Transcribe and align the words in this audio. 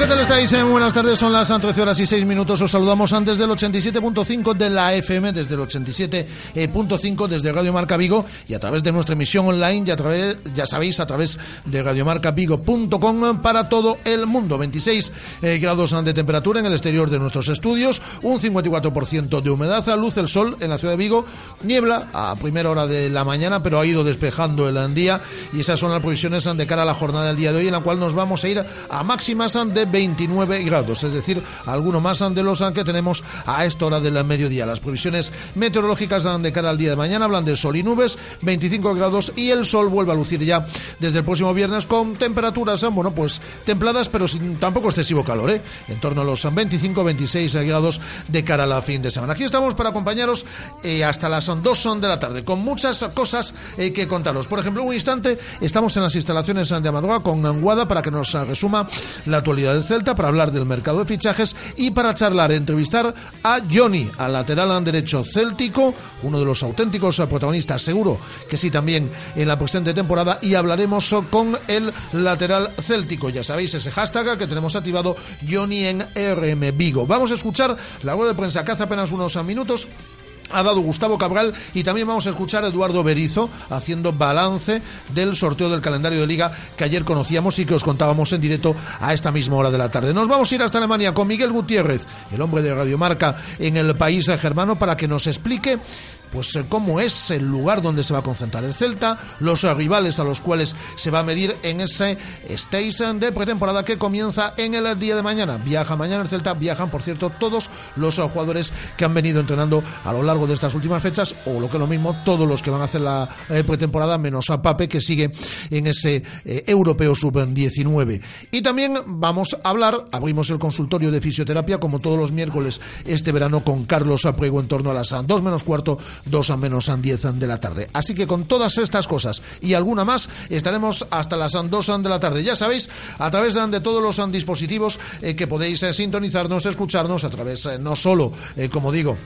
¿qué 0.00 0.06
tal 0.06 0.20
estáis? 0.20 0.50
Eh, 0.54 0.62
buenas 0.62 0.94
tardes, 0.94 1.18
son 1.18 1.30
las 1.30 1.48
13 1.48 1.82
horas 1.82 2.00
y 2.00 2.06
6 2.06 2.24
minutos. 2.24 2.58
Os 2.62 2.70
saludamos 2.70 3.12
antes 3.12 3.36
del 3.36 3.50
87.5 3.50 4.54
de 4.54 4.70
la 4.70 4.94
FM, 4.94 5.30
desde 5.32 5.54
el 5.54 5.60
87.5 5.60 7.28
desde 7.28 7.52
Radio 7.52 7.70
Marca 7.74 7.98
Vigo 7.98 8.24
y 8.48 8.54
a 8.54 8.58
través 8.58 8.82
de 8.82 8.92
nuestra 8.92 9.12
emisión 9.12 9.46
online 9.46 9.84
y 9.86 9.90
a 9.90 9.96
través, 9.96 10.38
ya 10.54 10.64
sabéis, 10.64 11.00
a 11.00 11.06
través 11.06 11.38
de 11.66 11.82
radiomarcavigo.com 11.82 13.42
para 13.42 13.68
todo 13.68 13.98
el 14.04 14.24
mundo. 14.24 14.56
26 14.56 15.12
eh, 15.42 15.58
grados 15.58 15.90
de 16.02 16.14
temperatura 16.14 16.60
en 16.60 16.66
el 16.66 16.72
exterior 16.72 17.10
de 17.10 17.18
nuestros 17.18 17.48
estudios, 17.48 18.00
un 18.22 18.40
54% 18.40 19.42
de 19.42 19.50
humedad, 19.50 19.84
luz 19.98 20.16
el 20.16 20.28
sol 20.28 20.56
en 20.60 20.70
la 20.70 20.78
ciudad 20.78 20.94
de 20.94 20.98
Vigo, 20.98 21.26
niebla 21.62 22.08
a 22.14 22.34
primera 22.36 22.70
hora 22.70 22.86
de 22.86 23.10
la 23.10 23.24
mañana, 23.24 23.62
pero 23.62 23.78
ha 23.78 23.84
ido 23.84 24.02
despejando 24.02 24.66
el 24.66 24.94
día 24.94 25.20
y 25.52 25.60
esas 25.60 25.78
son 25.78 25.92
las 25.92 26.00
previsiones 26.00 26.44
de 26.44 26.66
cara 26.66 26.82
a 26.82 26.86
la 26.86 26.94
jornada 26.94 27.26
del 27.26 27.36
día 27.36 27.52
de 27.52 27.58
hoy 27.58 27.66
en 27.66 27.72
la 27.72 27.80
cual 27.80 28.00
nos 28.00 28.14
vamos 28.14 28.42
a 28.44 28.48
ir 28.48 28.64
a 28.88 29.02
máximas 29.02 29.52
de 29.52 29.89
29 29.90 30.62
grados, 30.64 31.04
es 31.04 31.12
decir, 31.12 31.42
alguno 31.66 32.00
más 32.00 32.20
de 32.20 32.42
los 32.42 32.62
que 32.74 32.84
tenemos 32.84 33.24
a 33.46 33.64
esta 33.64 33.86
hora 33.86 34.00
del 34.00 34.22
mediodía. 34.24 34.66
Las 34.66 34.80
previsiones 34.80 35.32
meteorológicas 35.54 36.24
dan 36.24 36.42
de 36.42 36.52
cara 36.52 36.70
al 36.70 36.78
día 36.78 36.90
de 36.90 36.96
mañana 36.96 37.24
hablan 37.24 37.44
de 37.44 37.56
sol 37.56 37.76
y 37.76 37.82
nubes, 37.82 38.18
25 38.42 38.94
grados 38.94 39.32
y 39.36 39.50
el 39.50 39.64
sol 39.64 39.88
vuelve 39.88 40.12
a 40.12 40.14
lucir 40.14 40.44
ya 40.44 40.66
desde 40.98 41.18
el 41.18 41.24
próximo 41.24 41.54
viernes 41.54 41.86
con 41.86 42.14
temperaturas, 42.14 42.84
bueno, 42.92 43.14
pues 43.14 43.40
templadas, 43.64 44.08
pero 44.08 44.28
sin 44.28 44.56
tampoco 44.56 44.88
excesivo 44.88 45.24
calor, 45.24 45.50
¿eh? 45.50 45.62
en 45.88 46.00
torno 46.00 46.20
a 46.22 46.24
los 46.24 46.44
25-26 46.44 47.66
grados 47.66 48.00
de 48.28 48.44
cara 48.44 48.64
a 48.64 48.66
la 48.66 48.82
fin 48.82 49.02
de 49.02 49.10
semana. 49.10 49.32
Aquí 49.32 49.44
estamos 49.44 49.74
para 49.74 49.90
acompañaros 49.90 50.44
eh, 50.82 51.04
hasta 51.04 51.28
las 51.28 51.46
2 51.46 52.00
de 52.00 52.08
la 52.08 52.20
tarde, 52.20 52.44
con 52.44 52.60
muchas 52.60 53.02
cosas 53.14 53.54
eh, 53.78 53.92
que 53.92 54.06
contaros. 54.06 54.46
Por 54.46 54.58
ejemplo, 54.58 54.82
un 54.82 54.94
instante, 54.94 55.38
estamos 55.60 55.96
en 55.96 56.02
las 56.02 56.14
instalaciones 56.14 56.68
de 56.68 56.88
Amadroa 56.88 57.22
con 57.22 57.44
Anguada 57.46 57.88
para 57.88 58.02
que 58.02 58.10
nos 58.10 58.32
resuma 58.32 58.88
la 59.26 59.38
actualidad 59.38 59.79
Celta 59.84 60.14
para 60.14 60.28
hablar 60.28 60.52
del 60.52 60.66
mercado 60.66 61.00
de 61.00 61.04
fichajes 61.04 61.56
y 61.76 61.90
para 61.90 62.14
charlar, 62.14 62.52
entrevistar 62.52 63.14
a 63.42 63.60
Johnny, 63.70 64.10
al 64.18 64.32
lateral 64.32 64.84
derecho 64.84 65.24
céltico, 65.24 65.94
uno 66.22 66.38
de 66.38 66.44
los 66.44 66.62
auténticos 66.62 67.16
protagonistas, 67.28 67.82
seguro 67.82 68.18
que 68.48 68.56
sí 68.56 68.70
también 68.70 69.10
en 69.34 69.48
la 69.48 69.58
presente 69.58 69.94
temporada, 69.94 70.38
y 70.42 70.54
hablaremos 70.54 71.14
con 71.30 71.58
el 71.66 71.92
lateral 72.12 72.70
céltico. 72.80 73.30
Ya 73.30 73.44
sabéis 73.44 73.74
ese 73.74 73.90
hashtag 73.90 74.38
que 74.38 74.46
tenemos 74.46 74.76
activado 74.76 75.16
Johnny 75.48 75.86
en 75.86 76.00
RM 76.00 76.76
Vigo. 76.76 77.06
Vamos 77.06 77.30
a 77.30 77.34
escuchar 77.34 77.76
la 78.02 78.14
web 78.14 78.28
de 78.28 78.34
prensa 78.34 78.64
que 78.64 78.72
hace 78.72 78.84
apenas 78.84 79.10
unos 79.10 79.36
minutos 79.44 79.86
ha 80.52 80.62
dado 80.62 80.80
Gustavo 80.80 81.18
Cabral 81.18 81.52
y 81.74 81.82
también 81.82 82.06
vamos 82.06 82.26
a 82.26 82.30
escuchar 82.30 82.64
a 82.64 82.68
Eduardo 82.68 83.02
Berizo 83.02 83.50
haciendo 83.70 84.12
balance 84.12 84.82
del 85.12 85.34
sorteo 85.36 85.70
del 85.70 85.80
calendario 85.80 86.20
de 86.20 86.26
liga 86.26 86.50
que 86.76 86.84
ayer 86.84 87.04
conocíamos 87.04 87.58
y 87.58 87.66
que 87.66 87.74
os 87.74 87.84
contábamos 87.84 88.32
en 88.32 88.40
directo 88.40 88.74
a 89.00 89.12
esta 89.12 89.32
misma 89.32 89.56
hora 89.56 89.70
de 89.70 89.78
la 89.78 89.90
tarde. 89.90 90.14
Nos 90.14 90.28
vamos 90.28 90.50
a 90.50 90.54
ir 90.54 90.62
hasta 90.62 90.78
Alemania 90.78 91.14
con 91.14 91.28
Miguel 91.28 91.52
Gutiérrez, 91.52 92.06
el 92.32 92.40
hombre 92.40 92.62
de 92.62 92.74
Radiomarca 92.74 93.36
en 93.58 93.76
el 93.76 93.94
país 93.96 94.26
germano, 94.38 94.76
para 94.76 94.96
que 94.96 95.08
nos 95.08 95.26
explique 95.26 95.78
pues 96.32 96.54
eh, 96.56 96.64
cómo 96.68 97.00
es 97.00 97.30
el 97.30 97.46
lugar 97.46 97.82
donde 97.82 98.04
se 98.04 98.12
va 98.12 98.20
a 98.20 98.22
concentrar 98.22 98.64
el 98.64 98.74
Celta, 98.74 99.18
los 99.40 99.62
rivales 99.62 100.18
a 100.18 100.24
los 100.24 100.40
cuales 100.40 100.74
se 100.96 101.10
va 101.10 101.20
a 101.20 101.24
medir 101.24 101.56
en 101.62 101.80
ese 101.80 102.18
station 102.48 103.20
de 103.20 103.32
pretemporada 103.32 103.84
que 103.84 103.98
comienza 103.98 104.54
en 104.56 104.74
el 104.74 104.98
día 104.98 105.16
de 105.16 105.22
mañana. 105.22 105.58
Viaja 105.58 105.96
mañana 105.96 106.22
el 106.22 106.28
Celta, 106.28 106.54
viajan 106.54 106.90
por 106.90 107.02
cierto 107.02 107.30
todos 107.30 107.70
los 107.96 108.18
jugadores 108.18 108.72
que 108.96 109.04
han 109.04 109.14
venido 109.14 109.40
entrenando 109.40 109.82
a 110.04 110.12
lo 110.12 110.22
largo 110.22 110.46
de 110.46 110.54
estas 110.54 110.74
últimas 110.74 111.02
fechas 111.02 111.34
o 111.46 111.60
lo 111.60 111.68
que 111.68 111.76
es 111.76 111.80
lo 111.80 111.86
mismo 111.86 112.16
todos 112.24 112.46
los 112.46 112.62
que 112.62 112.70
van 112.70 112.80
a 112.80 112.84
hacer 112.84 113.00
la 113.00 113.28
eh, 113.48 113.64
pretemporada 113.64 114.18
menos 114.18 114.50
a 114.50 114.60
Pape 114.60 114.88
que 114.88 115.00
sigue 115.00 115.30
en 115.70 115.86
ese 115.86 116.22
eh, 116.44 116.64
europeo 116.66 117.14
sub-19. 117.14 118.20
Y 118.50 118.62
también 118.62 118.98
vamos 119.06 119.56
a 119.62 119.68
hablar, 119.68 120.06
abrimos 120.12 120.50
el 120.50 120.58
consultorio 120.58 121.10
de 121.10 121.20
fisioterapia 121.20 121.78
como 121.78 121.98
todos 121.98 122.18
los 122.18 122.32
miércoles 122.32 122.80
este 123.04 123.32
verano 123.32 123.62
con 123.64 123.84
Carlos 123.84 124.26
Apriego 124.26 124.60
en 124.60 124.68
torno 124.68 124.90
a 124.90 124.94
las 124.94 125.10
2 125.10 125.42
menos 125.42 125.62
cuarto 125.62 125.98
dos 126.24 126.50
a 126.50 126.56
menos 126.56 126.88
a 126.88 126.96
10 126.96 127.22
de 127.34 127.46
la 127.46 127.58
tarde. 127.58 127.88
Así 127.92 128.14
que 128.14 128.26
con 128.26 128.44
todas 128.44 128.78
estas 128.78 129.06
cosas 129.06 129.42
y 129.60 129.74
alguna 129.74 130.04
más 130.04 130.28
estaremos 130.48 131.06
hasta 131.10 131.36
las 131.36 131.52
2 131.52 132.02
de 132.02 132.08
la 132.08 132.20
tarde. 132.20 132.42
Ya 132.42 132.56
sabéis, 132.56 132.88
a 133.18 133.30
través 133.30 133.54
de 133.54 133.80
todos 133.80 134.02
los 134.02 134.32
dispositivos 134.32 134.98
eh, 135.22 135.34
que 135.34 135.46
podéis 135.46 135.82
eh, 135.82 135.92
sintonizarnos, 135.92 136.66
escucharnos 136.66 137.24
a 137.24 137.30
través 137.30 137.66
eh, 137.66 137.78
no 137.78 137.96
solo, 137.96 138.32
como 138.70 138.92
digo, 138.92 139.16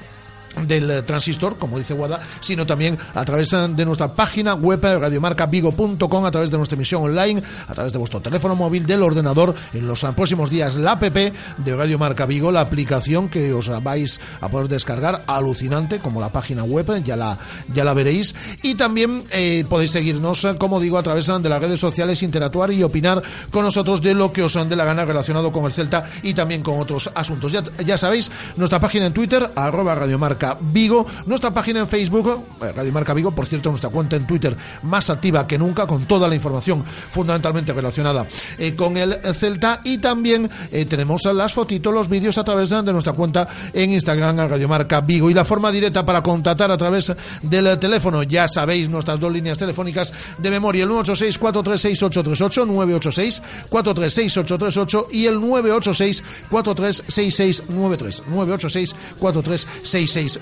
del 0.66 0.90
eh, 0.90 1.02
transistor, 1.02 1.56
como 1.58 1.78
dice 1.78 1.94
Guada, 1.94 2.20
sino 2.40 2.66
también 2.66 2.98
a 3.14 3.24
través 3.24 3.52
eh, 3.52 3.68
de 3.68 3.84
nuestra 3.84 4.14
página 4.14 4.54
web 4.54 4.84
eh, 4.84 4.98
radiomarcavigo.com, 4.98 6.24
a 6.24 6.30
través 6.30 6.50
de 6.50 6.56
nuestra 6.56 6.76
emisión 6.76 7.02
online, 7.02 7.42
a 7.68 7.74
través 7.74 7.92
de 7.92 7.98
vuestro 7.98 8.20
teléfono 8.20 8.56
móvil, 8.56 8.86
del 8.86 9.02
ordenador, 9.02 9.54
en 9.72 9.86
los 9.86 10.04
próximos 10.16 10.50
días 10.50 10.76
la 10.76 10.92
app 10.92 11.02
de 11.02 11.76
Radio 11.76 11.98
Marca 11.98 12.26
Vigo, 12.26 12.50
la 12.50 12.60
aplicación 12.60 13.28
que 13.28 13.52
os 13.52 13.70
vais 13.82 14.20
a 14.40 14.48
poder 14.48 14.68
descargar, 14.68 15.22
alucinante, 15.26 15.98
como 15.98 16.20
la 16.20 16.30
página 16.30 16.64
web, 16.64 17.02
ya 17.04 17.16
la, 17.16 17.38
ya 17.72 17.84
la 17.84 17.94
veréis, 17.94 18.34
y 18.62 18.74
también 18.74 19.24
podéis 19.68 19.92
seguirnos, 19.92 20.46
como 20.58 20.80
digo, 20.80 20.98
a 20.98 21.02
través 21.02 21.26
de 21.26 21.48
las 21.48 21.60
redes 21.60 21.80
sociales, 21.80 22.22
interactuar 22.22 22.72
y 22.72 22.82
opinar 22.82 23.22
con 23.50 23.62
nosotros 23.62 24.02
de 24.02 24.14
lo 24.14 24.32
que 24.32 24.42
os 24.42 24.54
de 24.54 24.76
la 24.76 24.84
gana 24.84 25.04
relacionado 25.04 25.50
con 25.50 25.64
el 25.64 25.72
Celta 25.72 26.04
y 26.22 26.32
también 26.32 26.62
con 26.62 26.78
otros 26.78 27.10
asuntos. 27.14 27.52
Ya, 27.52 27.62
ya 27.84 27.98
sabéis, 27.98 28.30
nuestra 28.56 28.78
página 28.78 29.06
en 29.06 29.12
Twitter, 29.12 29.50
arroba 29.56 29.94
radiomarca 29.94 30.43
Vigo, 30.60 31.06
nuestra 31.26 31.52
página 31.54 31.80
en 31.80 31.88
Facebook, 31.88 32.44
eh, 32.60 32.72
Radio 32.72 32.92
Marca 32.92 33.14
Vigo, 33.14 33.30
por 33.30 33.46
cierto, 33.46 33.70
nuestra 33.70 33.88
cuenta 33.90 34.16
en 34.16 34.26
Twitter 34.26 34.56
más 34.82 35.08
activa 35.08 35.46
que 35.46 35.56
nunca, 35.56 35.86
con 35.86 36.04
toda 36.04 36.28
la 36.28 36.34
información 36.34 36.84
fundamentalmente 36.84 37.72
relacionada 37.72 38.26
eh, 38.58 38.74
con 38.74 38.96
el 38.96 39.18
Celta. 39.34 39.80
Y 39.84 39.98
también 39.98 40.50
eh, 40.70 40.84
tenemos 40.84 41.22
las 41.24 41.54
fotitos, 41.54 41.94
los 41.94 42.08
vídeos 42.08 42.36
a 42.36 42.44
través 42.44 42.70
de 42.70 42.92
nuestra 42.92 43.12
cuenta 43.12 43.48
en 43.72 43.92
Instagram, 43.92 44.36
Radio 44.36 44.68
Marca 44.68 45.00
Vigo. 45.00 45.30
Y 45.30 45.34
la 45.34 45.44
forma 45.44 45.72
directa 45.72 46.04
para 46.04 46.22
contactar 46.22 46.70
a 46.70 46.76
través 46.76 47.12
del 47.42 47.78
teléfono, 47.78 48.22
ya 48.22 48.46
sabéis, 48.48 48.90
nuestras 48.90 49.18
dos 49.18 49.32
líneas 49.32 49.58
telefónicas 49.58 50.12
de 50.38 50.50
memoria, 50.50 50.82
el 50.82 50.88
986 50.88 51.38
436 51.38 52.02
838 52.02 52.66
986 52.66 53.42
436 53.70 54.36
838 54.38 55.06
y 55.12 55.26
el 55.26 55.34
986 55.34 56.22
436693 56.50 58.22
986 58.28 58.94
4366 59.18 60.33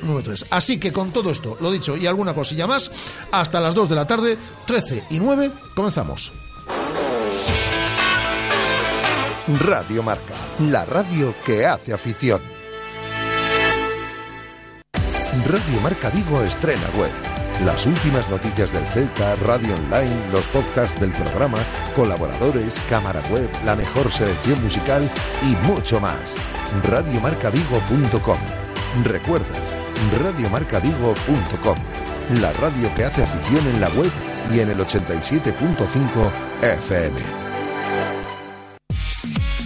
Así 0.50 0.78
que 0.78 0.92
con 0.92 1.12
todo 1.12 1.30
esto, 1.30 1.56
lo 1.60 1.70
dicho 1.70 1.96
y 1.96 2.06
alguna 2.06 2.34
cosilla 2.34 2.66
más, 2.66 2.90
hasta 3.30 3.60
las 3.60 3.74
2 3.74 3.88
de 3.88 3.94
la 3.94 4.06
tarde, 4.06 4.38
13 4.66 5.04
y 5.10 5.18
9, 5.18 5.50
comenzamos. 5.74 6.32
Radio 9.60 10.02
Marca, 10.02 10.34
la 10.60 10.84
radio 10.84 11.34
que 11.44 11.66
hace 11.66 11.92
afición. 11.92 12.40
Radio 15.46 15.80
Marca 15.82 16.10
Vigo 16.10 16.40
estrena 16.42 16.88
web. 16.96 17.10
Las 17.64 17.86
últimas 17.86 18.28
noticias 18.30 18.72
del 18.72 18.86
Celta, 18.86 19.34
radio 19.36 19.74
online, 19.74 20.14
los 20.30 20.46
podcasts 20.48 20.98
del 21.00 21.12
programa, 21.12 21.58
colaboradores, 21.94 22.80
cámara 22.88 23.22
web, 23.30 23.48
la 23.64 23.74
mejor 23.74 24.10
selección 24.12 24.62
musical 24.62 25.08
y 25.42 25.54
mucho 25.66 26.00
más. 26.00 26.34
Radiomarcavigo.com. 26.84 28.38
Recuerda, 29.04 29.46
radiomarcavigo.com, 30.10 31.76
la 32.40 32.52
radio 32.54 32.94
que 32.94 33.04
hace 33.04 33.22
afición 33.22 33.66
en 33.68 33.80
la 33.80 33.88
web 33.90 34.10
y 34.52 34.60
en 34.60 34.70
el 34.70 34.78
87.5 34.78 36.30
FM. 36.62 37.41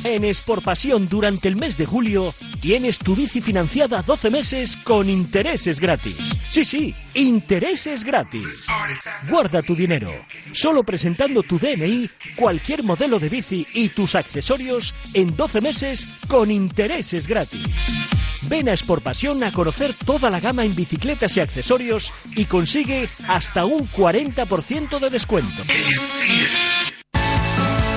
En 0.06 0.22
Pasión 0.62 1.08
durante 1.08 1.48
el 1.48 1.56
mes 1.56 1.76
de 1.76 1.84
julio 1.84 2.32
tienes 2.60 2.96
tu 2.96 3.16
bici 3.16 3.40
financiada 3.40 4.02
12 4.02 4.30
meses 4.30 4.76
con 4.76 5.10
intereses 5.10 5.80
gratis. 5.80 6.16
Sí, 6.48 6.64
sí, 6.64 6.94
intereses 7.14 8.04
gratis. 8.04 8.66
Guarda 9.28 9.62
tu 9.62 9.74
dinero. 9.74 10.12
Solo 10.52 10.84
presentando 10.84 11.42
tu 11.42 11.58
DNI, 11.58 12.08
cualquier 12.36 12.84
modelo 12.84 13.18
de 13.18 13.28
bici 13.28 13.66
y 13.74 13.88
tus 13.88 14.14
accesorios 14.14 14.94
en 15.12 15.34
12 15.36 15.60
meses 15.60 16.06
con 16.28 16.52
intereses 16.52 17.26
gratis. 17.26 17.66
Ven 18.42 18.68
a 18.68 18.74
Pasión 19.02 19.42
a 19.42 19.50
conocer 19.50 19.92
toda 19.92 20.30
la 20.30 20.38
gama 20.38 20.64
en 20.64 20.76
bicicletas 20.76 21.36
y 21.36 21.40
accesorios 21.40 22.12
y 22.36 22.44
consigue 22.44 23.08
hasta 23.26 23.64
un 23.64 23.90
40% 23.90 25.00
de 25.00 25.10
descuento. 25.10 25.64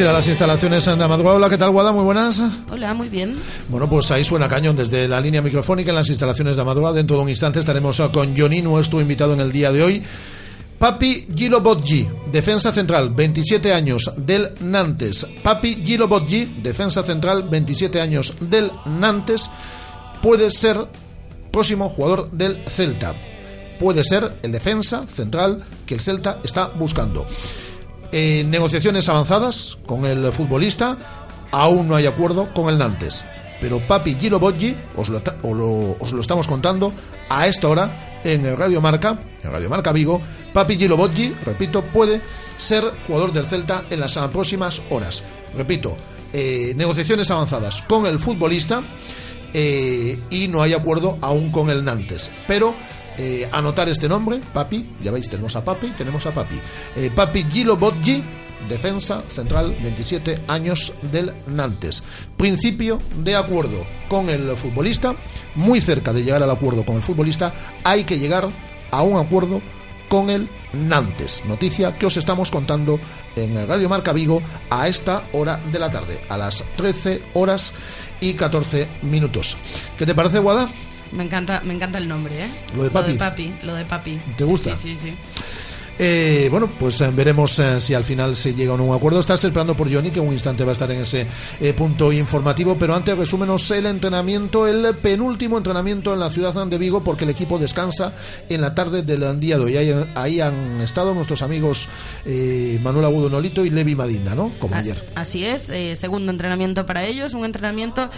Ir 0.00 0.06
a 0.06 0.12
las 0.12 0.28
instalaciones 0.28 0.84
de 0.84 0.92
Amadua. 0.92 1.34
Hola, 1.34 1.50
¿qué 1.50 1.58
tal, 1.58 1.70
Guada? 1.70 1.92
Muy 1.92 2.04
buenas. 2.04 2.40
Hola, 2.70 2.94
muy 2.94 3.08
bien. 3.08 3.36
Bueno, 3.68 3.88
pues 3.88 4.10
ahí 4.10 4.24
suena 4.24 4.48
cañón 4.48 4.74
desde 4.74 5.06
la 5.06 5.20
línea 5.20 5.42
microfónica 5.42 5.90
en 5.90 5.96
las 5.96 6.08
instalaciones 6.08 6.56
de 6.56 6.62
Amadua. 6.62 6.92
Dentro 6.92 7.16
de 7.16 7.22
un 7.24 7.28
instante 7.28 7.60
estaremos 7.60 8.00
con 8.12 8.34
Johnny, 8.36 8.62
nuestro 8.62 9.00
invitado 9.00 9.34
en 9.34 9.40
el 9.40 9.52
día 9.52 9.70
de 9.70 9.82
hoy. 9.82 10.02
Papi 10.78 11.26
Gilobotji, 11.34 12.08
defensa 12.32 12.72
central, 12.72 13.10
27 13.10 13.74
años 13.74 14.10
del 14.16 14.54
Nantes. 14.60 15.26
Papi 15.42 15.82
Gilobotji, 15.84 16.60
defensa 16.62 17.02
central, 17.02 17.48
27 17.50 18.00
años 18.00 18.32
del 18.40 18.70
Nantes, 18.86 19.50
puede 20.22 20.50
ser 20.50 20.78
próximo 21.52 21.90
jugador 21.90 22.30
del 22.30 22.64
Celta. 22.68 23.14
Puede 23.78 24.02
ser 24.04 24.36
el 24.42 24.52
defensa 24.52 25.06
central 25.06 25.64
que 25.84 25.94
el 25.94 26.00
Celta 26.00 26.38
está 26.42 26.68
buscando. 26.68 27.26
Eh, 28.12 28.44
negociaciones 28.48 29.08
avanzadas 29.08 29.78
con 29.86 30.04
el 30.04 30.32
futbolista, 30.32 30.96
aún 31.52 31.88
no 31.88 31.96
hay 31.96 32.06
acuerdo 32.06 32.52
con 32.52 32.68
el 32.68 32.78
Nantes. 32.78 33.24
Pero 33.60 33.78
Papi 33.80 34.14
Gilobotji, 34.14 34.76
os 34.96 35.08
lo, 35.08 35.20
os 35.98 36.12
lo 36.12 36.20
estamos 36.20 36.46
contando 36.46 36.92
a 37.28 37.46
esta 37.46 37.68
hora 37.68 38.20
en 38.24 38.44
el 38.46 38.56
Radio 38.56 38.80
Marca, 38.80 39.18
en 39.42 39.50
Radio 39.50 39.68
Marca 39.68 39.92
Vigo. 39.92 40.20
Papi 40.52 40.76
Gilobotji, 40.76 41.34
repito, 41.44 41.82
puede 41.82 42.20
ser 42.56 42.84
jugador 43.06 43.32
del 43.32 43.46
Celta 43.46 43.84
en 43.90 44.00
las 44.00 44.16
próximas 44.32 44.80
horas. 44.90 45.22
Repito, 45.56 45.96
eh, 46.32 46.74
negociaciones 46.76 47.30
avanzadas 47.30 47.82
con 47.82 48.06
el 48.06 48.18
futbolista 48.18 48.82
eh, 49.52 50.18
y 50.30 50.48
no 50.48 50.62
hay 50.62 50.74
acuerdo 50.74 51.18
aún 51.20 51.50
con 51.50 51.70
el 51.70 51.84
Nantes. 51.84 52.30
Pero 52.46 52.74
eh, 53.22 53.46
anotar 53.52 53.86
este 53.90 54.08
nombre, 54.08 54.40
Papi, 54.54 54.92
ya 55.02 55.10
veis, 55.10 55.28
tenemos 55.28 55.54
a 55.54 55.62
Papi, 55.62 55.88
tenemos 55.90 56.24
a 56.24 56.30
Papi. 56.30 56.58
Eh, 56.96 57.10
Papi 57.14 57.44
Gilo 57.50 57.78
defensa 58.66 59.22
central, 59.28 59.76
27 59.82 60.44
años 60.48 60.94
del 61.02 61.30
Nantes. 61.46 62.02
Principio 62.38 62.98
de 63.18 63.36
acuerdo 63.36 63.84
con 64.08 64.30
el 64.30 64.56
futbolista, 64.56 65.16
muy 65.54 65.82
cerca 65.82 66.14
de 66.14 66.22
llegar 66.22 66.42
al 66.42 66.50
acuerdo 66.50 66.82
con 66.86 66.96
el 66.96 67.02
futbolista, 67.02 67.52
hay 67.84 68.04
que 68.04 68.18
llegar 68.18 68.48
a 68.90 69.02
un 69.02 69.18
acuerdo 69.18 69.60
con 70.08 70.30
el 70.30 70.48
Nantes. 70.72 71.42
Noticia 71.44 71.98
que 71.98 72.06
os 72.06 72.16
estamos 72.16 72.50
contando 72.50 72.98
en 73.36 73.68
Radio 73.68 73.90
Marca 73.90 74.14
Vigo 74.14 74.40
a 74.70 74.88
esta 74.88 75.24
hora 75.34 75.60
de 75.70 75.78
la 75.78 75.90
tarde, 75.90 76.22
a 76.30 76.38
las 76.38 76.64
13 76.76 77.20
horas 77.34 77.74
y 78.18 78.32
14 78.32 78.88
minutos. 79.02 79.58
¿Qué 79.98 80.06
te 80.06 80.14
parece, 80.14 80.38
Guada? 80.38 80.70
Me 81.12 81.24
encanta, 81.24 81.60
me 81.64 81.74
encanta 81.74 81.98
el 81.98 82.06
nombre, 82.08 82.44
¿eh? 82.44 82.50
Lo 82.76 82.84
de 82.84 82.90
Papi. 82.90 83.06
Lo 83.08 83.12
de 83.12 83.18
papi, 83.18 83.52
lo 83.62 83.74
de 83.74 83.84
papi. 83.84 84.20
¿Te 84.36 84.44
Sí, 84.44 84.50
gusta? 84.50 84.76
Sí, 84.76 84.96
sí, 85.00 85.10
sí. 85.10 85.16
Eh, 86.02 86.48
bueno, 86.50 86.72
pues 86.78 86.98
eh, 87.02 87.10
veremos 87.12 87.58
eh, 87.58 87.78
si 87.78 87.92
al 87.92 88.04
final 88.04 88.34
se 88.34 88.54
llega 88.54 88.72
a 88.72 88.76
un 88.76 88.94
acuerdo. 88.96 89.20
Estás 89.20 89.44
esperando 89.44 89.76
por 89.76 89.92
Johnny, 89.92 90.10
que 90.10 90.18
en 90.18 90.28
un 90.28 90.32
instante 90.32 90.64
va 90.64 90.70
a 90.70 90.72
estar 90.72 90.90
en 90.90 91.02
ese 91.02 91.26
eh, 91.60 91.74
punto 91.74 92.10
informativo. 92.10 92.74
Pero 92.78 92.94
antes, 92.94 93.18
resúmenos 93.18 93.70
el 93.70 93.84
entrenamiento, 93.84 94.66
el 94.66 94.94
penúltimo 94.96 95.58
entrenamiento 95.58 96.14
en 96.14 96.20
la 96.20 96.30
ciudad 96.30 96.54
de 96.54 96.78
Vigo, 96.78 97.04
porque 97.04 97.24
el 97.24 97.30
equipo 97.30 97.58
descansa 97.58 98.14
en 98.48 98.62
la 98.62 98.74
tarde 98.74 99.02
del 99.02 99.38
día 99.38 99.58
de 99.58 99.64
hoy. 99.64 99.76
Ahí, 99.76 99.94
ahí 100.14 100.40
han 100.40 100.80
estado 100.80 101.12
nuestros 101.12 101.42
amigos 101.42 101.86
Manuel 102.82 103.04
Agudo 103.04 103.28
Nolito 103.28 103.62
y 103.66 103.68
Levi 103.68 103.94
Madinda, 103.94 104.34
¿no? 104.34 104.52
Como 104.58 104.76
ayer. 104.76 105.04
Así 105.16 105.44
es, 105.44 105.64
segundo 105.98 106.32
entrenamiento 106.32 106.86
para 106.86 107.04
ellos, 107.04 107.34
un 107.34 107.44
entrenamiento 107.44 108.08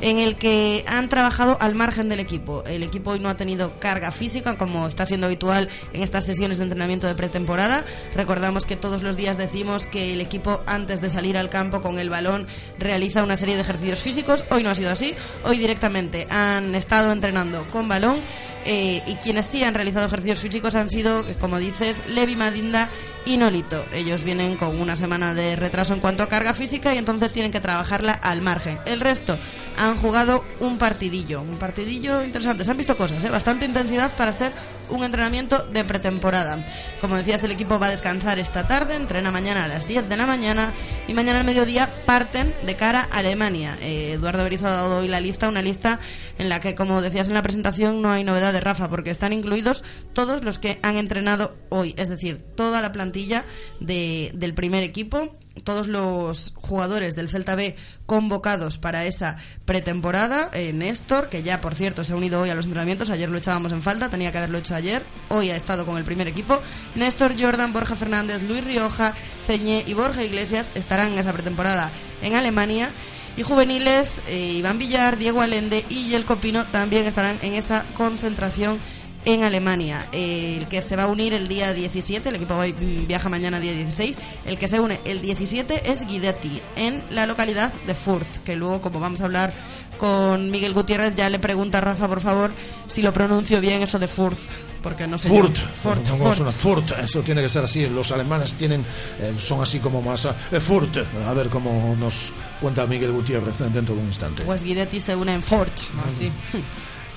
en 0.00 0.18
el 0.18 0.36
que 0.36 0.84
han 0.86 1.08
trabajado 1.08 1.56
al 1.60 1.74
margen 1.74 2.08
del 2.08 2.20
equipo. 2.20 2.64
El 2.66 2.82
equipo 2.82 3.10
hoy 3.10 3.20
no 3.20 3.28
ha 3.28 3.36
tenido 3.36 3.78
carga 3.78 4.10
física, 4.10 4.56
como 4.56 4.86
está 4.86 5.06
siendo 5.06 5.26
habitual 5.26 5.68
en 5.92 6.02
estas 6.02 6.24
sesiones 6.24 6.58
de 6.58 6.64
entrenamiento 6.64 7.06
de 7.06 7.14
pretemporada. 7.30 7.84
Recordamos 8.14 8.66
que 8.66 8.76
todos 8.76 9.02
los 9.02 9.16
días 9.16 9.38
decimos 9.38 9.86
que 9.86 10.12
el 10.12 10.20
equipo, 10.20 10.62
antes 10.66 11.00
de 11.00 11.10
salir 11.10 11.38
al 11.38 11.48
campo 11.48 11.80
con 11.80 11.98
el 11.98 12.10
balón, 12.10 12.46
realiza 12.78 13.22
una 13.22 13.36
serie 13.36 13.54
de 13.54 13.62
ejercicios 13.62 14.00
físicos. 14.00 14.44
Hoy 14.50 14.62
no 14.64 14.70
ha 14.70 14.74
sido 14.74 14.90
así. 14.90 15.14
Hoy 15.44 15.58
directamente 15.58 16.26
han 16.30 16.74
estado 16.74 17.12
entrenando 17.12 17.64
con 17.70 17.88
balón 17.88 18.20
Eh, 18.66 19.02
y 19.06 19.14
quienes 19.14 19.46
sí 19.46 19.64
han 19.64 19.72
realizado 19.72 20.04
ejercicios 20.04 20.40
físicos 20.40 20.74
han 20.74 20.90
sido, 20.90 21.24
como 21.40 21.58
dices, 21.58 22.02
Levi 22.08 22.36
Madinda 22.36 22.90
y 23.24 23.38
Nolito. 23.38 23.82
Ellos 23.94 24.22
vienen 24.22 24.56
con 24.56 24.78
una 24.78 24.96
semana 24.96 25.32
de 25.32 25.56
retraso 25.56 25.94
en 25.94 26.00
cuanto 26.00 26.22
a 26.22 26.28
carga 26.28 26.52
física 26.52 26.94
y 26.94 26.98
entonces 26.98 27.32
tienen 27.32 27.52
que 27.52 27.60
trabajarla 27.60 28.12
al 28.12 28.42
margen. 28.42 28.78
El 28.84 29.00
resto 29.00 29.38
han 29.78 29.96
jugado 29.96 30.44
un 30.60 30.76
partidillo, 30.76 31.40
un 31.40 31.56
partidillo 31.56 32.22
interesante. 32.22 32.64
Se 32.64 32.70
han 32.70 32.76
visto 32.76 32.98
cosas, 32.98 33.24
¿eh? 33.24 33.30
bastante 33.30 33.64
intensidad 33.64 34.14
para 34.14 34.30
ser 34.32 34.52
un 34.90 35.04
entrenamiento 35.04 35.58
de 35.72 35.84
pretemporada. 35.84 36.64
Como 37.00 37.16
decías, 37.16 37.42
el 37.44 37.50
equipo 37.50 37.78
va 37.78 37.86
a 37.86 37.90
descansar 37.90 38.38
esta 38.38 38.66
tarde, 38.66 38.96
entrena 38.96 39.30
mañana 39.30 39.64
a 39.64 39.68
las 39.68 39.86
10 39.86 40.08
de 40.08 40.16
la 40.16 40.26
mañana 40.26 40.72
y 41.08 41.14
mañana 41.14 41.40
al 41.40 41.46
mediodía 41.46 41.90
parten 42.06 42.54
de 42.64 42.76
cara 42.76 43.08
a 43.10 43.18
Alemania. 43.18 43.76
Eh, 43.80 44.12
Eduardo 44.12 44.44
Berizzo 44.44 44.66
ha 44.66 44.72
dado 44.72 44.98
hoy 44.98 45.08
la 45.08 45.20
lista, 45.20 45.48
una 45.48 45.62
lista 45.62 46.00
en 46.38 46.48
la 46.48 46.60
que, 46.60 46.74
como 46.74 47.00
decías 47.02 47.28
en 47.28 47.34
la 47.34 47.42
presentación, 47.42 48.02
no 48.02 48.10
hay 48.10 48.24
novedad 48.24 48.52
de 48.52 48.60
Rafa, 48.60 48.88
porque 48.88 49.10
están 49.10 49.32
incluidos 49.32 49.82
todos 50.12 50.44
los 50.44 50.58
que 50.58 50.78
han 50.82 50.96
entrenado 50.96 51.56
hoy, 51.68 51.94
es 51.96 52.08
decir, 52.08 52.44
toda 52.56 52.80
la 52.80 52.92
plantilla 52.92 53.44
del 53.80 54.54
primer 54.54 54.82
equipo 54.82 55.36
todos 55.62 55.88
los 55.88 56.52
jugadores 56.56 57.16
del 57.16 57.28
Celta 57.28 57.54
B 57.54 57.76
convocados 58.06 58.78
para 58.78 59.04
esa 59.06 59.36
pretemporada. 59.64 60.50
Eh, 60.52 60.72
Néstor, 60.72 61.28
que 61.28 61.42
ya 61.42 61.60
por 61.60 61.74
cierto 61.74 62.04
se 62.04 62.12
ha 62.12 62.16
unido 62.16 62.40
hoy 62.40 62.50
a 62.50 62.54
los 62.54 62.66
entrenamientos, 62.66 63.10
ayer 63.10 63.28
lo 63.30 63.38
echábamos 63.38 63.72
en 63.72 63.82
falta, 63.82 64.10
tenía 64.10 64.32
que 64.32 64.38
haberlo 64.38 64.58
hecho 64.58 64.74
ayer, 64.74 65.04
hoy 65.28 65.50
ha 65.50 65.56
estado 65.56 65.86
con 65.86 65.96
el 65.96 66.04
primer 66.04 66.28
equipo. 66.28 66.58
Néstor, 66.94 67.34
Jordan, 67.40 67.72
Borja 67.72 67.96
Fernández, 67.96 68.42
Luis 68.42 68.64
Rioja, 68.64 69.14
Señé 69.38 69.84
y 69.86 69.94
Borja 69.94 70.24
Iglesias 70.24 70.70
estarán 70.74 71.12
en 71.12 71.18
esa 71.18 71.32
pretemporada 71.32 71.90
en 72.22 72.34
Alemania. 72.34 72.90
Y 73.36 73.42
juveniles, 73.42 74.20
eh, 74.26 74.54
Iván 74.58 74.78
Villar, 74.78 75.16
Diego 75.16 75.40
Alende 75.40 75.84
y 75.88 76.08
Yelko 76.08 76.40
Pino 76.40 76.66
también 76.66 77.06
estarán 77.06 77.38
en 77.42 77.54
esa 77.54 77.84
concentración 77.94 78.80
en 79.24 79.42
Alemania. 79.42 80.08
el 80.12 80.66
que 80.68 80.82
se 80.82 80.96
va 80.96 81.04
a 81.04 81.06
unir 81.06 81.32
el 81.34 81.48
día 81.48 81.72
17, 81.72 82.28
el 82.28 82.34
equipo 82.36 82.60
viaja 83.06 83.28
mañana 83.28 83.60
día 83.60 83.72
16, 83.72 84.16
el 84.46 84.58
que 84.58 84.68
se 84.68 84.80
une 84.80 85.00
el 85.04 85.20
17 85.20 85.90
es 85.90 86.06
Guidetti, 86.06 86.60
en 86.76 87.04
la 87.10 87.26
localidad 87.26 87.72
de 87.86 87.94
Furth, 87.94 88.42
que 88.44 88.56
luego 88.56 88.80
como 88.80 89.00
vamos 89.00 89.20
a 89.20 89.24
hablar 89.24 89.52
con 89.98 90.50
Miguel 90.50 90.72
Gutiérrez, 90.72 91.14
ya 91.14 91.28
le 91.28 91.38
pregunta 91.38 91.78
a 91.78 91.82
Rafa, 91.82 92.08
por 92.08 92.20
favor, 92.20 92.52
si 92.86 93.02
lo 93.02 93.12
pronuncio 93.12 93.60
bien 93.60 93.82
eso 93.82 93.98
de 93.98 94.08
Furth. 94.08 94.38
Porque 94.82 95.06
no 95.06 95.18
sé 95.18 95.28
Furt, 95.28 95.58
Furt, 95.58 96.08
Furt. 96.52 96.98
eso 97.00 97.20
tiene 97.20 97.42
que 97.42 97.50
ser 97.50 97.64
así. 97.64 97.86
Los 97.86 98.12
alemanes 98.12 98.54
tienen, 98.54 98.80
eh, 99.20 99.34
son 99.36 99.60
así 99.60 99.78
como 99.78 100.00
más. 100.00 100.24
Eh, 100.24 100.58
Furt, 100.58 100.96
a 101.28 101.34
ver 101.34 101.50
cómo 101.50 101.94
nos 101.98 102.32
cuenta 102.60 102.86
Miguel 102.86 103.12
Gutiérrez 103.12 103.58
dentro 103.58 103.94
de 103.94 104.00
un 104.00 104.06
instante. 104.06 104.42
Pues 104.42 104.64
Guidetti 104.64 105.00
se 105.00 105.14
une 105.14 105.34
en 105.34 105.42
Furt, 105.42 105.74
así. 106.06 106.32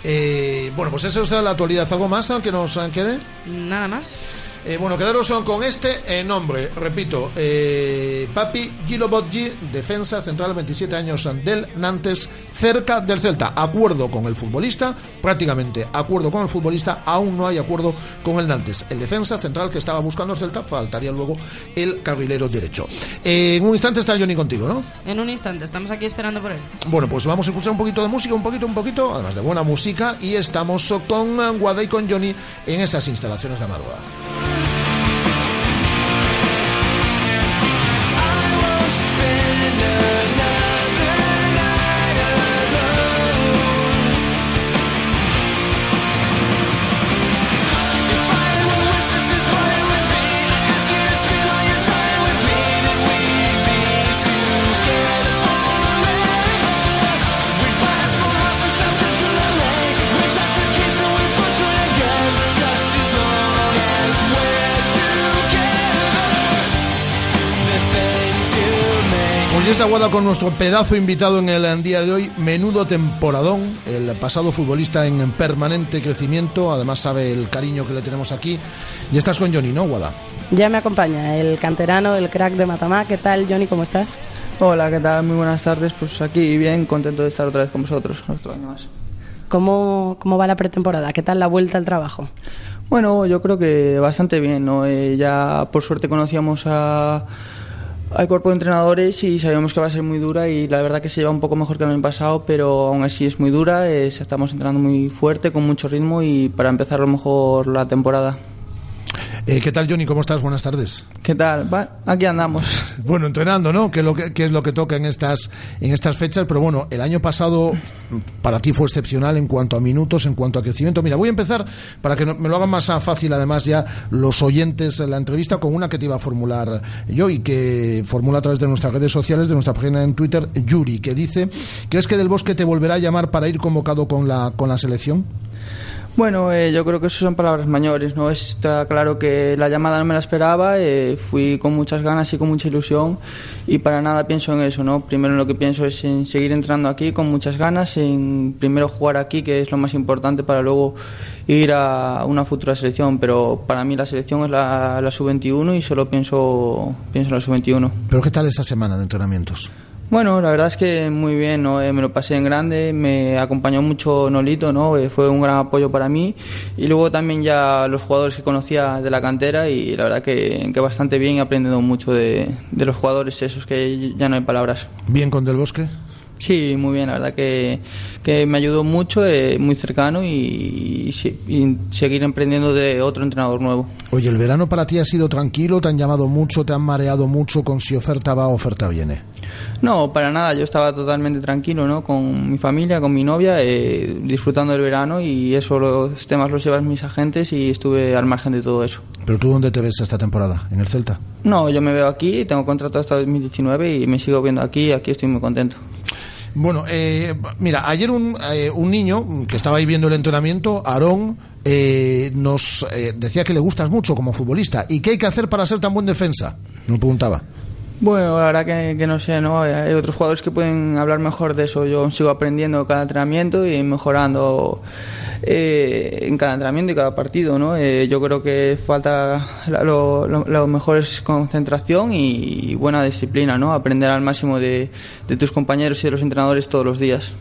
Eh, 0.04 0.72
bueno, 0.76 0.92
pues 0.92 1.06
eso 1.06 1.26
será 1.26 1.42
la 1.42 1.52
actualidad. 1.52 1.88
¿Algo 1.92 2.08
más 2.08 2.32
que 2.42 2.52
nos 2.52 2.80
quede? 2.92 3.20
Nada 3.46 3.88
más. 3.88 4.22
Eh, 4.66 4.78
bueno, 4.78 4.98
quedaros 4.98 5.30
con 5.44 5.62
este 5.62 6.02
eh, 6.08 6.24
nombre, 6.24 6.70
repito, 6.70 7.32
eh, 7.36 8.30
Papi 8.34 8.72
Gilobotgi, 8.88 9.52
defensa 9.74 10.22
central, 10.22 10.54
27 10.54 10.96
años 10.96 11.30
del 11.44 11.68
Nantes, 11.76 12.30
cerca 12.52 13.02
del 13.02 13.20
Celta. 13.20 13.54
Acuerdo 13.56 14.10
con 14.10 14.26
el 14.26 14.38
futbolista, 14.38 14.96
prácticamente 15.22 15.86
acuerdo 15.92 16.32
con 16.32 16.44
el 16.44 16.48
futbolista, 16.48 17.04
aún 17.06 17.38
no 17.38 17.48
hay 17.48 17.58
acuerdo 17.58 17.94
con 18.24 18.40
el 18.40 18.48
Nantes. 18.48 18.86
El 18.90 19.00
defensa 19.00 19.38
central 19.38 19.70
que 19.70 19.80
estaba 19.80 20.00
buscando 20.00 20.34
el 20.34 20.40
Celta, 20.40 20.64
faltaría 20.64 21.12
luego 21.12 21.36
el 21.76 22.02
carrilero 22.02 22.48
derecho. 22.48 22.88
en 23.24 23.66
un 23.66 23.74
instante 23.74 24.00
está 24.00 24.18
Johnny 24.18 24.36
contigo, 24.36 24.68
¿no? 24.70 24.82
En 25.06 25.20
un 25.20 25.30
instante, 25.30 25.66
estamos 25.66 25.92
aquí 25.92 26.06
esperando 26.06 26.42
por 26.42 26.54
él. 26.54 26.60
Bueno, 26.88 27.10
pues 27.10 27.26
vamos 27.26 27.46
a 27.48 27.50
escuchar 27.50 27.72
un 27.72 27.78
poquito 27.78 28.02
de 28.02 28.08
música, 28.08 28.34
un 28.34 28.44
poquito, 28.44 28.66
un 28.66 28.74
poquito, 28.74 29.14
además 29.14 29.36
de 29.36 29.42
buena 29.42 29.64
música, 29.64 30.16
y 30.22 30.36
estamos 30.36 30.94
con 31.08 31.60
Guada 31.60 31.84
y 31.84 31.88
con 31.88 32.10
Johnny 32.10 32.34
en 32.66 32.80
esas 32.80 33.06
instalaciones 33.10 33.60
de 33.60 33.66
Amadora. 33.66 34.53
Esta 69.84 69.98
guada 69.98 70.10
con 70.10 70.24
nuestro 70.24 70.50
pedazo 70.58 70.96
invitado 70.96 71.40
en 71.40 71.50
el 71.50 71.84
día 71.84 72.00
de 72.00 72.10
hoy. 72.14 72.32
Menudo 72.38 72.88
temporadón. 72.88 73.80
El 73.86 74.16
pasado 74.16 74.54
futbolista 74.54 75.06
en 75.06 75.30
permanente 75.32 76.02
crecimiento. 76.02 76.72
Además, 76.72 77.00
sabe 77.00 77.34
el 77.34 77.50
cariño 77.50 77.86
que 77.86 77.94
le 77.94 78.02
tenemos 78.02 78.32
aquí. 78.32 78.58
Y 79.12 79.18
estás 79.18 79.38
con 79.38 79.54
Johnny, 79.54 79.74
¿no, 79.74 79.86
Guada? 79.86 80.14
Ya 80.52 80.70
me 80.70 80.78
acompaña 80.78 81.36
el 81.36 81.60
canterano, 81.60 82.16
el 82.16 82.30
crack 82.30 82.54
de 82.54 82.66
Matamá. 82.66 83.04
¿Qué 83.04 83.18
tal, 83.18 83.46
Johnny? 83.46 83.68
¿Cómo 83.68 83.84
estás? 83.84 84.18
Hola, 84.62 84.90
¿qué 84.90 85.02
tal? 85.02 85.26
Muy 85.26 85.36
buenas 85.36 85.62
tardes. 85.62 85.92
Pues 85.92 86.22
aquí 86.22 86.58
bien, 86.58 86.86
contento 86.86 87.24
de 87.24 87.28
estar 87.28 87.46
otra 87.46 87.64
vez 87.64 87.72
con 87.72 87.82
vosotros. 87.82 88.24
Otro 88.30 88.54
año 88.54 88.68
más. 88.68 88.88
¿Cómo, 89.50 90.16
¿Cómo 90.18 90.38
va 90.38 90.48
la 90.48 90.56
pretemporada? 90.56 91.12
¿Qué 91.12 91.24
tal 91.24 91.40
la 91.40 91.48
vuelta 91.48 91.78
al 91.78 91.84
trabajo? 91.84 92.30
Bueno, 92.90 93.26
yo 93.26 93.42
creo 93.42 93.58
que 93.58 94.00
bastante 94.00 94.40
bien. 94.40 94.64
¿no? 94.64 94.86
Eh, 94.86 95.18
ya 95.18 95.68
por 95.74 95.84
suerte 95.84 96.08
conocíamos 96.08 96.64
a 96.68 97.26
hay 98.16 98.28
cuerpo 98.28 98.50
de 98.50 98.54
entrenadores 98.54 99.24
y 99.24 99.40
sabemos 99.40 99.74
que 99.74 99.80
va 99.80 99.88
a 99.88 99.90
ser 99.90 100.04
muy 100.04 100.20
dura 100.20 100.48
y 100.48 100.68
la 100.68 100.82
verdad 100.82 101.02
que 101.02 101.10
se 101.10 101.22
lleva 101.22 101.32
un 101.32 101.40
poco 101.40 101.56
mejor 101.56 101.78
que 101.78 101.84
el 101.84 101.90
año 101.90 102.02
pasado, 102.02 102.44
pero 102.46 102.88
aún 102.88 103.04
así 103.04 103.26
es 103.26 103.40
muy 103.40 103.50
dura, 103.50 103.90
estamos 103.90 104.52
entrenando 104.52 104.80
muy 104.80 105.10
fuerte, 105.10 105.52
con 105.52 105.66
mucho 105.66 105.88
ritmo 105.88 106.22
y 106.22 106.50
para 106.50 106.70
empezar 106.70 107.00
a 107.00 107.06
lo 107.06 107.08
mejor 107.08 107.68
la 107.68 107.88
temporada. 107.88 108.38
Eh, 109.46 109.60
¿Qué 109.60 109.72
tal, 109.72 109.90
Johnny? 109.90 110.06
¿Cómo 110.06 110.22
estás? 110.22 110.42
Buenas 110.42 110.64
tardes. 110.64 111.06
¿Qué 111.22 111.36
tal? 111.36 111.70
aquí 112.06 112.26
andamos. 112.26 112.86
Bueno, 113.04 113.28
entrenando, 113.28 113.74
¿no? 113.74 113.92
Que 113.92 114.00
es 114.00 114.06
lo 114.06 114.14
que, 114.16 114.32
es 114.36 114.52
lo 114.52 114.64
que 114.64 114.72
toca 114.72 114.96
en 114.96 115.06
estas, 115.06 115.50
en 115.82 115.92
estas 115.92 116.16
fechas. 116.16 116.46
Pero 116.48 116.62
bueno, 116.62 116.88
el 116.90 117.02
año 117.02 117.20
pasado 117.20 117.74
para 118.42 118.60
ti 118.62 118.72
fue 118.72 118.86
excepcional 118.86 119.36
en 119.36 119.48
cuanto 119.48 119.76
a 119.76 119.82
minutos, 119.82 120.26
en 120.26 120.36
cuanto 120.36 120.60
a 120.60 120.64
crecimiento. 120.64 121.04
Mira, 121.04 121.18
voy 121.18 121.28
a 121.28 121.32
empezar 121.32 121.66
para 122.02 122.16
que 122.16 122.26
me 122.26 122.48
lo 122.48 122.56
hagan 122.56 122.70
más 122.70 122.86
fácil, 123.02 123.34
además, 123.34 123.66
ya 123.66 123.84
los 124.10 124.42
oyentes 124.42 125.00
la 125.00 125.18
entrevista 125.18 125.58
con 125.58 125.76
una 125.76 125.90
que 125.90 126.00
te 126.00 126.06
iba 126.06 126.16
a 126.16 126.20
formular 126.20 126.82
yo 127.08 127.30
y 127.30 127.40
que 127.40 128.04
formula 128.06 128.40
a 128.40 128.42
través 128.42 128.60
de 128.60 128.68
nuestras 128.68 128.94
redes 128.94 129.12
sociales, 129.12 129.50
de 129.50 129.54
nuestra 129.54 129.74
página 129.74 130.02
en 130.04 130.14
Twitter, 130.14 130.48
Yuri, 130.54 131.00
que 131.00 131.14
dice: 131.14 131.50
¿Crees 131.90 132.08
que 132.08 132.16
Del 132.16 132.30
Bosque 132.30 132.56
te 132.56 132.64
volverá 132.64 132.96
a 132.96 133.00
llamar 133.00 133.32
para 133.32 133.50
ir 133.50 133.58
convocado 133.58 134.08
con 134.08 134.28
la, 134.28 134.54
con 134.56 134.70
la 134.70 134.78
selección? 134.78 135.26
Bueno, 136.16 136.52
eh, 136.54 136.72
yo 136.72 136.86
creo 136.86 137.02
que 137.02 137.08
eso 137.08 137.26
son 137.26 137.34
palabras 137.34 137.66
mayores, 137.66 138.16
¿no? 138.16 138.30
Está 138.30 138.86
claro 138.86 139.18
que 139.18 139.58
la 139.58 139.68
llamada 139.68 139.98
no 139.98 140.06
me 140.06 140.14
la 140.14 140.20
esperaba, 140.20 140.78
eh, 140.78 141.18
fui 141.18 141.58
con 141.58 141.76
muchas 141.76 142.04
ganas 142.04 142.32
y 142.34 142.38
con 142.38 142.50
mucha 142.50 142.68
ilusión 142.68 143.18
y 143.66 143.80
para 143.80 144.00
nada 144.00 144.28
pienso 144.28 144.54
en 144.54 144.62
eso, 144.62 144.84
¿no? 144.84 145.08
Primero 145.08 145.34
lo 145.34 145.48
que 145.48 145.56
pienso 145.56 145.86
es 145.86 146.04
en 146.04 146.28
seguir 146.28 146.52
entrando 146.52 146.88
aquí 146.88 147.14
con 147.14 147.32
muchas 147.32 147.58
ganas, 147.58 147.98
en 147.98 148.56
primero 148.60 148.88
jugar 148.90 149.18
aquí, 149.18 149.42
que 149.42 149.62
es 149.62 149.72
lo 149.72 149.78
más 149.78 149.96
importante 149.96 150.44
para 150.44 150.62
luego 150.62 150.94
ir 151.48 151.72
a 151.74 152.26
una 152.26 152.46
futura 152.46 152.76
selección, 152.76 153.18
pero 153.18 153.64
para 153.66 153.84
mí 153.84 153.96
la 153.96 154.06
selección 154.06 154.44
es 154.44 154.52
la, 154.52 155.02
la 155.02 155.10
sub-21 155.10 155.76
y 155.76 155.82
solo 155.82 156.12
pienso, 156.12 156.96
pienso 157.12 157.30
en 157.30 157.36
la 157.36 157.42
sub-21. 157.42 157.92
¿Pero 158.12 158.22
qué 158.22 158.30
tal 158.30 158.48
esa 158.48 158.64
semana 158.64 158.98
de 158.98 159.04
entrenamientos? 159.04 159.72
Bueno, 160.10 160.42
la 160.42 160.52
verdad 160.52 160.68
es 160.68 160.78
que 160.78 161.10
muy 161.10 161.36
bien, 161.36 161.64
¿no? 161.64 161.82
Eh, 161.82 161.92
me 161.92 162.02
lo 162.02 162.14
pasé 162.14 162.36
en 162.36 162.44
grande, 162.44 162.94
me 162.94 163.40
acompañó 163.40 163.82
mucho 163.82 164.30
Nolito, 164.30 164.72
¿no? 164.72 164.96
Eh, 164.96 165.10
fue 165.10 165.28
un 165.28 165.42
gran 165.42 165.58
apoyo 165.58 165.92
para 165.92 166.08
mí 166.08 166.36
y 166.78 166.88
luego 166.88 167.10
también 167.10 167.42
ya 167.42 167.88
los 167.88 168.04
jugadores 168.04 168.36
que 168.36 168.44
conocía 168.44 169.02
de 169.02 169.10
la 169.10 169.22
cantera 169.22 169.70
y 169.70 169.96
la 169.96 170.04
verdad 170.04 170.22
que, 170.22 170.72
bastante 170.82 171.18
bien, 171.18 171.38
he 171.38 171.40
aprendido 171.42 171.82
mucho 171.82 172.14
de, 172.14 172.48
de 172.72 172.86
los 172.86 172.96
jugadores 172.96 173.42
esos 173.42 173.66
que 173.66 174.14
ya 174.16 174.30
no 174.30 174.36
hay 174.36 174.42
palabras. 174.42 174.88
¿Bien 175.08 175.32
con 175.32 175.46
Del 175.46 175.56
Bosque? 175.56 175.88
Sí, 176.44 176.76
muy 176.78 176.96
bien, 176.96 177.08
la 177.08 177.14
verdad 177.14 177.34
que, 177.34 177.80
que 178.22 178.46
me 178.46 178.58
ayudó 178.58 178.84
mucho, 178.84 179.26
eh, 179.26 179.58
muy 179.58 179.76
cercano 179.76 180.26
y, 180.26 181.10
seguir 181.90 182.22
emprendiendo 182.22 182.74
de 182.74 183.02
otro 183.02 183.24
entrenador 183.24 183.62
nuevo. 183.62 183.88
Oye, 184.12 184.28
¿el 184.28 184.38
verano 184.38 184.68
para 184.68 184.86
ti 184.86 185.00
ha 185.00 185.06
sido 185.06 185.30
tranquilo? 185.30 185.80
¿Te 185.80 185.88
han 185.88 185.98
llamado 185.98 186.28
mucho? 186.28 186.66
¿Te 186.66 186.74
han 186.74 186.82
mareado 186.82 187.28
mucho 187.28 187.64
con 187.64 187.80
si 187.80 187.96
oferta 187.96 188.34
va 188.34 188.50
o 188.50 188.56
oferta 188.56 188.90
viene? 188.90 189.22
No, 189.82 190.12
para 190.12 190.32
nada, 190.32 190.54
yo 190.54 190.66
estaba 190.66 190.94
totalmente 190.94 191.40
tranquilo, 191.40 191.88
¿no? 191.88 192.04
Con 192.04 192.52
mi 192.52 192.58
familia, 192.58 193.00
con 193.00 193.14
mi 193.14 193.24
novia, 193.24 193.62
eh, 193.62 194.14
disfrutando 194.24 194.74
del 194.74 194.82
verano 194.82 195.22
y 195.22 195.56
eso 195.56 195.80
los 195.80 196.28
temas 196.28 196.52
los 196.52 196.62
llevan 196.62 196.86
mis 196.86 197.06
agentes 197.06 197.54
y 197.54 197.70
estuve 197.70 198.18
al 198.18 198.26
margen 198.26 198.52
de 198.52 198.62
todo 198.62 198.84
eso. 198.84 199.00
¿Pero 199.26 199.40
tú 199.40 199.50
dónde 199.50 199.72
te 199.72 199.80
ves 199.80 200.02
esta 200.02 200.18
temporada? 200.18 200.68
¿En 200.72 200.82
el 200.82 200.90
Celta? 200.90 201.22
No, 201.46 201.70
yo 201.70 201.80
me 201.80 201.94
veo 201.94 202.08
aquí, 202.08 202.44
tengo 202.44 202.66
contrato 202.66 203.00
hasta 203.00 203.16
2019 203.16 203.96
y 204.00 204.08
me 204.08 204.20
sigo 204.20 204.42
viendo 204.42 204.62
aquí 204.62 204.88
y 204.88 204.92
aquí 204.92 205.12
estoy 205.12 205.30
muy 205.30 205.40
contento. 205.40 205.78
Bueno, 206.56 206.84
eh, 206.88 207.34
mira, 207.60 207.90
ayer 207.90 208.12
un, 208.12 208.38
eh, 208.52 208.70
un 208.70 208.92
niño 208.92 209.48
que 209.48 209.56
estaba 209.56 209.78
ahí 209.78 209.86
viendo 209.86 210.08
el 210.08 210.14
entrenamiento, 210.14 210.84
Aarón, 210.86 211.38
eh, 211.66 212.32
nos 212.36 212.86
eh, 212.92 213.14
decía 213.16 213.44
que 213.44 213.54
le 213.54 213.60
gustas 213.60 213.90
mucho 213.90 214.14
como 214.16 214.34
futbolista. 214.34 214.86
¿Y 214.90 215.00
qué 215.00 215.12
hay 215.12 215.18
que 215.18 215.26
hacer 215.26 215.50
para 215.50 215.66
ser 215.66 215.80
tan 215.80 215.94
buen 215.94 216.06
defensa? 216.06 216.58
Nos 216.88 217.00
preguntaba. 217.00 217.42
Bueno, 218.04 218.38
la 218.38 218.48
verdad 218.48 218.66
que, 218.66 218.98
que 218.98 219.08
no 219.08 219.18
sé, 219.18 219.40
¿no? 219.40 219.62
Hay 219.62 219.94
otros 219.94 220.14
jugadores 220.18 220.42
que 220.42 220.52
pueden 220.52 220.98
hablar 220.98 221.20
mejor 221.20 221.54
de 221.56 221.64
eso. 221.64 221.86
Yo 221.86 222.12
sigo 222.12 222.30
aprendiendo 222.30 222.86
cada 222.86 223.04
entrenamiento 223.04 223.66
y 223.66 223.82
mejorando 223.82 224.82
eh, 225.42 226.20
en 226.24 226.38
cada 226.38 226.56
entrenamiento 226.56 226.92
y 226.92 226.96
cada 226.96 227.16
partido, 227.16 227.58
¿no? 227.58 227.78
Eh, 227.78 228.10
yo 228.10 228.22
creo 228.22 228.44
que 228.44 228.78
falta 228.86 229.48
lo- 229.84 230.28
lo 230.28 230.68
mejor 230.68 230.98
es 230.98 231.22
concentración 231.22 232.12
y 232.12 232.76
buena 232.76 233.02
disciplina, 233.06 233.58
¿no? 233.58 233.72
Aprender 233.74 234.10
al 234.10 234.22
máximo 234.22 234.60
de, 234.60 234.90
de 235.30 235.38
tus 235.38 235.54
compañeros 235.54 236.04
y 236.04 236.08
de 236.08 236.12
los 236.12 236.22
entrenadores 236.22 236.68
todos 236.68 236.86
los 236.86 237.00
días. 237.00 237.32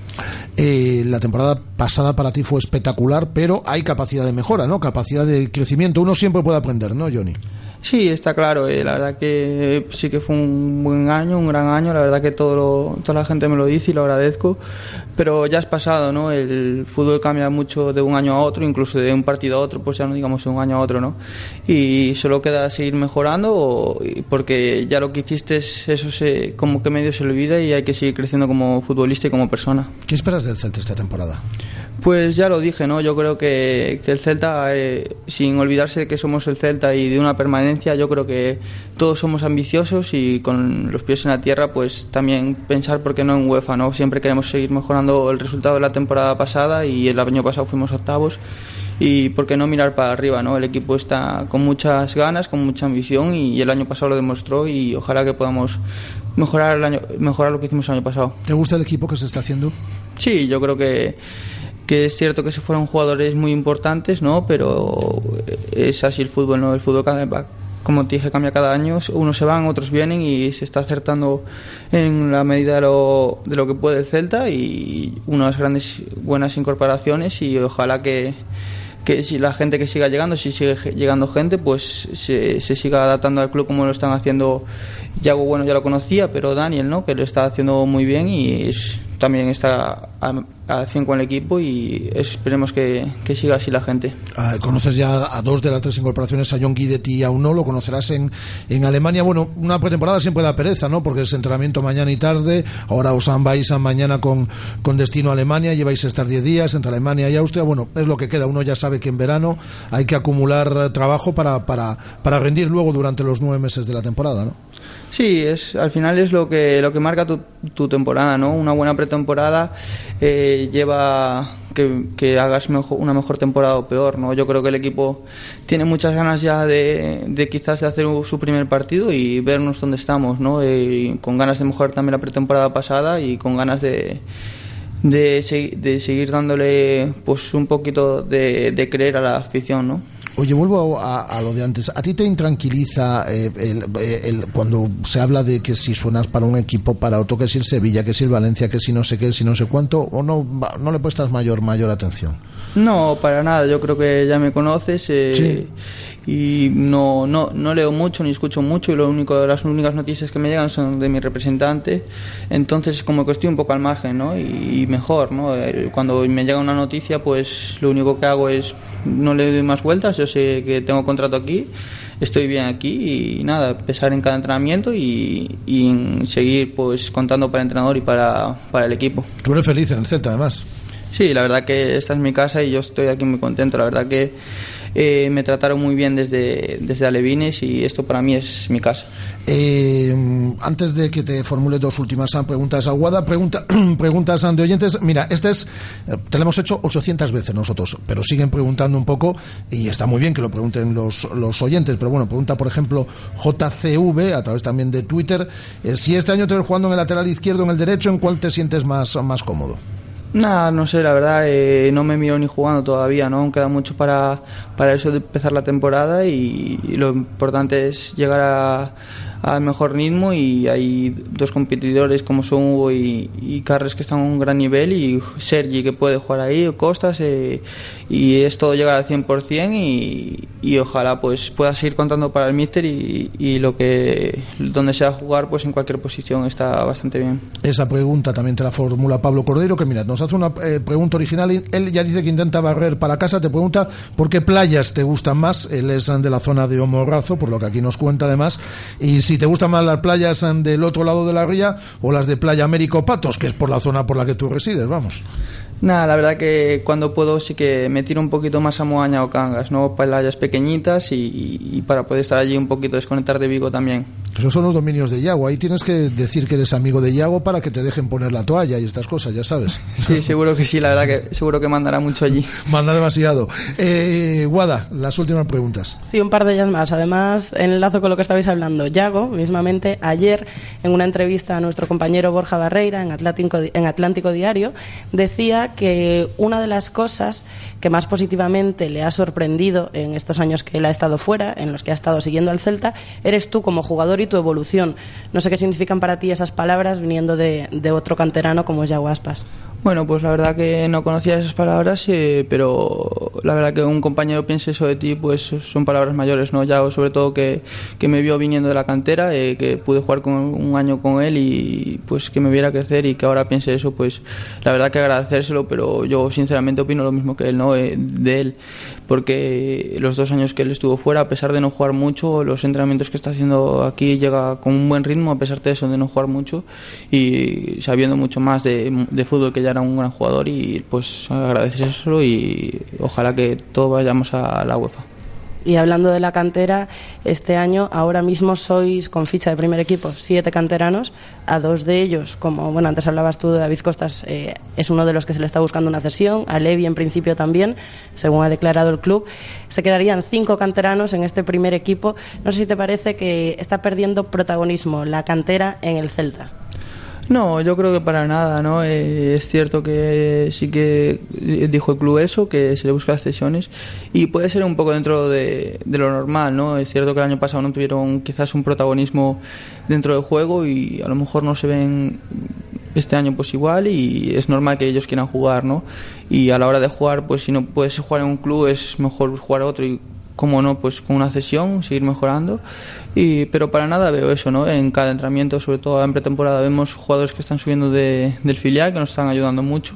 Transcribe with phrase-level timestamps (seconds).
[0.56, 4.78] Eh, la temporada pasada para ti fue espectacular, pero hay capacidad de mejora, ¿no?
[4.78, 6.00] Capacidad de crecimiento.
[6.00, 7.32] Uno siempre puede aprender, ¿no, Johnny?
[7.82, 8.68] Sí, está claro.
[8.68, 11.92] eh, la verdad que eh, sí que fue un buen año, un gran año.
[11.92, 14.56] La verdad que todo lo- toda la gente me lo dice y lo agradezco.
[15.16, 16.30] Pero ya es pasado, ¿no?
[16.30, 19.80] El fútbol cambia mucho de un año a otro, incluso de un partido a otro,
[19.82, 21.16] pues ya no digamos de un año a otro, ¿no?
[21.66, 26.82] Y solo queda seguir mejorando o- porque ya lo que hiciste, es- eso se, como
[26.82, 29.86] que medio se olvida y hay que seguir creciendo como futbolista y como persona.
[30.06, 31.40] ¿Qué esperas del Celta esta temporada?
[32.02, 33.00] Pues ya lo dije, ¿no?
[33.00, 37.08] Yo creo que, que el Celta, eh, sin olvidarse de que somos el Celta y
[37.08, 38.58] de una permanencia, yo creo que
[38.96, 43.22] todos somos ambiciosos y con los pies en la tierra, pues también pensar, ¿por qué
[43.22, 43.92] no en UEFA, no?
[43.92, 47.92] Siempre queremos seguir mejorando el resultado de la temporada pasada y el año pasado fuimos
[47.92, 48.40] octavos
[48.98, 50.56] y por qué no mirar para arriba, ¿no?
[50.56, 54.66] El equipo está con muchas ganas, con mucha ambición y el año pasado lo demostró
[54.66, 55.78] y ojalá que podamos
[56.34, 58.34] mejorar, el año, mejorar lo que hicimos el año pasado.
[58.44, 59.72] ¿Te gusta el equipo que se está haciendo?
[60.18, 61.16] Sí, yo creo que,
[61.86, 64.46] que es cierto que se fueron jugadores muy importantes, ¿no?
[64.46, 65.20] Pero
[65.72, 66.74] es así el fútbol, ¿no?
[66.74, 67.46] El fútbol cada,
[67.82, 68.98] como te dije, cambia cada año.
[69.12, 71.44] Unos se van, otros vienen y se está acertando
[71.90, 76.56] en la medida de lo, de lo que puede el Celta y unas grandes, buenas
[76.56, 78.34] incorporaciones y ojalá que
[79.04, 83.02] que si la gente que siga llegando, si sigue llegando gente, pues se, se siga
[83.02, 84.64] adaptando al club como lo están haciendo.
[85.20, 87.04] Yago, bueno, ya lo conocía, pero Daniel, ¿no?
[87.04, 90.32] Que lo está haciendo muy bien y es- también está a,
[90.66, 94.12] a 100 con el equipo y esperemos que, que siga así la gente.
[94.36, 97.54] Ah, conoces ya a dos de las tres incorporaciones, a John Guidetti y a uno,
[97.54, 98.32] lo conocerás en,
[98.68, 99.22] en Alemania.
[99.22, 101.04] Bueno, una pretemporada siempre da pereza, ¿no?
[101.04, 102.64] Porque es entrenamiento mañana y tarde.
[102.88, 104.48] Ahora os vais a mañana con,
[104.82, 107.62] con destino a Alemania, lleváis a estar 10 días entre Alemania y Austria.
[107.62, 108.46] Bueno, es lo que queda.
[108.46, 109.56] Uno ya sabe que en verano
[109.92, 114.02] hay que acumular trabajo para, para, para rendir luego durante los nueve meses de la
[114.02, 114.71] temporada, ¿no?
[115.12, 117.38] Sí, es, al final es lo que, lo que marca tu,
[117.74, 118.54] tu temporada, ¿no?
[118.54, 119.74] Una buena pretemporada
[120.22, 124.32] eh, lleva que, que hagas mejor, una mejor temporada o peor, ¿no?
[124.32, 125.22] Yo creo que el equipo
[125.66, 129.98] tiene muchas ganas ya de, de quizás de hacer su primer partido y vernos dónde
[129.98, 130.62] estamos, ¿no?
[130.62, 134.22] Eh, con ganas de mejorar también la pretemporada pasada y con ganas de,
[135.02, 140.02] de, de seguir dándole pues un poquito de, de creer a la afición, ¿no?
[140.36, 141.90] Oye, vuelvo a, a lo de antes.
[141.94, 146.56] ¿A ti te intranquiliza eh, eh, cuando se habla de que si suenas para un
[146.56, 149.18] equipo, para otro, que si el Sevilla, que si el Valencia, que si no sé
[149.18, 150.46] qué, si no sé cuánto, o no,
[150.80, 152.36] no le prestas mayor, mayor atención?
[152.74, 153.66] No, para nada.
[153.66, 155.66] Yo creo que ya me conoces eh,
[156.26, 160.30] y no, no, no leo mucho ni escucho mucho y lo único, las únicas noticias
[160.30, 162.04] que me llegan son de mi representante.
[162.48, 164.38] Entonces, como que estoy un poco al margen, ¿no?
[164.38, 165.54] Y, y mejor, ¿no?
[165.92, 169.82] Cuando me llega una noticia, pues lo único que hago es no le doy más
[169.82, 170.16] vueltas.
[170.16, 171.66] Yo sé que tengo contrato aquí,
[172.20, 177.50] estoy bien aquí y nada, pesar en cada entrenamiento y, y en seguir pues contando
[177.50, 179.24] para el entrenador y para, para el equipo.
[179.42, 180.64] Tú eres feliz en el Celta, además.
[181.12, 183.76] Sí, la verdad que esta es mi casa y yo estoy aquí muy contento.
[183.76, 184.32] La verdad que
[184.94, 189.06] eh, me trataron muy bien desde, desde Alevines y esto para mí es mi casa.
[189.46, 190.14] Eh,
[190.60, 193.66] antes de que te formule dos últimas preguntas, Aguada, pregunta,
[193.98, 195.00] preguntas de oyentes.
[195.02, 195.66] Mira, esta es,
[196.06, 199.36] eh, te la hemos hecho 800 veces nosotros, pero siguen preguntando un poco
[199.70, 201.96] y está muy bien que lo pregunten los, los oyentes.
[201.98, 205.46] Pero bueno, pregunta, por ejemplo, JCV, a través también de Twitter,
[205.84, 208.18] eh, si este año te ves jugando en el lateral izquierdo en el derecho, ¿en
[208.18, 209.76] cuál te sientes más, más cómodo?
[210.32, 213.38] Nada, no sé, la verdad, eh, no me miro ni jugando todavía, ¿no?
[213.40, 214.40] Aún queda mucho para,
[214.76, 218.94] para eso de empezar la temporada y, y lo importante es llegar a
[219.42, 224.20] al mejor ritmo y hay dos competidores como son Hugo y, y Carles que están
[224.20, 227.60] a un gran nivel y Sergi que puede jugar ahí, o Costas eh,
[228.08, 232.54] y es todo llegar al 100% y, y ojalá pues pueda seguir contando para el
[232.54, 237.40] míster y, y lo que donde sea jugar pues en cualquier posición está bastante bien.
[237.62, 241.16] Esa pregunta también te la formula Pablo Cordero, que mira, nos hace una eh, pregunta
[241.16, 241.50] original.
[241.50, 243.40] y Él ya dice que intenta barrer para casa.
[243.40, 245.68] Te pregunta por qué playas te gustan más.
[245.70, 248.58] Él es de la zona de Homorrazo, por lo que aquí nos cuenta además.
[249.00, 252.26] Y si te gustan más las playas del otro lado de la ría o las
[252.26, 255.22] de Playa Américo Patos, que es por la zona por la que tú resides, vamos.
[255.80, 259.24] Nada, la verdad que cuando puedo sí que me tiro un poquito más a Moaña
[259.24, 259.96] o Cangas, ¿no?
[259.96, 264.04] Playas pequeñitas y, y para poder estar allí un poquito desconectar de Vigo también.
[264.36, 265.46] Esos son los dominios de Yago.
[265.46, 268.44] Ahí tienes que decir que eres amigo de Yago para que te dejen poner la
[268.44, 269.80] toalla y estas cosas, ya sabes.
[269.96, 272.44] Sí, seguro que sí, la verdad que seguro que mandará mucho allí.
[272.70, 273.48] Manda demasiado.
[273.78, 275.98] Eh, Guada, las últimas preguntas.
[276.02, 276.92] Sí, un par de ellas más.
[276.92, 280.46] Además, en enlazo con lo que estabais hablando, Yago, mismamente ayer,
[280.82, 284.72] en una entrevista a nuestro compañero Borja Barreira en Atlántico, en Atlántico Diario,
[285.12, 287.44] decía que una de las cosas
[287.80, 291.72] que más positivamente le ha sorprendido en estos años que él ha estado fuera, en
[291.72, 294.96] los que ha estado siguiendo al Celta, eres tú como jugador y tu evolución.
[295.32, 299.08] No sé qué significan para ti esas palabras viniendo de, otro canterano como es Yago
[299.08, 299.44] Aspas.
[299.82, 304.00] Bueno, pues la verdad que no conocía esas palabras, eh, pero la verdad que un
[304.00, 306.62] compañero piense eso de ti, pues son palabras mayores, ¿no?
[306.62, 307.62] Ya sobre todo que,
[307.98, 311.20] que me vio viniendo de la cantera, eh, que pude jugar con, un año con
[311.20, 314.22] él y pues que me viera crecer y que ahora piense eso, pues
[314.62, 317.74] la verdad que agradecérselo, pero yo sinceramente opino lo mismo que él, ¿no?
[317.74, 318.56] Eh, de él,
[319.12, 322.64] porque los dos años que él estuvo fuera, a pesar de no jugar mucho, los
[322.64, 325.98] entrenamientos que está haciendo aquí llega con un buen ritmo, a pesar de eso, de
[325.98, 326.64] no jugar mucho
[327.10, 331.28] y sabiendo mucho más de, de fútbol que ya era un gran jugador y pues
[331.30, 335.11] eso y ojalá que todos vayamos a la UEFA.
[335.64, 336.88] Y hablando de la cantera,
[337.24, 341.12] este año ahora mismo sois con ficha de primer equipo siete canteranos,
[341.46, 345.06] a dos de ellos, como bueno antes hablabas tú de David Costas, eh, es uno
[345.06, 347.76] de los que se le está buscando una cesión, a Levi en principio también,
[348.14, 349.26] según ha declarado el club.
[349.68, 352.16] Se quedarían cinco canteranos en este primer equipo.
[352.44, 356.61] No sé si te parece que está perdiendo protagonismo la cantera en el Celta.
[357.28, 358.82] No, yo creo que para nada, ¿no?
[358.82, 361.20] Eh, es cierto que sí que
[361.70, 363.70] dijo el club eso, que se le busca las cesiones
[364.12, 366.78] y puede ser un poco dentro de, lo normal, ¿no?
[366.78, 369.40] Es cierto que el año pasado no tuvieron quizás un protagonismo
[369.88, 372.20] dentro del juego y a lo mejor no se ven
[372.94, 375.84] este año pues igual y es normal que ellos quieran jugar, ¿no?
[376.28, 378.98] Y a la hora de jugar, pues si no puedes jugar en un club es
[378.98, 380.00] mejor jugar a otro y
[380.36, 382.60] como no, pues con una cesión, seguir mejorando.
[383.14, 384.66] Y, pero para nada veo eso, ¿no?
[384.66, 388.92] En cada entrenamiento, sobre todo en pretemporada, vemos jugadores que están subiendo de, del filial,
[388.92, 389.94] que nos están ayudando mucho,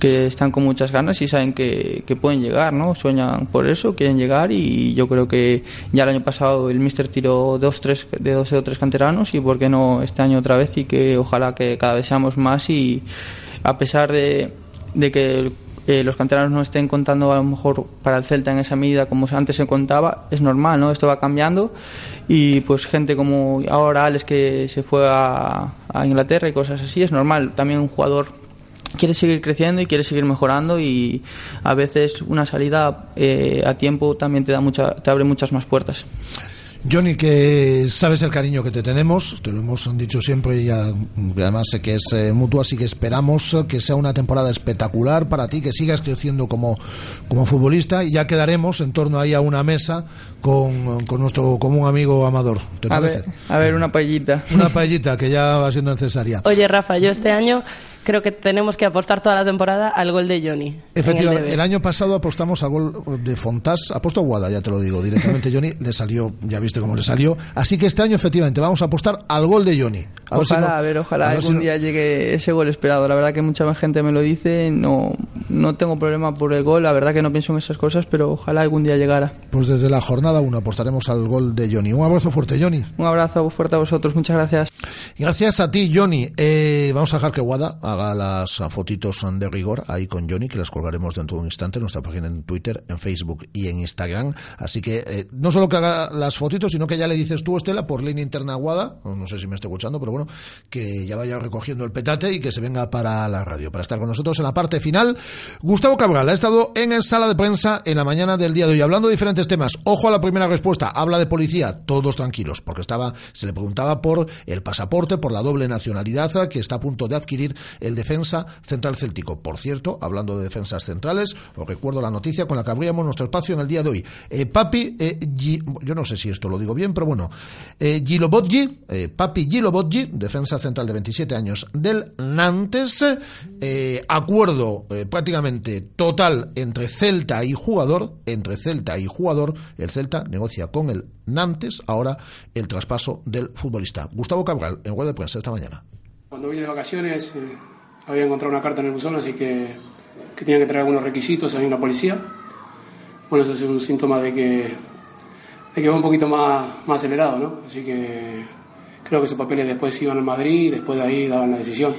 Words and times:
que 0.00 0.26
están 0.26 0.50
con 0.50 0.64
muchas 0.64 0.90
ganas 0.90 1.20
y 1.20 1.28
saben 1.28 1.52
que, 1.52 2.04
que, 2.06 2.16
pueden 2.16 2.40
llegar, 2.40 2.72
¿no? 2.72 2.94
Sueñan 2.94 3.46
por 3.46 3.66
eso, 3.66 3.94
quieren 3.94 4.16
llegar 4.16 4.50
y 4.50 4.94
yo 4.94 5.08
creo 5.08 5.28
que 5.28 5.62
ya 5.92 6.04
el 6.04 6.08
año 6.08 6.24
pasado 6.24 6.70
el 6.70 6.78
Mister 6.78 7.08
tiró 7.08 7.58
dos, 7.58 7.82
tres, 7.82 8.06
de 8.18 8.32
dos 8.32 8.52
o 8.52 8.62
tres 8.62 8.78
canteranos 8.78 9.34
y 9.34 9.40
por 9.40 9.58
qué 9.58 9.68
no 9.68 10.02
este 10.02 10.22
año 10.22 10.38
otra 10.38 10.56
vez 10.56 10.76
y 10.78 10.84
que 10.84 11.18
ojalá 11.18 11.54
que 11.54 11.76
cada 11.76 11.94
vez 11.94 12.06
seamos 12.06 12.38
más 12.38 12.70
y 12.70 13.02
a 13.62 13.76
pesar 13.76 14.10
de, 14.10 14.52
de 14.94 15.12
que 15.12 15.52
eh, 15.86 16.02
los 16.02 16.16
canteranos 16.16 16.50
no 16.50 16.62
estén 16.62 16.88
contando 16.88 17.32
a 17.32 17.36
lo 17.36 17.44
mejor 17.44 17.86
para 18.02 18.16
el 18.16 18.24
Celta 18.24 18.50
en 18.52 18.58
esa 18.58 18.74
medida 18.74 19.06
como 19.06 19.28
antes 19.32 19.56
se 19.56 19.66
contaba, 19.66 20.26
es 20.30 20.40
normal, 20.40 20.80
¿no? 20.80 20.90
Esto 20.90 21.06
va 21.06 21.20
cambiando 21.20 21.72
y 22.26 22.60
pues 22.62 22.86
gente 22.86 23.16
como 23.16 23.62
ahora 23.68 24.06
Alex 24.06 24.24
que 24.24 24.68
se 24.68 24.82
fue 24.82 25.06
a, 25.08 25.72
Inglaterra 26.04 26.48
y 26.48 26.52
cosas 26.52 26.82
así, 26.82 27.02
es 27.02 27.12
normal. 27.12 27.52
También 27.54 27.80
un 27.80 27.88
jugador 27.88 28.28
quiere 28.98 29.14
seguir 29.14 29.40
creciendo 29.40 29.80
y 29.80 29.86
quiere 29.86 30.02
seguir 30.02 30.24
mejorando 30.24 30.80
y 30.80 31.22
a 31.62 31.74
veces 31.74 32.22
una 32.22 32.46
salida 32.46 33.10
eh, 33.14 33.62
a 33.64 33.74
tiempo 33.74 34.16
también 34.16 34.44
te 34.44 34.52
da 34.52 34.60
mucha, 34.60 34.96
te 34.96 35.10
abre 35.10 35.24
muchas 35.24 35.52
más 35.52 35.66
puertas. 35.66 36.06
Johnny, 36.90 37.16
que 37.16 37.86
sabes 37.88 38.20
el 38.22 38.30
cariño 38.30 38.62
que 38.62 38.70
te 38.70 38.82
tenemos, 38.82 39.40
te 39.42 39.50
lo 39.52 39.60
hemos 39.60 39.88
dicho 39.96 40.20
siempre 40.20 40.60
y 40.60 40.68
además 40.68 41.68
sé 41.70 41.80
que 41.80 41.94
es 41.94 42.02
eh, 42.12 42.32
mutuo, 42.32 42.60
así 42.60 42.76
que 42.76 42.84
esperamos 42.84 43.56
que 43.66 43.80
sea 43.80 43.96
una 43.96 44.12
temporada 44.12 44.50
espectacular 44.50 45.28
para 45.28 45.48
ti, 45.48 45.62
que 45.62 45.72
sigas 45.72 46.02
creciendo 46.02 46.46
como, 46.46 46.78
como 47.26 47.46
futbolista 47.46 48.04
y 48.04 48.12
ya 48.12 48.26
quedaremos 48.26 48.80
en 48.80 48.92
torno 48.92 49.18
ahí 49.18 49.32
a 49.32 49.40
una 49.40 49.62
mesa 49.62 50.04
con, 50.42 51.06
con 51.06 51.22
nuestro 51.22 51.58
común 51.58 51.88
amigo 51.88 52.26
Amador. 52.26 52.58
¿Te 52.80 52.92
a 52.92 53.00
Ver, 53.00 53.24
a 53.48 53.58
ver, 53.58 53.74
una 53.74 53.90
paellita. 53.90 54.42
Una 54.54 54.68
paellita 54.68 55.16
que 55.16 55.30
ya 55.30 55.56
va 55.56 55.72
siendo 55.72 55.90
necesaria. 55.90 56.42
Oye, 56.44 56.68
Rafa, 56.68 56.98
yo 56.98 57.10
este 57.10 57.30
año 57.30 57.62
creo 58.04 58.22
que 58.22 58.30
tenemos 58.30 58.76
que 58.76 58.84
apostar 58.84 59.22
toda 59.22 59.34
la 59.34 59.44
temporada 59.44 59.88
al 59.88 60.12
gol 60.12 60.28
de 60.28 60.40
Johnny. 60.46 60.78
Efectivamente, 60.94 61.52
el, 61.52 61.60
año 61.60 61.80
pasado 61.80 62.14
apostamos 62.14 62.62
al 62.62 62.70
gol 62.70 63.04
de 63.24 63.34
Fontás, 63.36 63.90
apostó 63.92 64.20
Guada, 64.22 64.50
ya 64.50 64.60
te 64.60 64.70
lo 64.70 64.78
digo, 64.80 65.02
directamente 65.02 65.50
Johnny, 65.52 65.72
le 65.80 65.92
salió, 65.92 66.32
ya 66.42 66.60
viste 66.60 66.80
cómo 66.80 66.94
le 66.94 67.02
salió. 67.02 67.36
Así 67.54 67.78
que 67.78 67.86
este 67.86 68.02
año 68.02 68.16
efectivamente 68.16 68.60
vamos 68.60 68.82
a 68.82 68.84
apostar 68.84 69.18
al 69.28 69.46
gol 69.46 69.64
de 69.64 69.80
Johnny. 69.80 70.06
ojalá, 70.30 70.78
a 70.78 70.80
ver, 70.80 70.98
ojalá 70.98 71.30
algún 71.30 71.60
día 71.60 71.76
llegue 71.76 72.34
ese 72.34 72.52
gol 72.52 72.68
esperado. 72.68 73.08
La 73.08 73.14
verdad 73.14 73.32
que 73.32 73.42
mucha 73.42 73.74
gente 73.74 74.02
me 74.02 74.12
lo 74.12 74.20
dice, 74.20 74.70
no, 74.70 75.12
no 75.48 75.74
tengo 75.76 75.98
problema 75.98 76.34
por 76.34 76.52
el 76.52 76.62
gol, 76.62 76.82
la 76.82 76.92
verdad 76.92 77.12
que 77.12 77.22
no 77.22 77.32
pienso 77.32 77.52
en 77.52 77.58
esas 77.58 77.78
cosas, 77.78 78.06
pero 78.06 78.32
ojalá 78.32 78.62
algún 78.62 78.84
día 78.84 78.96
llegara. 78.96 79.32
Pues 79.50 79.68
desde 79.68 79.88
la 79.88 80.00
jornada 80.00 80.40
1 80.40 80.58
apostaremos 80.58 81.08
al 81.08 81.26
gol 81.26 81.54
de 81.54 81.72
Johnny. 81.72 81.92
Un 81.92 82.04
abrazo 82.04 82.30
fuerte, 82.30 82.60
Johnny. 82.60 82.84
Un 82.98 83.06
abrazo 83.06 83.48
fuerte 83.50 83.76
a 83.76 83.78
vosotros, 83.78 84.14
muchas 84.14 84.36
gracias. 84.36 84.68
Y 85.16 85.22
gracias 85.22 85.60
a 85.60 85.70
ti, 85.70 85.92
Johnny. 85.94 86.28
Eh, 86.36 86.92
vamos 86.94 87.12
a 87.14 87.16
dejar 87.16 87.32
que 87.32 87.40
Guada 87.40 87.78
haga 87.94 88.14
las 88.14 88.60
fotitos 88.70 89.24
de 89.32 89.48
rigor 89.48 89.84
ahí 89.88 90.06
con 90.06 90.28
Johnny, 90.28 90.48
que 90.48 90.58
las 90.58 90.70
colgaremos 90.70 91.14
dentro 91.14 91.36
de 91.36 91.40
un 91.42 91.46
instante 91.46 91.78
en 91.78 91.82
nuestra 91.82 92.02
página 92.02 92.26
en 92.26 92.42
Twitter, 92.42 92.84
en 92.88 92.98
Facebook 92.98 93.48
y 93.52 93.68
en 93.68 93.80
Instagram. 93.80 94.34
Así 94.58 94.80
que 94.80 95.04
eh, 95.06 95.26
no 95.32 95.50
solo 95.50 95.68
que 95.68 95.76
haga 95.76 96.10
las 96.10 96.36
fotitos, 96.36 96.72
sino 96.72 96.86
que 96.86 96.96
ya 96.96 97.06
le 97.06 97.14
dices 97.14 97.42
tú, 97.42 97.56
Estela, 97.56 97.86
por 97.86 98.02
línea 98.02 98.22
interna 98.22 98.54
Guada, 98.54 99.00
no 99.04 99.26
sé 99.26 99.38
si 99.38 99.46
me 99.46 99.54
está 99.54 99.68
escuchando, 99.68 99.98
pero 99.98 100.12
bueno, 100.12 100.26
que 100.68 101.06
ya 101.06 101.16
vaya 101.16 101.38
recogiendo 101.38 101.84
el 101.84 101.92
petate 101.92 102.32
y 102.32 102.40
que 102.40 102.52
se 102.52 102.60
venga 102.60 102.90
para 102.90 103.28
la 103.28 103.44
radio, 103.44 103.70
para 103.70 103.82
estar 103.82 103.98
con 103.98 104.08
nosotros 104.08 104.38
en 104.38 104.44
la 104.44 104.54
parte 104.54 104.80
final. 104.80 105.16
Gustavo 105.62 105.96
Cabral 105.96 106.28
ha 106.28 106.32
estado 106.32 106.72
en 106.74 107.02
sala 107.02 107.28
de 107.28 107.34
prensa 107.34 107.82
en 107.84 107.96
la 107.96 108.04
mañana 108.04 108.36
del 108.36 108.54
día 108.54 108.66
de 108.66 108.74
hoy, 108.74 108.80
hablando 108.80 109.08
de 109.08 109.14
diferentes 109.14 109.48
temas. 109.48 109.72
Ojo 109.84 110.08
a 110.08 110.10
la 110.10 110.20
primera 110.20 110.46
respuesta, 110.46 110.88
habla 110.88 111.18
de 111.18 111.26
policía, 111.26 111.84
todos 111.84 112.16
tranquilos, 112.16 112.60
porque 112.60 112.80
estaba, 112.80 113.14
se 113.32 113.46
le 113.46 113.52
preguntaba 113.52 114.00
por 114.00 114.26
el 114.46 114.62
pasaporte, 114.62 115.18
por 115.18 115.32
la 115.32 115.42
doble 115.42 115.68
nacionalidad 115.68 116.48
que 116.48 116.58
está 116.58 116.76
a 116.76 116.80
punto 116.80 117.08
de 117.08 117.16
adquirir 117.16 117.54
el 117.86 117.94
defensa 117.94 118.46
central 118.62 118.96
céltico. 118.96 119.40
Por 119.40 119.58
cierto, 119.58 119.98
hablando 120.00 120.36
de 120.36 120.44
defensas 120.44 120.84
centrales, 120.84 121.34
os 121.56 121.66
recuerdo 121.66 122.00
la 122.00 122.10
noticia 122.10 122.46
con 122.46 122.56
la 122.56 122.64
que 122.64 122.70
abríamos 122.70 123.04
nuestro 123.04 123.26
espacio 123.26 123.54
en 123.54 123.60
el 123.60 123.68
día 123.68 123.82
de 123.82 123.90
hoy. 123.90 124.04
Eh, 124.30 124.46
papi, 124.46 124.96
eh, 124.98 125.18
yo 125.82 125.94
no 125.94 126.04
sé 126.04 126.16
si 126.16 126.30
esto 126.30 126.48
lo 126.48 126.58
digo 126.58 126.74
bien, 126.74 126.94
pero 126.94 127.06
bueno, 127.06 127.30
eh, 127.78 128.02
Gilobodji, 128.04 128.80
eh, 128.88 129.08
Papi 129.08 129.48
Gilobodji, 129.48 130.10
defensa 130.12 130.58
central 130.58 130.86
de 130.86 130.92
27 130.94 131.34
años 131.34 131.66
del 131.72 132.12
Nantes, 132.18 133.04
acuerdo 134.08 134.86
prácticamente 135.08 135.80
total 135.80 136.52
entre 136.54 136.88
Celta 136.88 137.44
y 137.44 137.52
jugador, 137.52 138.14
entre 138.26 138.56
Celta 138.56 138.98
y 138.98 139.06
jugador, 139.06 139.54
el 139.78 139.90
Celta 139.90 140.24
negocia 140.24 140.68
con 140.68 140.90
el 140.90 141.06
Nantes 141.26 141.82
ahora 141.86 142.16
el 142.54 142.68
traspaso 142.68 143.22
del 143.24 143.50
futbolista. 143.54 144.08
Gustavo 144.12 144.44
Cabral, 144.44 144.80
en 144.84 144.92
web 144.92 145.08
de 145.08 145.14
prensa 145.14 145.38
esta 145.38 145.50
mañana. 145.50 145.82
Cuando 146.28 146.48
vine 146.48 146.62
de 146.62 146.68
vacaciones 146.68 147.32
había 148.06 148.24
encontrado 148.24 148.52
una 148.52 148.62
carta 148.62 148.80
en 148.80 148.88
el 148.88 148.92
buzón, 148.92 149.16
así 149.16 149.32
que, 149.32 149.74
que 150.36 150.44
tenía 150.44 150.60
que 150.60 150.66
traer 150.66 150.80
algunos 150.80 151.02
requisitos, 151.02 151.54
había 151.54 151.68
una 151.68 151.78
policía. 151.78 152.16
Bueno, 153.30 153.44
eso 153.44 153.52
es 153.52 153.62
un 153.62 153.80
síntoma 153.80 154.20
de 154.20 154.32
que, 154.32 154.74
de 155.74 155.82
que 155.82 155.88
va 155.88 155.96
un 155.96 156.02
poquito 156.02 156.28
más, 156.28 156.64
más 156.86 156.98
acelerado, 156.98 157.38
¿no? 157.38 157.54
Así 157.66 157.82
que 157.82 158.44
creo 159.02 159.20
que 159.20 159.26
esos 159.26 159.38
papeles 159.38 159.66
después 159.66 160.00
iban 160.02 160.18
a 160.18 160.22
Madrid 160.22 160.68
y 160.68 160.70
después 160.70 160.98
de 160.98 161.04
ahí 161.04 161.28
daban 161.28 161.50
la 161.50 161.58
decisión 161.58 161.94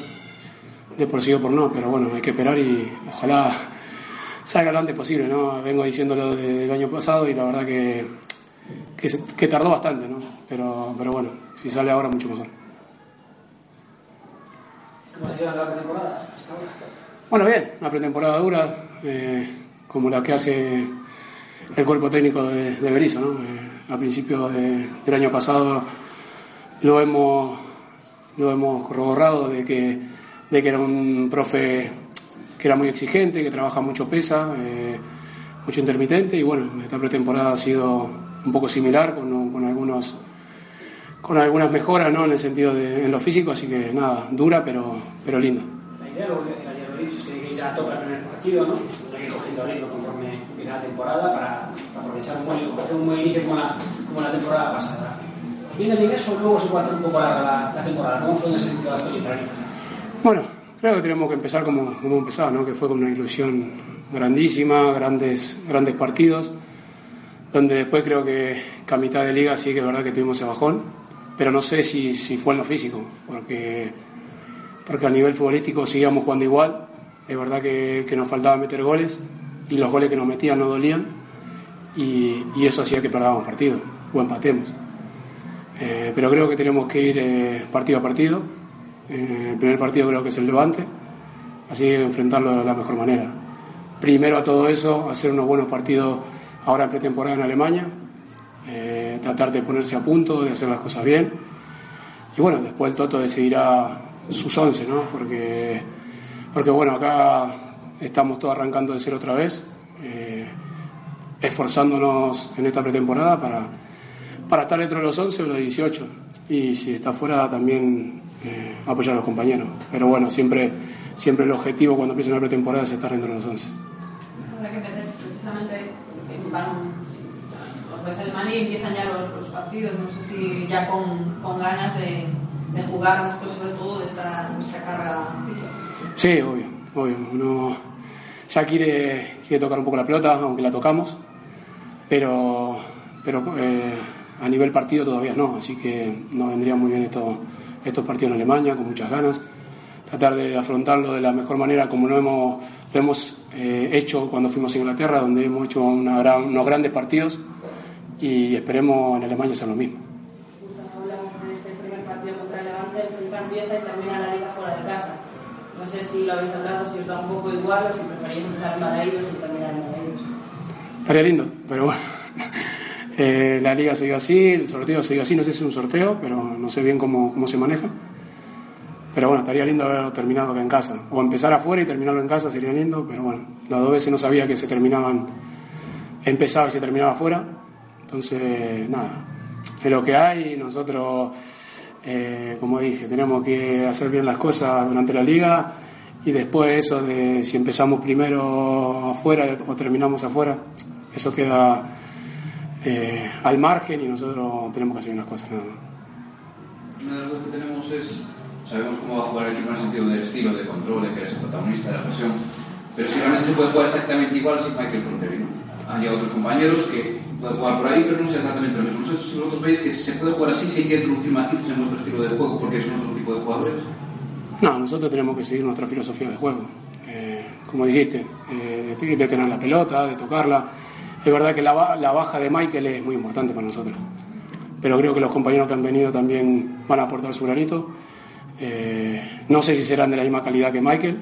de 0.98 1.08
por 1.08 1.22
sí 1.22 1.34
o 1.34 1.42
por 1.42 1.52
no, 1.52 1.72
pero 1.72 1.90
bueno, 1.90 2.10
hay 2.14 2.22
que 2.22 2.30
esperar 2.30 2.58
y 2.58 2.90
ojalá 3.08 3.52
salga 4.44 4.72
lo 4.72 4.80
antes 4.80 4.96
posible, 4.96 5.28
¿no? 5.28 5.62
Vengo 5.62 5.84
diciéndolo 5.84 6.36
desde 6.36 6.66
el 6.66 6.72
año 6.72 6.90
pasado 6.90 7.28
y 7.28 7.34
la 7.34 7.44
verdad 7.44 7.66
que 7.66 8.06
que, 9.38 9.48
tardó 9.48 9.70
bastante, 9.70 10.08
¿no? 10.08 10.18
Pero, 10.50 10.96
pero 10.98 11.12
bueno, 11.12 11.30
si 11.56 11.70
sale 11.70 11.92
ahora 11.92 12.10
mucho 12.10 12.30
mejor. 12.30 12.48
¿Cómo 15.20 15.34
se 15.34 15.46
llama 15.46 15.58
la 15.58 15.66
pretemporada? 15.68 16.28
Bueno, 17.30 17.46
bien, 17.46 17.72
una 17.80 17.90
pretemporada 17.90 18.38
dura, 18.38 18.76
eh, 19.04 19.50
como 19.88 20.10
la 20.10 20.22
que 20.22 20.34
hace 20.34 20.84
el 21.76 21.86
cuerpo 21.86 22.10
técnico 22.10 22.44
de, 22.44 22.76
de 22.76 22.92
Berizzo, 22.92 23.22
¿no? 23.22 23.32
Eh, 23.34 23.76
a 23.90 23.98
principios 23.98 24.52
del 24.54 25.14
año 25.14 25.32
pasado 25.32 25.84
lo 26.82 27.00
hemos, 27.00 27.60
lo 28.38 28.52
hemos 28.52 28.88
corroborado 28.88 29.48
de 29.48 29.64
que, 29.64 30.00
de 30.50 30.62
que 30.62 30.68
era 30.68 30.80
un 30.80 31.30
profe 31.30 31.92
que 32.58 32.68
era 32.68 32.76
muy 32.76 32.90
exigente, 32.90 33.44
que 33.44 33.52
trabaja 33.52 33.82
mucho 33.82 34.10
pesa, 34.10 34.54
eh, 34.58 35.00
mucho 35.66 35.80
intermitente 35.80 36.36
y 36.36 36.44
bueno, 36.44 36.70
esta 36.84 36.98
pretemporada 36.98 37.52
ha 37.52 37.58
sido 37.58 38.10
un 38.46 38.52
poco 38.52 38.68
similar 38.68 39.16
con, 39.16 39.52
con 39.52 39.66
algunos 39.66 40.16
con 41.26 41.40
algunas 41.40 41.72
mejoras 41.72 42.14
¿no? 42.14 42.26
en 42.26 42.34
el 42.34 42.38
sentido 42.38 42.72
de 42.72 43.04
en 43.04 43.12
lo 43.12 43.20
físico, 43.20 43.50
así 43.50 43.66
que 43.66 43.92
nada, 43.92 44.28
dura 44.30 44.64
pero, 44.64 44.96
pero 45.26 45.40
linda. 45.40 45.64
La 46.00 46.08
idea, 46.08 46.28
lo 46.28 46.44
que 46.44 46.52
decía 46.52 46.70
ayer 46.70 47.10
es 47.10 47.26
que 47.26 47.52
ya 47.52 47.76
toca 47.76 47.94
el 47.94 48.00
primer 48.04 48.24
partido, 48.26 48.68
¿no? 48.68 48.74
Hay 48.74 49.26
que 49.26 49.34
cogiendo 49.34 49.66
ritmo 49.66 49.88
conforme 49.88 50.34
empieza 50.52 50.76
la 50.76 50.82
temporada 50.84 51.34
para, 51.34 52.00
aprovechar 52.00 52.38
un 52.38 52.46
buen, 52.46 52.60
hacer 52.80 52.96
un 52.96 53.06
buen 53.08 53.20
inicio 53.22 53.42
como 53.42 53.56
la, 53.56 53.76
como 54.08 54.22
la 54.22 54.32
temporada 54.34 54.74
pasada. 54.74 55.18
¿Viene 55.76 55.96
bien 55.96 56.12
eso 56.12 56.38
luego 56.40 56.60
se 56.60 56.68
puede 56.68 56.86
hacer 56.86 56.96
un 56.98 57.02
poco 57.02 57.20
la, 57.20 57.74
la, 57.76 57.84
temporada? 57.84 58.22
¿Cómo 58.22 58.38
fue 58.38 58.50
en 58.52 58.56
ese 58.58 58.68
sentido 58.68 58.92
la 58.92 58.98
experiencia? 58.98 59.38
Bueno, 60.24 60.42
creo 60.80 60.96
que 60.96 61.02
tenemos 61.02 61.28
que 61.28 61.36
empezar 61.36 61.64
como, 61.64 62.00
como 62.02 62.18
empezado, 62.20 62.52
¿no? 62.52 62.64
que 62.64 62.76
fue 62.76 62.88
con 62.88 63.00
una 63.00 63.10
ilusión 63.10 63.72
grandísima, 64.14 64.94
grandes, 64.94 65.66
grandes 65.68 65.96
partidos, 65.96 66.52
donde 67.52 67.78
después 67.78 68.04
creo 68.04 68.24
que, 68.24 68.62
que 68.86 68.94
a 68.94 68.98
mitad 68.98 69.26
de 69.26 69.34
liga 69.34 69.58
sí 69.58 69.74
que 69.74 69.80
es 69.80 69.86
verdad 69.86 70.04
que 70.04 70.12
tuvimos 70.12 70.38
ese 70.38 70.46
bajón 70.46 71.05
pero 71.38 71.52
no 71.52 71.62
sé 71.62 71.84
si, 71.84 72.16
si 72.16 72.38
fue 72.38 72.54
en 72.54 72.60
lo 72.60 72.64
físico, 72.64 73.02
porque, 73.28 73.92
porque 74.86 75.06
a 75.06 75.10
nivel 75.10 75.34
futbolístico 75.34 75.86
seguíamos 75.86 76.24
jugando 76.24 76.46
igual, 76.46 76.88
es 77.28 77.38
verdad 77.38 77.62
que, 77.62 78.06
que 78.08 78.16
nos 78.16 78.28
faltaba 78.28 78.58
meter 78.58 78.84
goles 78.84 79.22
y 79.70 79.78
los 79.78 79.92
goles 79.92 80.10
que 80.10 80.16
nos 80.16 80.28
metían 80.28 80.60
no 80.60 80.68
dolían 80.68 81.08
y, 81.96 82.44
y 82.56 82.66
eso 82.66 82.84
hacía 82.84 83.02
que 83.02 83.10
perdamos 83.10 83.46
partido 83.46 83.80
o 84.14 84.22
empatemos. 84.22 84.74
Eh, 85.80 86.14
pero 86.16 86.30
creo 86.30 86.48
que 86.48 86.56
tenemos 86.56 86.88
que 86.88 87.02
ir 87.02 87.18
eh, 87.18 87.66
partido 87.72 88.00
a 88.00 88.02
partido. 88.02 88.42
Eh, 89.10 89.50
el 89.52 89.58
primer 89.58 89.78
partido 89.78 90.08
creo 90.08 90.24
que 90.24 90.30
es 90.30 90.38
el 90.38 90.46
Levante, 90.46 90.84
así 91.70 91.90
enfrentarlo 91.90 92.58
de 92.58 92.64
la 92.64 92.74
mejor 92.74 92.96
manera. 92.96 93.32
Primero 94.00 94.38
a 94.38 94.44
todo 94.44 94.68
eso, 94.68 95.10
hacer 95.10 95.32
unos 95.32 95.46
buenos 95.46 95.68
partidos 95.68 96.20
ahora 96.66 96.86
en 96.86 96.90
pretemporada 96.92 97.36
en 97.36 97.42
Alemania, 97.42 97.88
tratar 99.20 99.52
de 99.52 99.62
ponerse 99.62 99.96
a 99.96 100.00
punto, 100.00 100.44
de 100.44 100.52
hacer 100.52 100.70
las 100.70 100.80
cosas 100.80 101.04
bien. 101.04 101.32
Y 102.38 102.42
bueno, 102.42 102.60
después 102.60 102.92
el 102.92 102.96
Toto 102.96 103.20
decidirá 103.20 104.02
sus 104.30 104.58
once, 104.58 104.86
¿no? 104.88 105.02
Porque, 105.04 105.82
porque 106.54 106.70
bueno, 106.70 106.94
acá 106.94 107.48
estamos 108.00 108.40
todos 108.40 108.56
arrancando 108.56 108.94
de 108.94 109.00
cero 109.00 109.18
otra 109.18 109.34
vez, 109.34 109.66
eh, 110.04 110.46
esforzándonos 111.40 112.54
en 112.58 112.66
esta 112.66 112.82
pretemporada 112.82 113.40
para, 113.40 113.68
para 114.50 114.64
estar 114.64 114.80
dentro 114.80 114.98
de 115.00 115.06
los 115.06 115.18
11 115.18 115.44
o 115.44 115.46
los 115.48 115.58
18. 115.58 116.08
Y 116.50 116.76
si 116.76 116.94
está 116.94 117.14
fuera 117.14 117.50
también 117.50 118.22
eh, 118.44 118.76
apoyar 118.86 119.14
a 119.14 119.16
los 119.16 119.26
compañeros. 119.26 119.68
Pero 119.92 120.08
bueno, 120.08 120.30
siempre, 120.30 120.72
siempre 121.16 121.46
el 121.46 121.52
objetivo 121.52 121.96
cuando 121.96 122.14
empieza 122.14 122.32
una 122.32 122.42
pretemporada 122.42 122.84
es 122.84 122.92
estar 122.92 123.12
dentro 123.12 123.30
de 123.30 123.36
los 123.36 123.46
11. 123.46 123.70
precisamente 125.24 125.92
pues 128.06 128.20
el 128.20 128.32
Mani 128.34 128.56
empiezan 128.56 128.94
ya 128.94 129.06
los, 129.06 129.48
partidos, 129.48 129.94
no 130.00 130.08
sé 130.08 130.30
si 130.30 130.68
ya 130.68 130.88
con, 130.88 131.60
ganas 131.60 131.98
de, 131.98 132.26
de, 132.74 132.88
jugar 132.88 133.26
después 133.26 133.52
sobre 133.54 133.74
todo 133.74 134.00
de 134.00 134.06
esta, 134.06 134.52
esta 134.62 134.84
carga 134.84 135.28
física. 135.48 135.68
Sí, 136.16 136.42
obvio, 136.42 136.66
obvio. 136.94 137.16
Uno 137.34 137.76
ya 138.48 138.64
quiere, 138.64 139.38
quiere 139.42 139.60
tocar 139.60 139.80
un 139.80 139.86
poco 139.86 139.98
la 139.98 140.06
pelota, 140.06 140.36
aunque 140.36 140.62
la 140.62 140.70
tocamos, 140.70 141.18
pero, 142.08 142.78
pero 143.24 143.44
eh, 143.58 143.96
a 144.40 144.48
nivel 144.48 144.72
partido 144.72 145.04
todavía 145.04 145.34
no, 145.36 145.56
así 145.58 145.76
que 145.76 146.26
nos 146.32 146.50
vendría 146.50 146.76
muy 146.76 146.92
bien 146.92 147.04
estos, 147.04 147.38
estos 147.84 148.06
partidos 148.06 148.32
en 148.32 148.36
Alemania, 148.36 148.76
con 148.76 148.86
muchas 148.86 149.10
ganas 149.10 149.42
tratar 150.06 150.36
de 150.36 150.56
afrontarlo 150.56 151.14
de 151.14 151.22
la 151.22 151.32
mejor 151.32 151.58
manera 151.58 151.90
como 151.90 152.08
lo 152.08 152.18
hemos, 152.18 152.64
hemos 152.94 153.48
eh, 153.56 153.90
hecho 153.92 154.30
cuando 154.30 154.50
fuimos 154.50 154.74
a 154.76 154.78
Inglaterra, 154.78 155.20
donde 155.20 155.46
hemos 155.46 155.66
hecho 155.66 155.84
unos 155.84 156.66
grandes 156.66 156.92
partidos 156.92 157.40
y 158.20 158.56
esperemos 158.56 159.18
en 159.18 159.24
Alemania 159.24 159.54
hacer 159.54 159.68
lo 159.68 159.76
mismo. 159.76 160.00
Justo 160.62 160.82
hablamos 160.98 161.34
de 161.44 161.54
ese 161.54 161.76
primer 161.82 162.06
partido 162.06 162.38
contra 162.38 162.60
el 162.60 162.66
Levante, 162.66 163.00
el 163.02 163.34
empieza 163.34 163.76
y 163.78 163.82
termina 163.82 164.20
la 164.20 164.36
liga 164.36 164.48
fuera 164.56 164.76
de 164.76 164.84
casa. 164.84 165.16
No 165.80 165.86
sé 165.86 166.04
si 166.04 166.26
lo 166.26 166.34
habéis 166.34 166.52
hablado, 166.54 166.90
si 166.92 167.00
os 167.00 167.08
da 167.08 167.20
un 167.20 167.28
poco 167.28 167.54
igual 167.54 167.86
o 167.90 167.94
si 167.94 168.00
preferís 168.00 168.46
empezar 168.46 168.74
en 168.76 168.80
Balaídos 168.80 169.26
y 169.32 169.42
terminar 169.42 169.72
en 169.72 169.82
Balaídos. 169.82 170.22
Estaría 171.02 171.24
lindo, 171.24 171.46
pero 171.68 171.86
bueno. 171.86 172.00
Eh, 173.18 173.62
la 173.64 173.74
liga 173.74 173.96
sigue 173.96 174.14
así, 174.14 174.50
el 174.50 174.68
sorteo 174.68 175.02
sigue 175.02 175.22
así, 175.22 175.38
no 175.38 175.44
sé 175.46 175.54
si 175.54 175.60
es 175.60 175.64
un 175.64 175.72
sorteo, 175.72 176.18
pero 176.20 176.36
no 176.44 176.70
sé 176.70 176.84
bien 176.84 176.98
cómo, 176.98 177.32
cómo 177.32 177.48
se 177.48 177.58
maneja. 177.58 177.88
Pero 179.14 179.30
bueno, 179.30 179.44
estaría 179.44 179.64
lindo 179.64 179.86
haberlo 179.86 180.12
terminado 180.12 180.52
acá 180.52 180.62
en 180.62 180.68
casa. 180.68 181.08
O 181.10 181.22
empezar 181.22 181.54
afuera 181.54 181.82
y 181.82 181.86
terminarlo 181.86 182.20
en 182.20 182.28
casa 182.28 182.52
sería 182.52 182.74
lindo, 182.74 183.06
pero 183.10 183.24
bueno, 183.24 183.46
las 183.70 183.80
dos 183.80 183.92
veces 183.92 184.12
no 184.12 184.18
sabía 184.18 184.46
que 184.46 184.58
se 184.58 184.68
terminaban, 184.68 185.28
empezaba 186.26 186.68
y 186.68 186.72
se 186.72 186.82
terminaba 186.82 187.14
afuera. 187.14 187.42
Entonces, 188.16 188.90
nada, 188.90 189.26
es 189.84 189.92
lo 189.92 190.02
que 190.02 190.16
hay. 190.16 190.56
Nosotros, 190.56 191.34
eh, 192.06 192.56
como 192.62 192.80
dije, 192.80 193.08
tenemos 193.10 193.44
que 193.44 193.86
hacer 193.86 194.10
bien 194.10 194.26
las 194.26 194.38
cosas 194.38 194.88
durante 194.88 195.12
la 195.12 195.22
liga 195.22 195.74
y 196.24 196.32
después 196.32 196.86
eso 196.86 197.04
de 197.04 197.44
si 197.44 197.58
empezamos 197.58 198.00
primero 198.00 199.10
afuera 199.10 199.58
o 199.68 199.76
terminamos 199.76 200.24
afuera, 200.24 200.58
eso 201.14 201.36
queda 201.36 201.84
eh, 202.86 203.30
al 203.44 203.58
margen 203.58 204.00
y 204.00 204.08
nosotros 204.08 204.72
tenemos 204.72 204.96
que 204.96 205.00
hacer 205.00 205.12
bien 205.12 205.18
las 205.18 205.30
cosas. 205.30 205.52
Nada 205.52 205.64
Una 207.06 207.16
de 207.16 207.20
las 207.20 207.32
dos 207.32 207.44
que 207.44 207.52
tenemos 207.52 207.92
es, 207.92 208.28
sabemos 208.66 208.96
cómo 208.96 209.18
va 209.18 209.24
a 209.24 209.28
jugar 209.28 209.48
el 209.48 209.58
equipo 209.58 209.72
en 209.72 209.76
el 209.76 209.82
sentido 209.82 210.08
del 210.08 210.22
estilo, 210.22 210.54
de 210.54 210.66
control, 210.66 211.02
de 211.02 211.14
que 211.16 211.24
es 211.24 211.34
el 211.34 211.40
protagonista 211.40 211.92
de 211.92 211.98
la 211.98 212.04
presión, 212.04 212.32
pero 212.96 213.10
si 213.10 213.20
realmente 213.20 213.48
se 213.48 213.52
puede 213.52 213.70
jugar 213.72 213.86
exactamente 213.88 214.38
igual 214.38 214.58
sin 214.58 214.72
Michael 214.78 215.04
Contevi, 215.04 215.38
¿no? 215.40 216.00
Llegado 216.00 216.18
otros 216.18 216.32
compañeros 216.32 216.80
que 216.84 217.25
puede 217.40 217.54
jugar 217.54 217.78
por 217.78 217.88
ahí, 217.88 218.04
pero 218.08 218.22
no 218.22 218.30
es 218.30 218.36
exactamente 218.36 218.78
lo 218.78 218.84
mismo. 218.84 219.00
No 219.00 219.06
sé 219.06 219.18
si 219.18 219.38
vosotros 219.38 219.62
veis 219.62 219.80
que 219.80 219.94
se 219.94 220.12
puede 220.14 220.32
jugar 220.34 220.52
así, 220.52 220.66
si 220.68 220.82
hay 220.82 220.88
que 220.88 220.96
introducir 220.96 221.32
matices 221.32 221.70
en 221.70 221.78
vuestro 221.78 221.98
estilo 222.00 222.24
de 222.24 222.30
juego 222.30 222.60
porque 222.60 222.82
son 222.82 223.00
otro 223.00 223.14
tipo 223.14 223.34
de 223.34 223.42
jugadores. 223.42 223.74
No, 224.62 224.80
nosotros 224.80 225.12
tenemos 225.12 225.38
que 225.38 225.44
seguir 225.44 225.66
nuestra 225.66 225.88
filosofía 225.88 226.30
de 226.30 226.38
juego. 226.38 226.62
Eh, 227.08 227.46
como 227.70 227.86
dijiste, 227.86 228.26
eh, 228.52 228.96
de, 229.00 229.28
tener 229.28 229.48
la 229.48 229.60
pelota, 229.60 230.08
de 230.08 230.16
tocarla. 230.16 230.66
Es 231.24 231.32
verdad 231.32 231.54
que 231.54 231.62
la, 231.62 231.96
la, 231.96 232.12
baja 232.12 232.40
de 232.40 232.50
Michael 232.50 232.86
es 232.86 233.04
muy 233.04 233.16
importante 233.16 233.54
para 233.54 233.68
nosotros. 233.68 233.98
Pero 234.82 234.98
creo 234.98 235.14
que 235.14 235.20
los 235.20 235.32
compañeros 235.32 235.68
que 235.68 235.74
han 235.74 235.84
venido 235.84 236.12
también 236.12 236.84
van 236.88 237.00
a 237.00 237.04
aportar 237.04 237.34
su 237.34 237.46
granito. 237.46 237.90
Eh, 238.60 239.42
no 239.50 239.62
sé 239.62 239.76
si 239.76 239.84
serán 239.84 240.12
de 240.12 240.18
la 240.18 240.24
misma 240.24 240.42
calidad 240.42 240.72
que 240.72 240.80
Michael, 240.80 241.18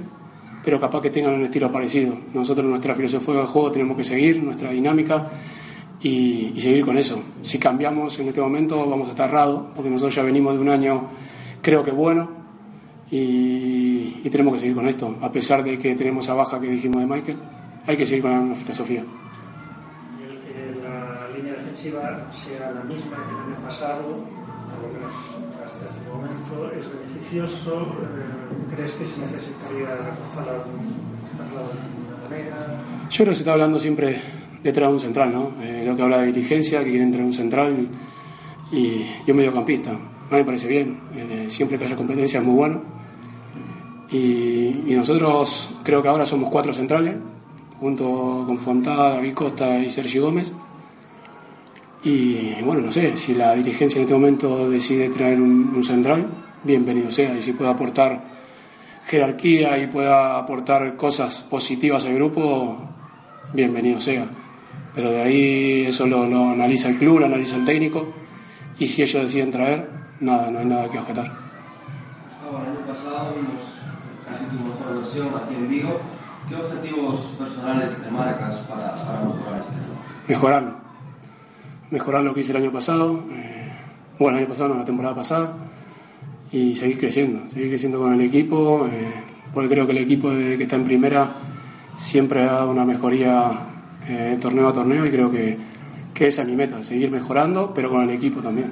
pero 0.64 0.80
capaz 0.80 1.02
que 1.02 1.10
tengan 1.10 1.34
un 1.34 1.44
estilo 1.44 1.72
parecido. 1.72 2.16
Nosotros 2.34 2.68
nuestra 2.68 2.94
filosofía 2.94 3.36
de 3.36 3.46
juego 3.46 3.72
tenemos 3.72 3.98
que 3.98 4.04
seguir, 4.04 4.44
nuestra 4.44 4.72
dinámica 4.72 5.30
y, 6.04 6.60
seguir 6.60 6.86
con 6.86 6.98
eso. 6.98 7.22
Si 7.42 7.58
cambiamos 7.58 8.20
en 8.20 8.28
este 8.28 8.42
momento 8.42 8.86
vamos 8.88 9.08
a 9.08 9.12
estar 9.12 9.30
errados, 9.30 9.68
porque 9.74 9.90
nosotros 9.90 10.14
ya 10.14 10.24
venimos 10.24 10.54
de 10.54 10.60
un 10.60 10.70
año 10.70 11.08
creo 11.62 11.84
que 11.84 11.92
bueno 11.92 12.30
y, 13.10 14.30
tenemos 14.30 14.54
que 14.54 14.60
seguir 14.60 14.76
con 14.76 14.88
esto, 14.88 15.16
a 15.22 15.32
pesar 15.32 15.64
de 15.64 15.78
que 15.78 15.96
tenemos 15.96 16.26
esa 16.26 16.34
baja 16.34 16.60
que 16.60 16.68
dijimos 16.68 17.02
de 17.02 17.08
Michael, 17.08 17.38
hay 17.86 17.96
que 17.96 18.06
seguir 18.06 18.24
con 18.24 18.50
la 18.50 18.56
filosofía. 18.56 19.02
El 19.02 20.40
que 20.40 20.82
la 20.82 21.30
línea 21.36 21.54
defensiva 21.54 22.28
sea 22.32 22.72
la 22.72 22.84
misma 22.84 23.18
que 23.18 23.32
el 23.32 23.54
año 23.54 23.64
pasado, 23.64 24.26
hasta 25.64 25.86
este 25.86 26.10
momento, 26.10 26.72
es 26.72 26.88
beneficioso. 26.90 27.82
Eh, 28.02 28.76
¿Crees 28.76 28.94
que 28.94 29.06
se 29.06 29.22
necesitaría 29.22 29.90
reforzarla 29.96 30.54
de 30.54 30.60
alguna 30.60 32.24
manera? 32.24 32.82
Yo 33.12 33.18
creo 33.18 33.30
que 33.30 33.36
se 33.36 33.42
está 33.42 33.52
hablando 33.52 33.78
siempre 33.78 34.20
detrás 34.64 34.90
de 34.90 34.94
un 34.94 35.00
central, 35.00 35.34
¿no? 35.34 35.52
Eh, 35.62 35.84
lo 35.86 35.96
que 35.96 36.02
habla 36.02 36.20
de 36.20 36.28
dirigencia, 36.28 36.84
que 36.84 36.90
quiere 36.90 37.04
entrar 37.04 37.24
un 37.24 37.34
central 37.34 37.90
y 38.72 39.02
yo 39.28 39.36
mediocampista. 39.36 39.92
A 39.92 39.94
mí 39.94 40.40
me 40.40 40.46
parece 40.46 40.68
bien, 40.68 41.00
eh, 41.16 41.46
siempre 41.48 41.78
que 41.78 41.86
haya 41.86 41.96
competencia 41.96 42.40
es 42.40 42.46
muy 42.46 42.56
bueno. 42.56 42.82
Y, 44.10 44.94
nosotros 44.96 45.76
creo 45.84 46.02
que 46.02 46.08
ahora 46.08 46.24
somos 46.24 46.50
cuatro 46.50 46.72
centrales, 46.72 47.16
junto 47.80 48.44
con 48.46 48.58
Fontada, 48.58 49.16
David 49.16 49.34
Costa 49.34 49.80
y 49.80 49.90
Sergio 49.90 50.26
Gómez. 50.26 50.54
Y 52.04 52.62
bueno, 52.62 52.82
no 52.82 52.92
sé, 52.92 53.18
si 53.18 53.34
la 53.34 53.54
dirigencia 53.56 53.98
en 53.98 54.04
este 54.04 54.14
momento 54.14 54.70
decide 54.70 55.10
traer 55.10 55.42
un, 55.42 55.74
un 55.76 55.84
central, 55.84 56.28
bienvenido 56.64 57.12
sea, 57.12 57.36
y 57.36 57.42
si 57.42 57.54
puede 57.54 57.72
aportar 57.72 58.22
jerarquía 59.06 59.78
y 59.78 59.88
pueda 59.88 60.38
aportar 60.38 60.96
cosas 60.96 61.42
positivas 61.42 62.06
al 62.06 62.14
grupo, 62.16 62.78
bienvenido 63.54 64.00
sea. 64.00 64.43
Pero 64.96 65.10
de 65.12 65.22
ahí 65.22 65.86
eso 65.88 66.06
lo, 66.08 66.26
lo 66.26 66.50
analiza 66.52 66.90
el 66.90 66.98
club, 66.98 67.20
lo 67.20 67.26
analiza 67.26 67.56
el 67.58 67.66
técnico 67.66 68.08
y 68.80 68.88
si 68.88 69.02
ellos 69.04 69.22
deciden 69.24 69.52
traer, 69.52 69.90
nada, 70.20 70.50
no 70.52 70.60
hay 70.60 70.66
nada 70.66 70.90
que 70.90 71.00
objetar. 71.00 71.26
el 71.26 72.56
año 72.56 72.80
pasado 72.88 73.34
casi 74.28 74.46
tu 74.46 74.56
mejor 74.64 75.02
versión 75.02 75.28
aquí 75.28 75.56
en 75.56 75.70
Vigo. 75.70 76.00
¿Qué 76.50 76.56
objetivos 76.56 77.20
personales 77.40 77.90
te 78.04 78.12
marcas 78.12 78.60
para, 78.70 78.94
para 78.96 79.20
mejorar 79.22 79.62
este 79.62 79.74
año? 79.76 79.94
Mejorarlo. 80.28 80.76
Mejorar 81.90 82.24
lo 82.24 82.34
que 82.34 82.40
hice 82.42 82.52
el 82.52 82.58
año 82.64 82.72
pasado, 82.72 83.24
eh, 83.32 83.72
bueno, 84.20 84.38
el 84.38 84.44
año 84.44 84.50
pasado, 84.52 84.70
no, 84.74 84.80
la 84.80 84.86
temporada 84.86 85.16
pasada, 85.16 85.54
y 86.52 86.74
seguir 86.76 87.00
creciendo, 87.00 87.50
seguir 87.50 87.70
creciendo 87.70 88.00
con 88.00 88.14
el 88.14 88.22
equipo, 88.22 88.88
eh, 88.92 89.14
porque 89.54 89.70
creo 89.70 89.86
que 89.86 89.92
el 89.94 90.00
equipo 90.00 90.30
de- 90.32 90.58
que 90.58 90.64
está 90.64 90.76
en 90.76 90.84
primera 90.86 91.32
siempre 91.96 92.42
ha 92.42 92.46
dado 92.54 92.72
una 92.72 92.84
mejoría 92.84 93.52
eh, 94.08 94.38
torneo 94.40 94.68
a 94.68 94.74
torneo 94.74 95.06
y 95.06 95.10
creo 95.10 95.30
que, 95.32 95.58
que 96.14 96.28
esa 96.28 96.42
es 96.42 96.48
mi 96.48 96.56
meta, 96.56 96.82
seguir 96.84 97.10
mejorando, 97.12 97.74
pero 97.74 97.90
con 97.90 98.04
el 98.04 98.10
equipo 98.10 98.42
también. 98.42 98.72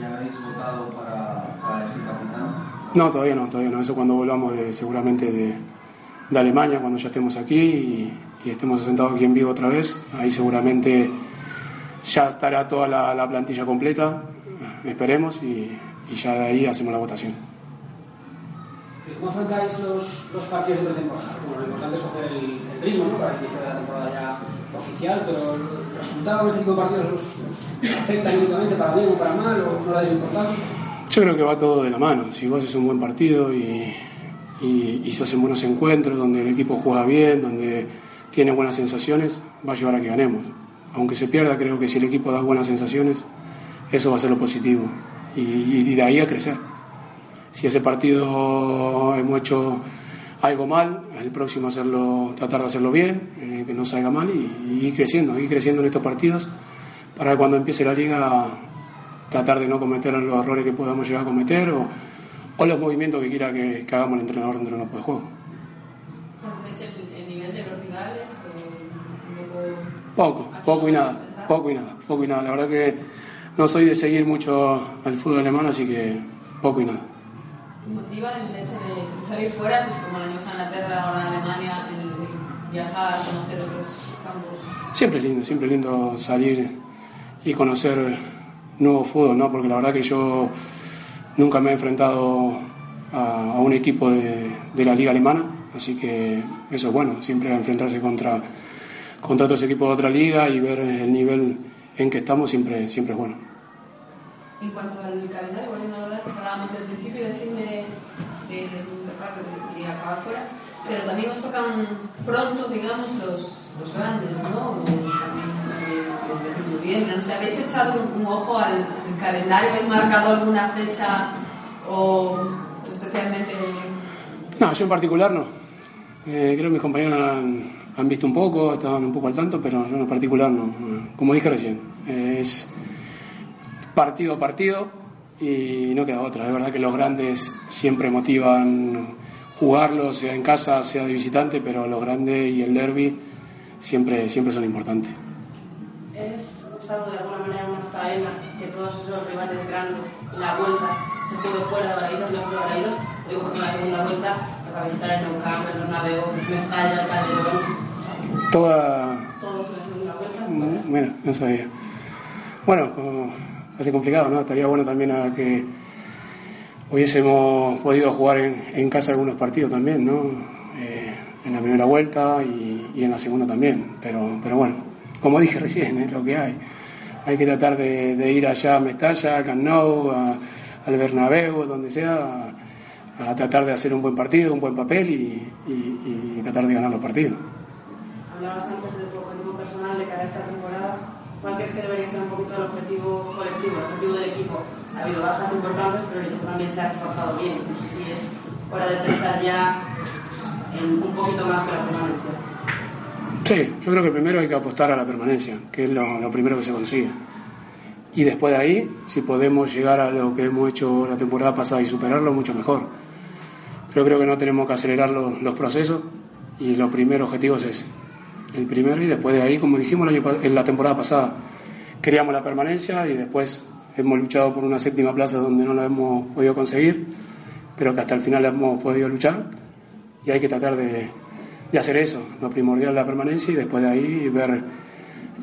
¿Ya 0.00 0.16
habéis 0.16 0.32
votado 0.32 0.90
para, 0.90 1.58
para 1.60 1.84
elegir 1.84 2.02
capitán? 2.06 2.54
No, 2.94 3.10
todavía 3.10 3.34
no, 3.34 3.48
todavía 3.48 3.70
no. 3.70 3.80
Eso 3.80 3.94
cuando 3.94 4.14
volvamos 4.14 4.54
de, 4.54 4.72
seguramente 4.72 5.30
de, 5.30 5.54
de 6.30 6.38
Alemania, 6.38 6.78
cuando 6.80 6.98
ya 6.98 7.08
estemos 7.08 7.36
aquí 7.36 7.60
y, 7.60 8.12
y 8.44 8.50
estemos 8.50 8.80
asentados 8.80 9.14
aquí 9.14 9.24
en 9.24 9.34
Vigo 9.34 9.50
otra 9.50 9.68
vez. 9.68 9.96
Ahí 10.18 10.30
seguramente 10.30 11.10
ya 12.04 12.30
estará 12.30 12.66
toda 12.66 12.88
la, 12.88 13.14
la 13.14 13.28
plantilla 13.28 13.64
completa, 13.64 14.22
esperemos, 14.84 15.42
y, 15.42 15.70
y 16.10 16.14
ya 16.14 16.32
de 16.34 16.44
ahí 16.46 16.66
hacemos 16.66 16.92
la 16.92 16.98
votación. 16.98 17.32
¿Cómo 19.18 19.30
afrontáis 19.30 19.80
los, 19.80 20.30
los 20.32 20.44
partidos 20.46 20.80
de 20.80 20.86
pretemporada? 20.86 21.34
Bueno, 21.46 21.60
lo 21.60 21.66
importante 21.66 21.96
es 21.96 22.02
coger 22.02 22.24
el, 22.32 22.58
el 22.76 22.82
ritmo 22.82 23.04
¿no? 23.10 23.18
para 23.18 23.34
el 23.34 23.38
inicio 23.40 23.58
la 23.66 23.74
temporada 23.76 24.10
ya 24.12 24.78
oficial, 24.78 25.22
pero 25.26 25.54
¿el 25.54 25.98
resultado 25.98 26.44
de 26.44 26.48
este 26.48 26.58
tipo 26.60 26.70
de 26.72 26.76
partidos 26.82 27.06
os, 27.06 27.22
os 27.82 27.96
afecta 27.98 28.30
únicamente 28.30 28.74
para 28.76 28.94
bien 28.94 29.08
o 29.08 29.18
para 29.18 29.34
mal 29.34 29.60
o 29.60 29.80
no 29.84 29.86
le 29.86 29.92
dais 29.92 30.12
importancia? 30.12 30.56
Yo 31.10 31.22
creo 31.22 31.36
que 31.36 31.42
va 31.42 31.58
todo 31.58 31.82
de 31.82 31.90
la 31.90 31.98
mano. 31.98 32.30
Si 32.30 32.46
vos 32.46 32.62
haces 32.62 32.74
un 32.76 32.86
buen 32.86 33.00
partido 33.00 33.52
y, 33.52 33.92
y, 34.62 35.02
y 35.04 35.10
se 35.10 35.24
hacen 35.24 35.40
buenos 35.40 35.62
encuentros, 35.64 36.16
donde 36.16 36.40
el 36.42 36.48
equipo 36.48 36.76
juega 36.76 37.04
bien, 37.04 37.42
donde 37.42 37.86
tiene 38.30 38.52
buenas 38.52 38.76
sensaciones, 38.76 39.42
va 39.68 39.72
a 39.72 39.76
llevar 39.76 39.96
a 39.96 40.00
que 40.00 40.08
ganemos. 40.08 40.46
Aunque 40.94 41.16
se 41.16 41.26
pierda, 41.26 41.56
creo 41.56 41.78
que 41.78 41.88
si 41.88 41.98
el 41.98 42.04
equipo 42.04 42.30
da 42.30 42.40
buenas 42.40 42.66
sensaciones, 42.66 43.24
eso 43.90 44.10
va 44.10 44.16
a 44.16 44.20
ser 44.20 44.30
lo 44.30 44.38
positivo. 44.38 44.84
Y, 45.36 45.40
y 45.40 45.94
de 45.94 46.02
ahí 46.02 46.20
a 46.20 46.26
crecer. 46.26 46.54
Si 47.52 47.66
ese 47.66 47.80
partido 47.80 49.14
hemos 49.14 49.40
hecho 49.40 49.80
algo 50.40 50.66
mal, 50.66 51.04
el 51.20 51.30
próximo 51.30 51.68
hacerlo, 51.68 52.34
tratar 52.36 52.60
de 52.60 52.66
hacerlo 52.66 52.90
bien, 52.90 53.30
eh, 53.38 53.62
que 53.64 53.72
no 53.72 53.84
salga 53.84 54.10
mal 54.10 54.28
y, 54.28 54.70
y 54.72 54.86
ir 54.86 54.94
creciendo, 54.96 55.38
ir 55.38 55.48
creciendo 55.48 55.80
en 55.82 55.86
estos 55.86 56.02
partidos 56.02 56.48
para 57.16 57.32
que 57.32 57.36
cuando 57.36 57.56
empiece 57.56 57.84
la 57.84 57.94
liga 57.94 58.46
tratar 59.30 59.60
de 59.60 59.68
no 59.68 59.78
cometer 59.78 60.14
los 60.14 60.44
errores 60.44 60.64
que 60.64 60.72
podamos 60.72 61.06
llegar 61.06 61.22
a 61.22 61.26
cometer 61.26 61.70
o, 61.70 61.86
o 62.56 62.66
los 62.66 62.80
movimientos 62.80 63.22
que 63.22 63.28
quiera 63.28 63.52
que, 63.52 63.84
que 63.86 63.94
hagamos 63.94 64.14
el 64.14 64.20
entrenador 64.22 64.56
dentro 64.56 64.76
del 64.76 64.84
campo 64.84 64.96
de 64.96 65.02
juego. 65.04 65.22
¿Conocéis 66.42 66.90
el, 66.90 67.22
el 67.22 67.28
nivel 67.28 67.52
de 67.52 67.62
los 67.62 67.80
rivales? 67.80 68.28
O. 68.58 70.16
Poco, 70.16 70.50
poco 70.64 70.88
y 70.88 70.92
nada, 70.92 71.18
poco 71.46 71.70
y 71.70 71.74
nada, 71.74 71.96
poco 72.06 72.24
y 72.24 72.26
nada. 72.26 72.42
La 72.42 72.50
verdad 72.50 72.68
que 72.68 72.94
no 73.56 73.68
soy 73.68 73.84
de 73.84 73.94
seguir 73.94 74.26
mucho 74.26 74.82
al 75.04 75.14
fútbol 75.14 75.40
alemán, 75.40 75.66
así 75.66 75.86
que 75.86 76.18
poco 76.60 76.80
y 76.80 76.86
nada. 76.86 77.00
¿Motiva 77.86 78.30
el 78.30 78.54
hecho 78.54 78.78
de 78.86 79.26
salir 79.26 79.50
fuera, 79.50 79.84
pues 79.86 79.96
como 80.04 80.18
el 80.18 80.30
año 80.30 80.38
en 80.38 80.50
Inglaterra, 80.50 81.02
ahora 81.02 81.26
Alemania, 81.26 81.86
el 81.90 82.72
viajar, 82.72 83.14
conocer 83.18 83.60
otros 83.60 84.14
campos? 84.22 84.96
Siempre 84.96 85.18
es 85.18 85.24
lindo, 85.24 85.44
siempre 85.44 85.66
es 85.66 85.72
lindo 85.72 86.14
salir 86.16 86.78
y 87.44 87.52
conocer 87.52 88.16
nuevo 88.78 89.04
fútbol, 89.04 89.36
¿no? 89.36 89.50
Porque 89.50 89.66
la 89.66 89.76
verdad 89.76 89.92
que 89.92 90.02
yo 90.02 90.48
nunca 91.36 91.60
me 91.60 91.70
he 91.70 91.72
enfrentado 91.72 92.52
a, 93.12 93.54
a 93.54 93.60
un 93.60 93.72
equipo 93.72 94.10
de, 94.10 94.48
de 94.74 94.84
la 94.84 94.94
liga 94.94 95.10
alemana, 95.10 95.44
así 95.74 95.96
que 95.96 96.40
eso 96.70 96.88
es 96.88 96.94
bueno, 96.94 97.20
siempre 97.20 97.52
enfrentarse 97.52 98.00
contra, 98.00 98.40
contra 99.20 99.46
otros 99.46 99.62
equipos 99.64 99.88
de 99.88 99.94
otra 99.94 100.08
liga 100.08 100.48
y 100.48 100.60
ver 100.60 100.78
el 100.78 101.12
nivel 101.12 101.58
en 101.96 102.10
que 102.10 102.18
estamos 102.18 102.48
siempre, 102.48 102.86
siempre 102.86 103.14
es 103.14 103.18
bueno. 103.18 103.51
En 104.62 104.70
cuanto 104.70 105.00
al 105.02 105.28
calendario, 105.28 105.70
volviendo 105.70 105.96
a 105.96 106.00
lo 106.00 106.08
de 106.08 106.14
antes, 106.16 106.36
hablábamos 106.36 106.72
del 106.72 106.84
principio 106.84 107.20
y 107.20 107.24
del 107.24 107.34
fin 107.34 107.56
de, 107.56 107.84
de, 108.48 108.58
de 108.62 109.86
acabar 109.90 110.22
fuera, 110.22 110.42
pero 110.88 111.02
también 111.02 111.30
os 111.30 111.42
tocan 111.42 111.86
pronto, 112.24 112.68
digamos, 112.68 113.08
los, 113.26 113.52
los 113.80 113.94
grandes, 113.94 114.30
¿no? 114.44 114.78
También 114.86 115.00
eh, 115.90 116.06
de 116.44 116.76
noviembre, 116.76 117.16
no 117.16 117.34
¿habéis 117.34 117.58
echado 117.58 118.02
un, 118.16 118.24
ojo 118.26 118.58
al, 118.58 118.74
al 118.74 119.18
calendario? 119.20 119.70
¿Habéis 119.70 119.88
marcado 119.88 120.36
alguna 120.36 120.68
fecha 120.68 121.32
o 121.90 122.38
especialmente 122.90 123.52
No, 124.60 124.72
yo 124.72 124.84
en 124.84 124.88
particular 124.88 125.32
no. 125.32 125.44
Eh, 126.26 126.54
creo 126.56 126.70
que 126.70 126.74
mis 126.74 126.80
compañeros 126.82 127.20
han, 127.20 127.72
han 127.96 128.08
visto 128.08 128.26
un 128.28 128.34
poco, 128.34 128.74
estaban 128.74 129.04
un 129.04 129.12
poco 129.12 129.26
al 129.26 129.34
tanto, 129.34 129.60
pero 129.60 129.88
yo 129.88 129.96
en 129.96 130.06
particular 130.06 130.50
no. 130.50 130.72
Como 131.16 131.34
dije 131.34 131.50
recién, 131.50 131.80
eh, 132.06 132.36
es 132.38 132.72
partido 133.94 134.34
a 134.34 134.38
partido 134.38 134.88
y 135.40 135.92
no 135.94 136.04
queda 136.04 136.20
otra. 136.20 136.46
Es 136.46 136.52
verdad 136.52 136.70
que 136.70 136.78
los 136.78 136.94
grandes 136.94 137.54
siempre 137.68 138.10
motivan 138.10 139.16
jugarlo, 139.58 140.12
sea 140.12 140.34
en 140.34 140.42
casa, 140.42 140.82
sea 140.82 141.04
de 141.06 141.12
visitante, 141.12 141.60
pero 141.60 141.86
los 141.86 142.00
grandes 142.00 142.52
y 142.52 142.62
el 142.62 142.74
derby 142.74 143.18
siempre, 143.78 144.28
siempre 144.28 144.52
son 144.52 144.64
importantes. 144.64 145.12
¿Es, 146.14 146.66
Gustavo, 146.72 147.10
de 147.10 147.18
alguna 147.18 147.38
manera 147.38 147.66
una 147.68 147.80
faena 147.92 148.30
que 148.58 148.66
todos 148.66 149.02
esos 149.02 149.26
rivales 149.30 149.66
grandes, 149.68 150.10
la 150.38 150.56
vuelta, 150.56 150.96
se 151.28 151.36
juegue 151.36 151.64
fuera 151.66 151.88
de 151.88 151.94
Balaídos, 151.94 152.30
no 152.30 152.50
de 152.50 152.56
Balaídos? 152.56 152.94
Digo 153.28 153.40
porque 153.42 153.58
en 153.58 153.64
la 153.64 153.72
segunda 153.72 154.04
vuelta 154.04 154.36
toca 154.66 154.84
visitar 154.84 155.10
el 155.10 155.22
Nou 155.22 155.42
Camp, 155.42 155.66
el 155.72 155.80
Bernabéu, 155.80 156.22
Mestalla, 156.50 157.02
el 157.02 157.08
Calderón, 157.08 157.92
Toda, 158.50 159.38
todos 159.40 159.66
en 159.66 159.78
la 159.78 159.84
segunda 159.84 160.14
vuelta. 160.14 160.82
Bueno, 160.88 161.14
no 161.24 161.34
sabía. 161.34 161.68
Bueno, 162.66 162.94
como 162.94 163.32
hace 163.78 163.92
complicado, 163.92 164.28
¿no? 164.28 164.40
Estaría 164.40 164.66
bueno 164.66 164.84
también 164.84 165.10
a 165.10 165.34
que 165.34 165.64
hubiésemos 166.90 167.80
podido 167.80 168.10
jugar 168.12 168.38
en, 168.38 168.90
casa 168.90 169.12
algunos 169.12 169.34
partidos 169.36 169.70
también, 169.70 170.04
¿no? 170.04 170.22
Eh, 170.78 171.12
en 171.44 171.52
la 171.52 171.60
primera 171.60 171.84
vuelta 171.84 172.38
y, 172.42 172.90
y 172.94 173.04
en 173.04 173.10
la 173.10 173.18
segunda 173.18 173.46
también. 173.46 173.96
Pero, 174.00 174.38
pero 174.42 174.56
bueno, 174.56 174.76
como 175.20 175.40
dije 175.40 175.58
recién, 175.58 175.98
es 175.98 176.12
lo 176.12 176.22
que 176.22 176.36
hay. 176.36 176.56
Hay 177.24 177.36
que 177.36 177.46
tratar 177.46 177.76
de, 177.76 178.16
de 178.16 178.32
ir 178.32 178.46
allá 178.46 178.76
a 178.76 178.80
Mestalla, 178.80 179.38
a 179.38 179.44
Camp 179.44 179.62
Nou, 179.62 180.10
a- 180.10 180.34
al 180.84 180.96
Bernabéu, 180.96 181.64
donde 181.64 181.88
sea, 181.90 182.52
a, 183.20 183.34
tratar 183.36 183.64
de 183.64 183.72
hacer 183.72 183.94
un 183.94 184.02
buen 184.02 184.16
partido, 184.16 184.52
un 184.52 184.58
buen 184.60 184.74
papel 184.74 185.08
y, 185.10 186.40
tratar 186.42 186.66
de 186.66 186.74
ganar 186.74 186.90
los 186.90 187.00
partidos. 187.00 187.38
Hablabas 188.36 188.64
antes 188.64 188.98
de 188.98 189.04
tu 189.04 189.18
objetivo 189.18 189.52
personal 189.56 189.96
de 189.96 190.04
cara 190.06 190.22
a 190.22 190.24
esta. 190.24 190.40
¿Cuál 191.42 191.56
crees 191.56 191.72
que 191.72 191.82
debería 191.82 192.08
ser 192.08 192.20
un 192.20 192.28
poquito 192.28 192.54
el 192.54 192.62
objetivo 192.62 193.34
colectivo, 193.36 193.76
el 193.78 193.84
objetivo 193.84 194.12
del 194.14 194.30
equipo? 194.30 194.62
Ha 194.96 195.02
habido 195.02 195.22
bajas 195.22 195.52
importantes, 195.52 196.02
pero 196.08 196.20
el 196.20 196.26
equipo 196.26 196.46
también 196.46 196.72
se 196.72 196.80
ha 196.80 196.92
reforzado 196.92 197.38
bien. 197.38 197.54
No 197.68 197.76
sé 197.76 197.88
si 197.88 198.12
es 198.12 198.30
hora 198.70 198.86
de 198.86 198.96
pensar 198.96 199.42
ya 199.42 199.82
en 200.80 201.02
un 201.02 201.12
poquito 201.14 201.44
más 201.44 201.64
que 201.64 201.72
la 201.72 201.82
permanencia. 201.82 202.32
Sí, 203.42 203.74
yo 203.84 203.90
creo 203.90 204.02
que 204.04 204.10
primero 204.12 204.38
hay 204.38 204.48
que 204.48 204.54
apostar 204.54 204.92
a 204.92 204.96
la 204.96 205.04
permanencia, 205.04 205.58
que 205.72 205.84
es 205.84 205.90
lo, 205.90 206.20
lo 206.20 206.30
primero 206.30 206.56
que 206.56 206.62
se 206.62 206.72
consigue. 206.72 207.10
Y 208.14 208.22
después 208.22 208.54
de 208.54 208.60
ahí, 208.60 208.96
si 209.06 209.22
podemos 209.22 209.74
llegar 209.74 209.98
a 209.98 210.12
lo 210.12 210.36
que 210.36 210.44
hemos 210.44 210.68
hecho 210.68 211.08
la 211.10 211.16
temporada 211.16 211.56
pasada 211.56 211.82
y 211.82 211.86
superarlo, 211.86 212.32
mucho 212.32 212.54
mejor. 212.54 212.86
Pero 213.92 214.06
creo 214.06 214.18
que 214.20 214.26
no 214.26 214.38
tenemos 214.38 214.68
que 214.68 214.74
acelerar 214.74 215.10
los, 215.10 215.42
los 215.42 215.54
procesos 215.56 216.02
y 216.60 216.76
los 216.76 216.92
primeros 216.92 217.26
objetivos 217.26 217.64
es. 217.64 217.84
El 218.54 218.66
primero 218.66 219.02
y 219.02 219.06
después 219.06 219.34
de 219.34 219.42
ahí, 219.42 219.58
como 219.58 219.78
dijimos 219.78 220.08
el 220.08 220.16
año 220.16 220.36
en 220.42 220.54
la 220.54 220.64
temporada 220.64 220.96
pasada, 220.96 221.32
queríamos 222.02 222.32
la 222.34 222.42
permanencia 222.44 223.06
y 223.08 223.14
después 223.16 223.64
hemos 223.96 224.18
luchado 224.18 224.52
por 224.54 224.64
una 224.64 224.78
séptima 224.78 225.14
plaza 225.14 225.38
donde 225.38 225.64
no 225.64 225.72
la 225.74 225.84
hemos 225.86 226.26
podido 226.34 226.54
conseguir, 226.54 227.06
pero 227.76 227.94
que 227.94 228.00
hasta 228.00 228.14
el 228.14 228.20
final 228.20 228.44
hemos 228.44 228.82
podido 228.82 229.08
luchar 229.08 229.46
y 230.26 230.30
hay 230.30 230.40
que 230.40 230.48
tratar 230.48 230.76
de, 230.76 231.08
de 231.72 231.78
hacer 231.78 231.96
eso, 231.96 232.22
lo 232.40 232.50
primordial 232.50 232.94
la 232.94 233.06
permanencia 233.06 233.52
y 233.52 233.56
después 233.56 233.82
de 233.82 233.88
ahí 233.88 234.28
ver 234.28 234.62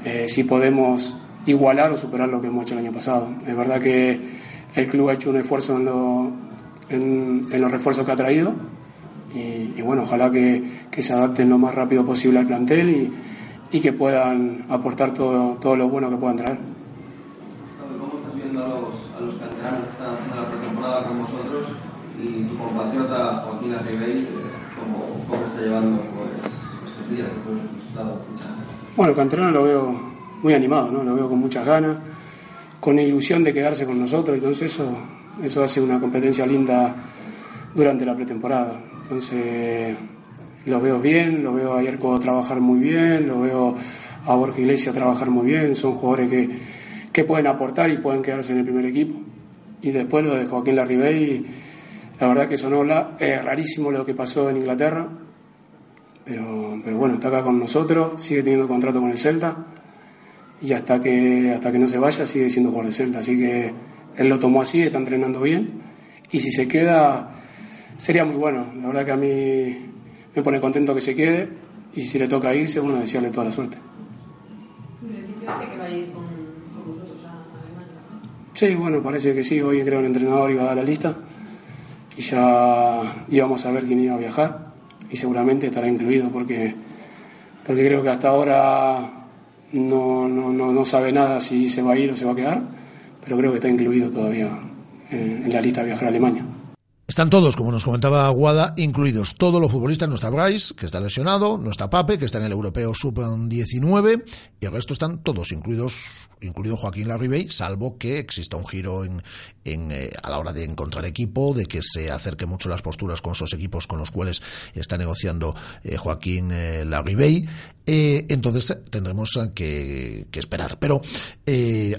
eh, 0.06 0.26
si 0.28 0.44
podemos 0.44 1.18
igualar 1.46 1.92
o 1.92 1.98
superar 1.98 2.30
lo 2.30 2.40
que 2.42 2.48
hemos 2.48 2.64
hecho 2.64 2.74
el 2.76 2.82
año 2.82 2.92
pasado. 2.92 3.30
Es 3.48 3.56
verdad 3.56 3.82
que 3.82 4.20
el 4.76 4.88
club 4.88 5.10
ha 5.10 5.14
hecho 5.14 5.32
un 5.32 5.38
esfuerzo 5.38 5.78
en- 6.90 7.42
en 7.52 7.62
los 7.62 7.72
refuerzos 7.72 8.06
que 8.06 8.12
ha 8.12 8.16
traído 8.16 8.54
y, 9.34 9.74
y 9.78 9.82
bueno, 9.82 10.04
ojalá 10.04 10.32
que, 10.32 10.64
que 10.90 11.02
se 11.04 11.14
adapten 11.14 11.50
lo 11.50 11.58
más 11.58 11.76
rápido 11.76 12.06
posible 12.06 12.40
al 12.40 12.48
plantel 12.48 12.90
y, 12.90 13.14
y 13.72 13.80
que 13.80 13.94
puedan 13.94 14.66
aportar 14.70 15.14
todo, 15.14 15.56
todo 15.62 15.76
lo 15.76 15.90
bueno 15.90 16.10
que 16.10 16.18
puedan 16.18 16.38
traer. 16.38 16.58
¿Cómo 18.00 18.20
estás 18.20 18.36
viendo 18.36 18.64
a 18.64 18.68
los, 18.68 18.96
a 19.18 19.22
los 19.22 19.36
canteranos 19.36 19.84
que 19.84 19.90
están 19.92 20.14
haciendo 20.16 20.36
la 20.36 20.50
pretemporada 20.50 21.04
con 21.06 21.20
vosotros 21.20 21.68
y 22.22 22.44
tu 22.44 22.58
compatriota 22.58 23.44
Joaquín 23.46 23.76
Arribey, 23.76 24.18
eh, 24.18 24.28
cómo, 24.80 25.24
cómo 25.30 25.46
está 25.46 25.62
llevando 25.62 25.98
pues, 25.98 26.92
estos 26.92 27.10
días 27.10 27.28
después 27.28 27.56
de 27.56 27.70
su 27.70 27.76
resultado? 27.76 28.22
Bueno, 28.98 29.14
Canterano 29.14 29.52
lo 29.52 29.64
veo 29.64 30.02
muy 30.42 30.54
animado, 30.54 30.92
¿no? 30.92 31.04
lo 31.04 31.16
veo 31.16 31.30
con 31.30 31.40
muchas 31.40 31.66
ganas, 31.66 31.98
con 32.80 32.98
ilusión 32.98 33.44
de 33.44 33.54
quedarse 33.54 33.86
con 33.86 34.00
nosotros, 34.00 34.38
entonces 34.38 34.74
eso, 34.74 34.90
eso 35.44 35.64
hace 35.64 35.82
una 35.82 36.00
competencia 36.00 36.46
linda 36.46 36.96
durante 37.76 38.06
la 38.06 38.16
pretemporada. 38.16 38.89
Entonces 39.10 39.96
lo 40.68 40.80
veo 40.80 41.00
bien, 41.00 41.44
lo 41.44 41.56
veo 41.56 41.74
a 41.74 41.82
Yerko 41.82 42.20
trabajar 42.20 42.60
muy 42.60 42.80
bien, 42.80 43.28
lo 43.28 43.42
veo 43.42 43.76
a 44.24 44.36
Borja 44.36 44.62
Iglesias 44.62 44.94
trabajar 44.94 45.32
muy 45.32 45.48
bien, 45.48 45.74
son 45.74 45.94
jugadores 45.94 46.30
que, 46.30 46.50
que 47.12 47.24
pueden 47.24 47.48
aportar 47.48 47.90
y 47.90 47.98
pueden 47.98 48.22
quedarse 48.22 48.52
en 48.52 48.60
el 48.60 48.66
primer 48.66 48.86
equipo. 48.86 49.20
Y 49.82 49.90
después 49.90 50.24
lo 50.24 50.36
de 50.36 50.46
Joaquín 50.46 50.76
Larribey, 50.76 51.44
la 52.20 52.28
verdad 52.28 52.48
que 52.48 52.56
sonó 52.56 52.84
la, 52.84 53.18
es 53.20 53.44
rarísimo 53.44 53.90
lo 53.90 54.06
que 54.06 54.14
pasó 54.14 54.48
en 54.52 54.58
Inglaterra, 54.58 55.10
pero, 56.24 56.80
pero 56.86 56.98
bueno, 56.98 57.16
está 57.16 57.30
acá 57.30 57.44
con 57.44 57.58
nosotros, 57.58 58.22
sigue 58.22 58.44
teniendo 58.44 58.68
contrato 58.68 59.02
con 59.02 59.10
el 59.10 59.18
Celta. 59.18 59.66
Y 60.62 60.72
hasta 60.74 61.02
que, 61.02 61.52
hasta 61.56 61.72
que 61.72 61.80
no 61.80 61.88
se 61.88 61.98
vaya 61.98 62.28
sigue 62.28 62.48
siendo 62.48 62.70
jugador 62.70 62.92
del 62.92 62.94
Celta, 62.94 63.20
así 63.20 63.40
que 63.40 63.74
él 64.18 64.28
lo 64.28 64.38
tomó 64.38 64.62
así, 64.62 64.84
está 64.84 65.00
entrenando 65.00 65.42
bien. 65.42 65.82
Y 66.32 66.40
si 66.42 66.52
se 66.52 66.68
queda 66.68 67.40
sería 68.00 68.26
muy 68.26 68.38
bueno, 68.38 68.66
la 68.82 68.88
verdad 68.88 69.06
que 69.06 69.12
a 69.12 69.18
mí 69.18 69.78
me 70.34 70.42
pone 70.42 70.60
contento 70.60 70.96
que 70.96 71.02
se 71.02 71.16
quede 71.16 71.50
y 71.94 72.02
si 72.02 72.18
le 72.18 72.28
toca 72.28 72.56
irse, 72.56 72.80
bueno, 72.80 73.00
desearle 73.00 73.30
toda 73.30 73.46
la 73.46 73.52
suerte. 73.52 73.78
Sí, 78.54 78.76
bueno, 78.76 79.02
parece 79.02 79.34
que 79.34 79.44
sí. 79.44 79.62
Hoy 79.62 79.84
creo 79.84 80.00
el 80.00 80.08
entrenador 80.08 80.52
iba 80.52 80.64
a 80.64 80.66
dar 80.68 80.78
la 80.78 80.84
lista 80.84 81.16
y 82.18 82.22
ya 82.22 83.26
íbamos 83.30 83.66
a 83.66 83.72
ver 83.72 83.86
quién 83.86 84.00
iba 84.02 84.16
a 84.16 84.18
viajar 84.18 84.74
y 85.10 85.16
seguramente 85.16 85.68
estará 85.68 85.88
incluido 85.88 86.30
porque, 86.30 86.74
porque 87.66 87.86
creo 87.86 88.02
que 88.02 88.10
hasta 88.10 88.30
ahora 88.30 89.10
no, 89.74 90.28
no, 90.30 90.52
no, 90.52 90.86
sabe 90.86 91.12
nada 91.12 91.40
si 91.40 91.70
se 91.70 91.82
va 91.82 91.94
a 91.94 91.98
ir 91.98 92.12
o 92.12 92.16
se 92.16 92.26
va 92.26 92.34
a 92.34 92.36
quedar, 92.36 92.62
pero 93.24 93.38
creo 93.38 93.52
que 93.52 93.58
está 93.58 93.70
incluido 93.70 94.10
todavía 94.10 94.60
en, 95.10 95.44
en 95.46 95.54
la 95.54 95.62
lista 95.62 95.82
de 95.82 95.88
viajar 95.88 96.06
a 96.06 96.10
Alemania. 96.10 96.46
Están 97.10 97.32
todos, 97.32 97.56
como 97.56 97.72
nos 97.72 97.84
comentaba 97.84 98.28
Aguada, 98.28 98.76
incluidos 98.78 99.34
todos 99.34 99.60
los 99.60 99.72
futbolistas. 99.72 100.08
No 100.08 100.14
está 100.14 100.30
Bryce, 100.30 100.76
que 100.76 100.86
está 100.86 101.00
lesionado, 101.00 101.58
no 101.58 101.72
está 101.72 101.90
Pape, 101.90 102.20
que 102.20 102.26
está 102.26 102.38
en 102.38 102.44
el 102.44 102.52
Europeo 102.52 102.94
Sub-19, 102.94 104.24
y 104.60 104.66
el 104.68 104.72
resto 104.72 104.94
están 104.94 105.24
todos 105.24 105.52
incluidos, 105.52 106.30
incluido 106.40 106.78
Joaquín 106.78 107.08
Larribey, 107.08 107.50
salvo 107.50 107.98
que 107.98 108.20
exista 108.20 108.58
un 108.58 108.68
giro 108.68 109.06
en, 109.06 109.24
en 109.66 109.92
eh, 109.92 110.12
a 110.22 110.30
la 110.30 110.38
hora 110.38 110.54
de 110.54 110.64
encontrar 110.64 111.04
equipo, 111.06 111.56
de 111.56 111.66
que 111.66 111.82
se 111.82 112.12
acerque 112.12 112.46
mucho 112.46 112.70
las 112.70 112.84
posturas 112.84 113.24
con 113.24 113.32
esos 113.34 113.54
equipos 113.54 113.88
con 113.88 113.98
los 113.98 114.12
cuales 114.12 114.44
está 114.76 114.96
negociando 114.96 115.56
eh, 115.84 115.98
Joaquín 115.98 116.52
eh, 116.52 116.86
Larribey. 116.86 117.50
Eh, 117.92 118.28
entonces 118.30 118.78
tendremos 118.92 119.32
que, 119.56 120.28
que 120.30 120.40
esperar. 120.40 120.78
Pero 120.78 121.02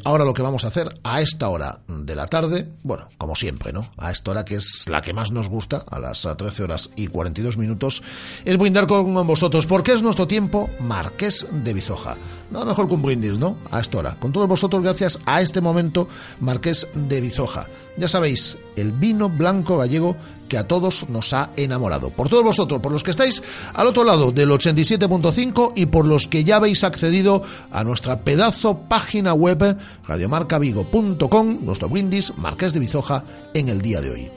ahora 0.05 0.24
lo 0.24 0.32
que 0.32 0.43
vamos 0.43 0.64
a 0.64 0.68
hacer 0.68 1.01
a 1.03 1.20
esta 1.20 1.49
hora 1.49 1.80
de 1.88 2.14
la 2.14 2.28
tarde, 2.28 2.68
bueno, 2.84 3.09
como 3.18 3.34
siempre, 3.34 3.72
¿no? 3.72 3.91
A 3.97 4.12
esta 4.12 4.30
hora 4.30 4.45
que 4.45 4.55
es 4.55 4.88
la 4.88 5.01
que 5.01 5.12
más 5.12 5.32
nos 5.32 5.49
gusta, 5.49 5.84
a 5.91 5.99
las 5.99 6.22
13 6.36 6.62
horas 6.62 6.91
y 6.95 7.09
42 7.09 7.57
minutos, 7.57 8.05
es 8.45 8.57
brindar 8.57 8.86
con 8.86 9.14
vosotros, 9.26 9.66
porque 9.66 9.93
es 9.93 10.03
nuestro 10.03 10.28
tiempo 10.28 10.70
Marqués 10.78 11.49
de 11.51 11.74
Bizoja. 11.74 12.16
Nada 12.53 12.66
mejor 12.66 12.86
que 12.86 12.95
un 12.95 13.03
brindis, 13.03 13.41
¿no? 13.41 13.57
A 13.72 13.80
esta 13.80 13.99
hora. 13.99 14.16
Con 14.20 14.32
todos 14.32 14.47
vosotros, 14.47 14.82
gracias 14.82 15.18
a 15.26 15.41
este 15.41 15.61
momento, 15.61 16.09
Marqués 16.38 16.86
de 16.95 17.20
Bizoja. 17.20 17.66
Ya 18.01 18.09
sabéis, 18.09 18.57
el 18.76 18.92
vino 18.92 19.28
blanco 19.28 19.76
gallego 19.76 20.16
que 20.48 20.57
a 20.57 20.66
todos 20.66 21.07
nos 21.11 21.34
ha 21.34 21.51
enamorado. 21.57 22.09
Por 22.09 22.30
todos 22.30 22.42
vosotros, 22.42 22.80
por 22.80 22.90
los 22.90 23.03
que 23.03 23.11
estáis 23.11 23.42
al 23.74 23.86
otro 23.86 24.05
lado 24.05 24.32
del 24.32 24.48
87.5 24.48 25.72
y 25.76 25.84
por 25.84 26.07
los 26.07 26.26
que 26.26 26.42
ya 26.42 26.57
habéis 26.57 26.82
accedido 26.82 27.42
a 27.70 27.84
nuestra 27.84 28.20
pedazo 28.20 28.78
página 28.88 29.34
web 29.34 29.76
radiomarcavigo.com, 30.09 31.59
nuestro 31.61 31.90
brindis 31.90 32.32
Marqués 32.38 32.72
de 32.72 32.80
Bizoja 32.80 33.22
en 33.53 33.68
el 33.68 33.82
día 33.82 34.01
de 34.01 34.11
hoy. 34.11 34.30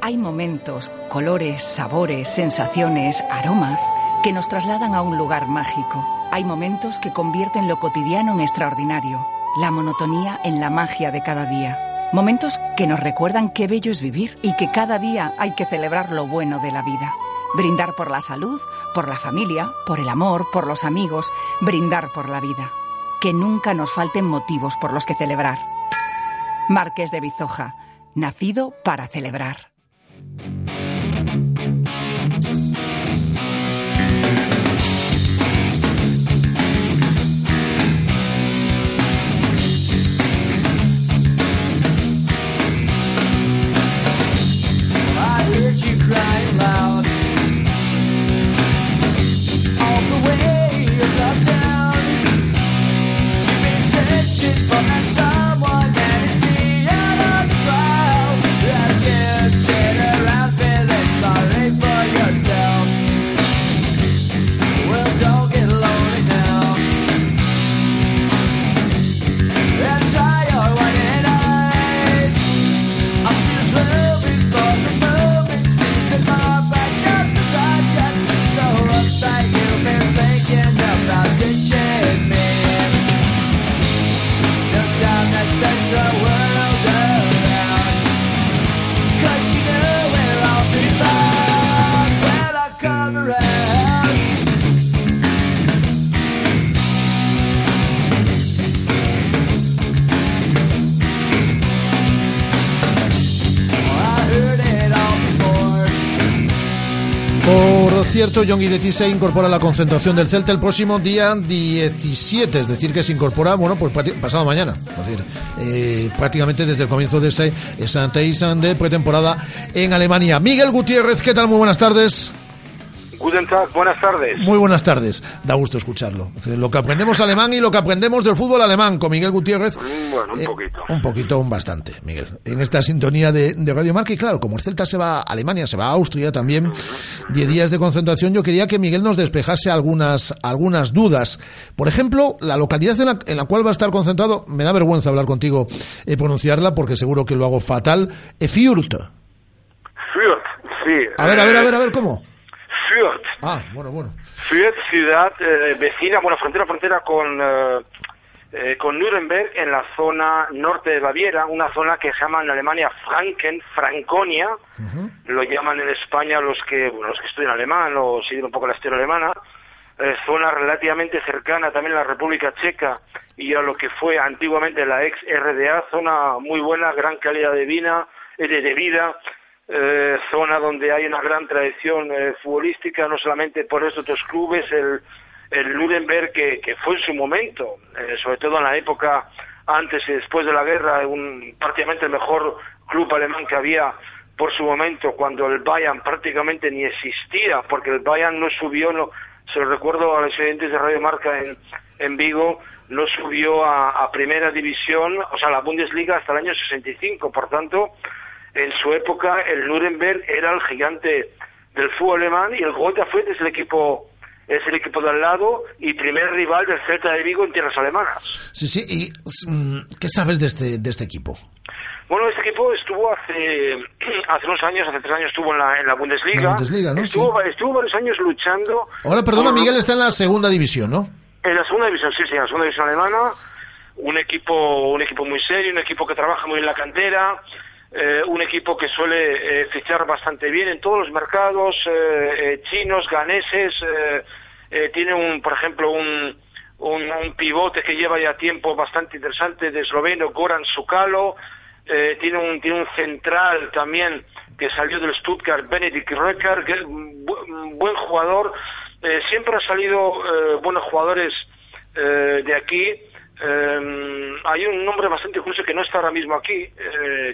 Hay 0.00 0.16
momentos, 0.16 0.92
colores, 1.10 1.64
sabores, 1.64 2.28
sensaciones, 2.28 3.16
aromas 3.28 3.82
que 4.22 4.32
nos 4.32 4.48
trasladan 4.48 4.94
a 4.94 5.02
un 5.02 5.18
lugar 5.18 5.48
mágico. 5.48 6.06
Hay 6.30 6.44
momentos 6.44 7.00
que 7.00 7.12
convierten 7.12 7.66
lo 7.66 7.80
cotidiano 7.80 8.34
en 8.34 8.40
extraordinario, 8.40 9.26
la 9.60 9.72
monotonía 9.72 10.38
en 10.44 10.60
la 10.60 10.70
magia 10.70 11.10
de 11.10 11.24
cada 11.24 11.46
día. 11.46 11.93
Momentos 12.14 12.60
que 12.76 12.86
nos 12.86 13.00
recuerdan 13.00 13.50
qué 13.50 13.66
bello 13.66 13.90
es 13.90 14.00
vivir 14.00 14.38
y 14.40 14.54
que 14.54 14.70
cada 14.70 15.00
día 15.00 15.34
hay 15.36 15.56
que 15.56 15.66
celebrar 15.66 16.12
lo 16.12 16.28
bueno 16.28 16.60
de 16.60 16.70
la 16.70 16.80
vida. 16.82 17.12
Brindar 17.56 17.96
por 17.96 18.08
la 18.08 18.20
salud, 18.20 18.60
por 18.94 19.08
la 19.08 19.16
familia, 19.16 19.72
por 19.84 19.98
el 19.98 20.08
amor, 20.08 20.46
por 20.52 20.68
los 20.68 20.84
amigos, 20.84 21.32
brindar 21.60 22.12
por 22.12 22.28
la 22.28 22.38
vida. 22.38 22.70
Que 23.20 23.32
nunca 23.32 23.74
nos 23.74 23.92
falten 23.92 24.26
motivos 24.26 24.76
por 24.80 24.92
los 24.92 25.06
que 25.06 25.16
celebrar. 25.16 25.58
Marqués 26.68 27.10
de 27.10 27.20
Bizoja, 27.20 27.74
nacido 28.14 28.72
para 28.84 29.08
celebrar. 29.08 29.72
Cierto, 108.34 108.52
John 108.52 108.60
Guidetti 108.60 108.92
se 108.92 109.08
incorpora 109.08 109.46
a 109.46 109.50
la 109.50 109.60
concentración 109.60 110.16
del 110.16 110.26
Celta 110.26 110.50
el 110.50 110.58
próximo 110.58 110.98
día 110.98 111.36
17, 111.36 112.60
es 112.60 112.66
decir, 112.66 112.92
que 112.92 113.04
se 113.04 113.12
incorpora, 113.12 113.54
bueno, 113.54 113.76
pues 113.76 113.92
pasado 114.20 114.44
mañana, 114.44 114.74
es 114.74 115.06
decir, 115.06 115.24
eh, 115.60 116.10
prácticamente 116.18 116.66
desde 116.66 116.82
el 116.82 116.88
comienzo 116.88 117.20
de 117.20 117.28
ese 117.28 117.52
Santa 117.86 118.20
de 118.20 118.74
pretemporada 118.74 119.36
en 119.72 119.92
Alemania. 119.92 120.40
Miguel 120.40 120.72
Gutiérrez, 120.72 121.22
¿qué 121.22 121.32
tal? 121.32 121.46
Muy 121.46 121.58
buenas 121.58 121.78
tardes 121.78 122.32
buenas 123.74 124.00
tardes. 124.00 124.38
Muy 124.38 124.58
buenas 124.58 124.82
tardes, 124.82 125.22
da 125.42 125.54
gusto 125.54 125.78
escucharlo. 125.78 126.30
Lo 126.46 126.70
que 126.70 126.78
aprendemos 126.78 127.20
alemán 127.20 127.52
y 127.52 127.60
lo 127.60 127.70
que 127.70 127.78
aprendemos 127.78 128.24
del 128.24 128.36
fútbol 128.36 128.62
alemán 128.62 128.98
con 128.98 129.10
Miguel 129.10 129.30
Gutiérrez. 129.30 129.76
Mm, 129.76 130.10
bueno, 130.10 130.34
un 130.34 130.40
eh, 130.40 130.44
poquito. 130.44 130.84
Un 130.88 131.02
poquito, 131.02 131.38
un 131.38 131.50
bastante, 131.50 131.94
Miguel. 132.02 132.38
En 132.44 132.60
esta 132.60 132.82
sintonía 132.82 133.32
de, 133.32 133.54
Radio 133.74 133.94
Marca, 133.94 134.12
y 134.12 134.16
claro, 134.16 134.38
como 134.38 134.56
el 134.56 134.62
Celta 134.62 134.86
se 134.86 134.96
va 134.96 135.18
a 135.18 135.22
Alemania, 135.22 135.66
se 135.66 135.76
va 135.76 135.86
a 135.86 135.90
Austria 135.90 136.30
también, 136.30 136.72
10 137.30 137.48
días 137.48 137.70
de 137.70 137.78
concentración, 137.78 138.32
yo 138.32 138.42
quería 138.42 138.66
que 138.66 138.78
Miguel 138.78 139.02
nos 139.02 139.16
despejase 139.16 139.70
algunas, 139.70 140.34
algunas 140.42 140.92
dudas. 140.92 141.40
Por 141.76 141.88
ejemplo, 141.88 142.36
la 142.40 142.56
localidad 142.56 142.98
en 143.26 143.36
la, 143.36 143.44
cual 143.44 143.64
va 143.64 143.70
a 143.70 143.72
estar 143.72 143.90
concentrado, 143.90 144.44
me 144.46 144.64
da 144.64 144.72
vergüenza 144.72 145.10
hablar 145.10 145.26
contigo 145.26 145.66
y 146.06 146.12
eh, 146.12 146.16
pronunciarla 146.16 146.74
porque 146.74 146.96
seguro 146.96 147.24
que 147.24 147.36
lo 147.36 147.44
hago 147.44 147.60
fatal, 147.60 148.08
Efiurt. 148.38 148.94
Fürth, 150.12 150.44
sí. 150.84 151.08
A 151.18 151.26
ver, 151.26 151.40
a 151.40 151.44
ver, 151.44 151.56
a 151.56 151.62
ver, 151.62 151.74
a 151.74 151.78
ver, 151.78 151.92
¿cómo? 151.92 152.22
Fürth. 152.88 153.26
Ah, 153.42 153.60
bueno, 153.72 153.90
bueno. 153.90 154.10
Fürth, 154.48 154.76
ciudad 154.90 155.32
eh, 155.40 155.76
vecina, 155.78 156.20
bueno, 156.20 156.36
frontera 156.36 156.66
frontera 156.66 157.00
con, 157.00 157.38
eh, 157.40 157.80
eh, 158.52 158.76
con 158.76 158.98
Nuremberg, 158.98 159.50
en 159.54 159.70
la 159.70 159.84
zona 159.96 160.48
norte 160.52 160.90
de 160.90 161.00
Baviera, 161.00 161.46
una 161.46 161.72
zona 161.72 161.96
que 161.96 162.12
se 162.12 162.20
llama 162.20 162.42
en 162.42 162.50
Alemania 162.50 162.90
Franken, 163.04 163.60
Franconia, 163.74 164.50
lo 165.26 165.42
llaman 165.42 165.80
en 165.80 165.88
España 165.88 166.40
los 166.40 166.62
que, 166.64 166.88
bueno, 166.90 167.08
los 167.08 167.20
que 167.20 167.26
estudian 167.26 167.52
alemán 167.52 167.94
o 167.96 168.22
siguen 168.22 168.44
un 168.44 168.50
poco 168.50 168.66
la 168.66 168.74
historia 168.74 168.98
alemana, 168.98 169.32
eh, 169.98 170.16
zona 170.26 170.50
relativamente 170.50 171.20
cercana 171.22 171.70
también 171.70 171.94
a 171.94 172.00
la 172.00 172.04
República 172.04 172.52
Checa 172.60 173.00
y 173.36 173.54
a 173.54 173.60
lo 173.60 173.76
que 173.76 173.88
fue 173.90 174.18
antiguamente 174.18 174.84
la 174.84 175.04
ex 175.04 175.16
RDA, 175.22 175.84
zona 175.90 176.38
muy 176.40 176.60
buena, 176.60 176.92
gran 176.92 177.16
calidad 177.18 177.52
de 177.52 177.64
vida, 177.64 178.08
de, 178.36 178.74
vida, 178.74 179.16
eh, 179.68 180.18
zona 180.30 180.58
donde 180.58 180.92
hay 180.92 181.06
una 181.06 181.20
gran 181.20 181.46
tradición 181.48 182.10
futbolística, 182.42 183.08
no 183.08 183.18
solamente 183.18 183.64
por 183.64 183.84
estos 183.84 184.04
dos 184.04 184.22
clubes, 184.24 184.70
el, 184.72 185.00
el 185.50 185.76
Nuremberg 185.76 186.32
que, 186.32 186.60
que 186.60 186.76
fue 186.76 186.96
en 186.96 187.02
su 187.02 187.14
momento, 187.14 187.76
sobre 188.22 188.36
todo 188.38 188.58
en 188.58 188.64
la 188.64 188.76
época 188.76 189.28
antes 189.66 190.06
y 190.08 190.12
después 190.12 190.44
de 190.46 190.52
la 190.52 190.64
guerra, 190.64 191.06
un, 191.06 191.56
prácticamente 191.58 192.06
el 192.06 192.12
mejor 192.12 192.58
club 192.88 193.12
alemán 193.14 193.46
que 193.46 193.56
había 193.56 193.94
por 194.36 194.52
su 194.52 194.64
momento, 194.64 195.12
cuando 195.12 195.46
el 195.46 195.60
Bayern 195.60 196.00
prácticamente 196.00 196.70
ni 196.70 196.84
existía, 196.84 197.62
porque 197.62 197.90
el 197.90 198.00
Bayern 198.00 198.40
no 198.40 198.50
subió, 198.50 198.92
no, 198.92 199.10
se 199.52 199.60
lo 199.60 199.66
recuerdo 199.66 200.16
a 200.16 200.22
los 200.22 200.32
estudiantes 200.32 200.70
de 200.70 200.78
Radio 200.78 201.00
Marca 201.00 201.38
en, 201.38 201.56
en 201.98 202.16
Vigo, 202.16 202.60
no 202.88 203.06
subió 203.06 203.64
a, 203.64 204.10
primera 204.10 204.50
división, 204.50 205.18
o 205.32 205.38
sea, 205.38 205.48
a 205.48 205.52
la 205.52 205.60
Bundesliga 205.60 206.16
hasta 206.16 206.32
el 206.32 206.38
año 206.38 206.54
65. 206.54 207.32
Por 207.32 207.48
tanto, 207.48 207.92
en 208.54 208.72
su 208.82 208.92
época 208.92 209.40
el 209.42 209.66
Nuremberg 209.66 210.22
era 210.28 210.52
el 210.52 210.60
gigante 210.62 211.30
del 211.74 211.90
fútbol 211.90 212.22
alemán 212.22 212.52
y 212.56 212.62
el 212.62 212.72
Gotha 212.72 213.04
fue 213.06 213.24
es 213.28 213.40
el 213.40 213.48
equipo 213.48 214.08
es 214.48 214.60
el 214.66 214.74
equipo 214.74 215.00
de 215.00 215.10
al 215.10 215.20
lado 215.20 215.64
y 215.78 215.94
primer 215.94 216.30
rival 216.32 216.66
del 216.66 216.78
Celta 216.86 217.12
de 217.12 217.22
Vigo 217.22 217.44
en 217.44 217.52
tierras 217.52 217.76
alemanas. 217.78 218.50
Sí, 218.52 218.68
sí. 218.68 218.84
¿Y 218.88 219.50
mm, 219.50 219.94
qué 219.98 220.08
sabes 220.08 220.38
de 220.38 220.46
este, 220.46 220.78
de 220.78 220.90
este 220.90 221.04
equipo? 221.04 221.36
Bueno, 222.08 222.28
este 222.28 222.42
equipo 222.42 222.72
estuvo 222.74 223.10
hace, 223.10 223.78
hace 224.28 224.46
unos 224.46 224.62
años, 224.62 224.86
hace 224.86 225.00
tres 225.00 225.12
años 225.12 225.28
estuvo 225.30 225.52
en 225.52 225.58
la, 225.58 225.80
en 225.80 225.86
la 225.86 225.94
Bundesliga. 225.94 226.56
estuvo, 227.02 227.40
estuvo 227.40 227.72
varios 227.72 227.94
años 227.94 228.18
luchando. 228.18 228.88
Ahora, 229.04 229.22
perdona, 229.22 229.50
Miguel 229.52 229.76
está 229.76 229.94
en 229.94 230.00
la 230.00 230.10
segunda 230.10 230.48
división, 230.48 230.90
¿no? 230.90 231.08
En 231.42 231.54
la 231.54 231.64
segunda 231.64 231.86
división, 231.86 232.12
sí, 232.12 232.22
sí, 232.28 232.34
en 232.34 232.40
la 232.40 232.46
segunda 232.46 232.64
división 232.64 232.88
alemana. 232.88 233.32
Un 233.96 234.18
equipo, 234.18 234.92
un 234.92 235.00
equipo 235.02 235.24
muy 235.24 235.40
serio, 235.40 235.72
un 235.72 235.78
equipo 235.78 236.06
que 236.06 236.14
trabaja 236.14 236.46
muy 236.46 236.58
en 236.58 236.66
la 236.66 236.74
cantera, 236.74 237.40
eh, 237.96 238.24
un 238.26 238.42
equipo 238.42 238.76
que 238.76 238.88
suele 238.88 239.60
eh, 239.60 239.66
fichar 239.66 240.04
bastante 240.04 240.50
bien 240.50 240.66
en 240.66 240.80
todos 240.80 240.98
los 240.98 241.12
mercados, 241.12 241.76
eh, 241.86 242.60
chinos, 242.68 243.08
ganeses. 243.08 243.72
tiene 244.92 245.14
un, 245.14 245.40
por 245.40 245.52
ejemplo, 245.52 245.92
un, 245.92 246.36
un, 246.78 247.34
pivote 247.36 247.84
que 247.84 247.94
lleva 247.94 248.18
ya 248.18 248.36
tiempo 248.36 248.74
bastante 248.74 249.16
interesante 249.16 249.70
de 249.70 249.80
esloveno, 249.80 250.30
Goran 250.30 250.64
Sukalo. 250.64 251.36
Tiene, 251.84 252.38
un, 252.38 252.60
tiene 252.60 252.80
un 252.80 252.88
central 252.96 253.70
también 253.70 254.24
que 254.58 254.70
salió 254.70 254.98
del 254.98 255.14
Stuttgart, 255.14 255.68
Benedikt 255.68 256.10
Röcker, 256.10 256.64
que 256.64 256.72
es 256.72 256.82
buen 256.84 257.94
jugador. 257.94 258.52
Siempre 259.28 259.54
han 259.54 259.60
salido 259.60 260.60
buenos 260.62 260.82
jugadores 260.84 261.32
de 261.94 262.54
aquí. 262.56 263.00
Hay 263.40 264.66
un 264.66 264.84
nombre 264.84 265.08
bastante 265.08 265.40
curioso 265.40 265.64
que 265.64 265.74
no 265.74 265.82
está 265.82 265.98
ahora 265.98 266.12
mismo 266.12 266.34
aquí, 266.34 266.68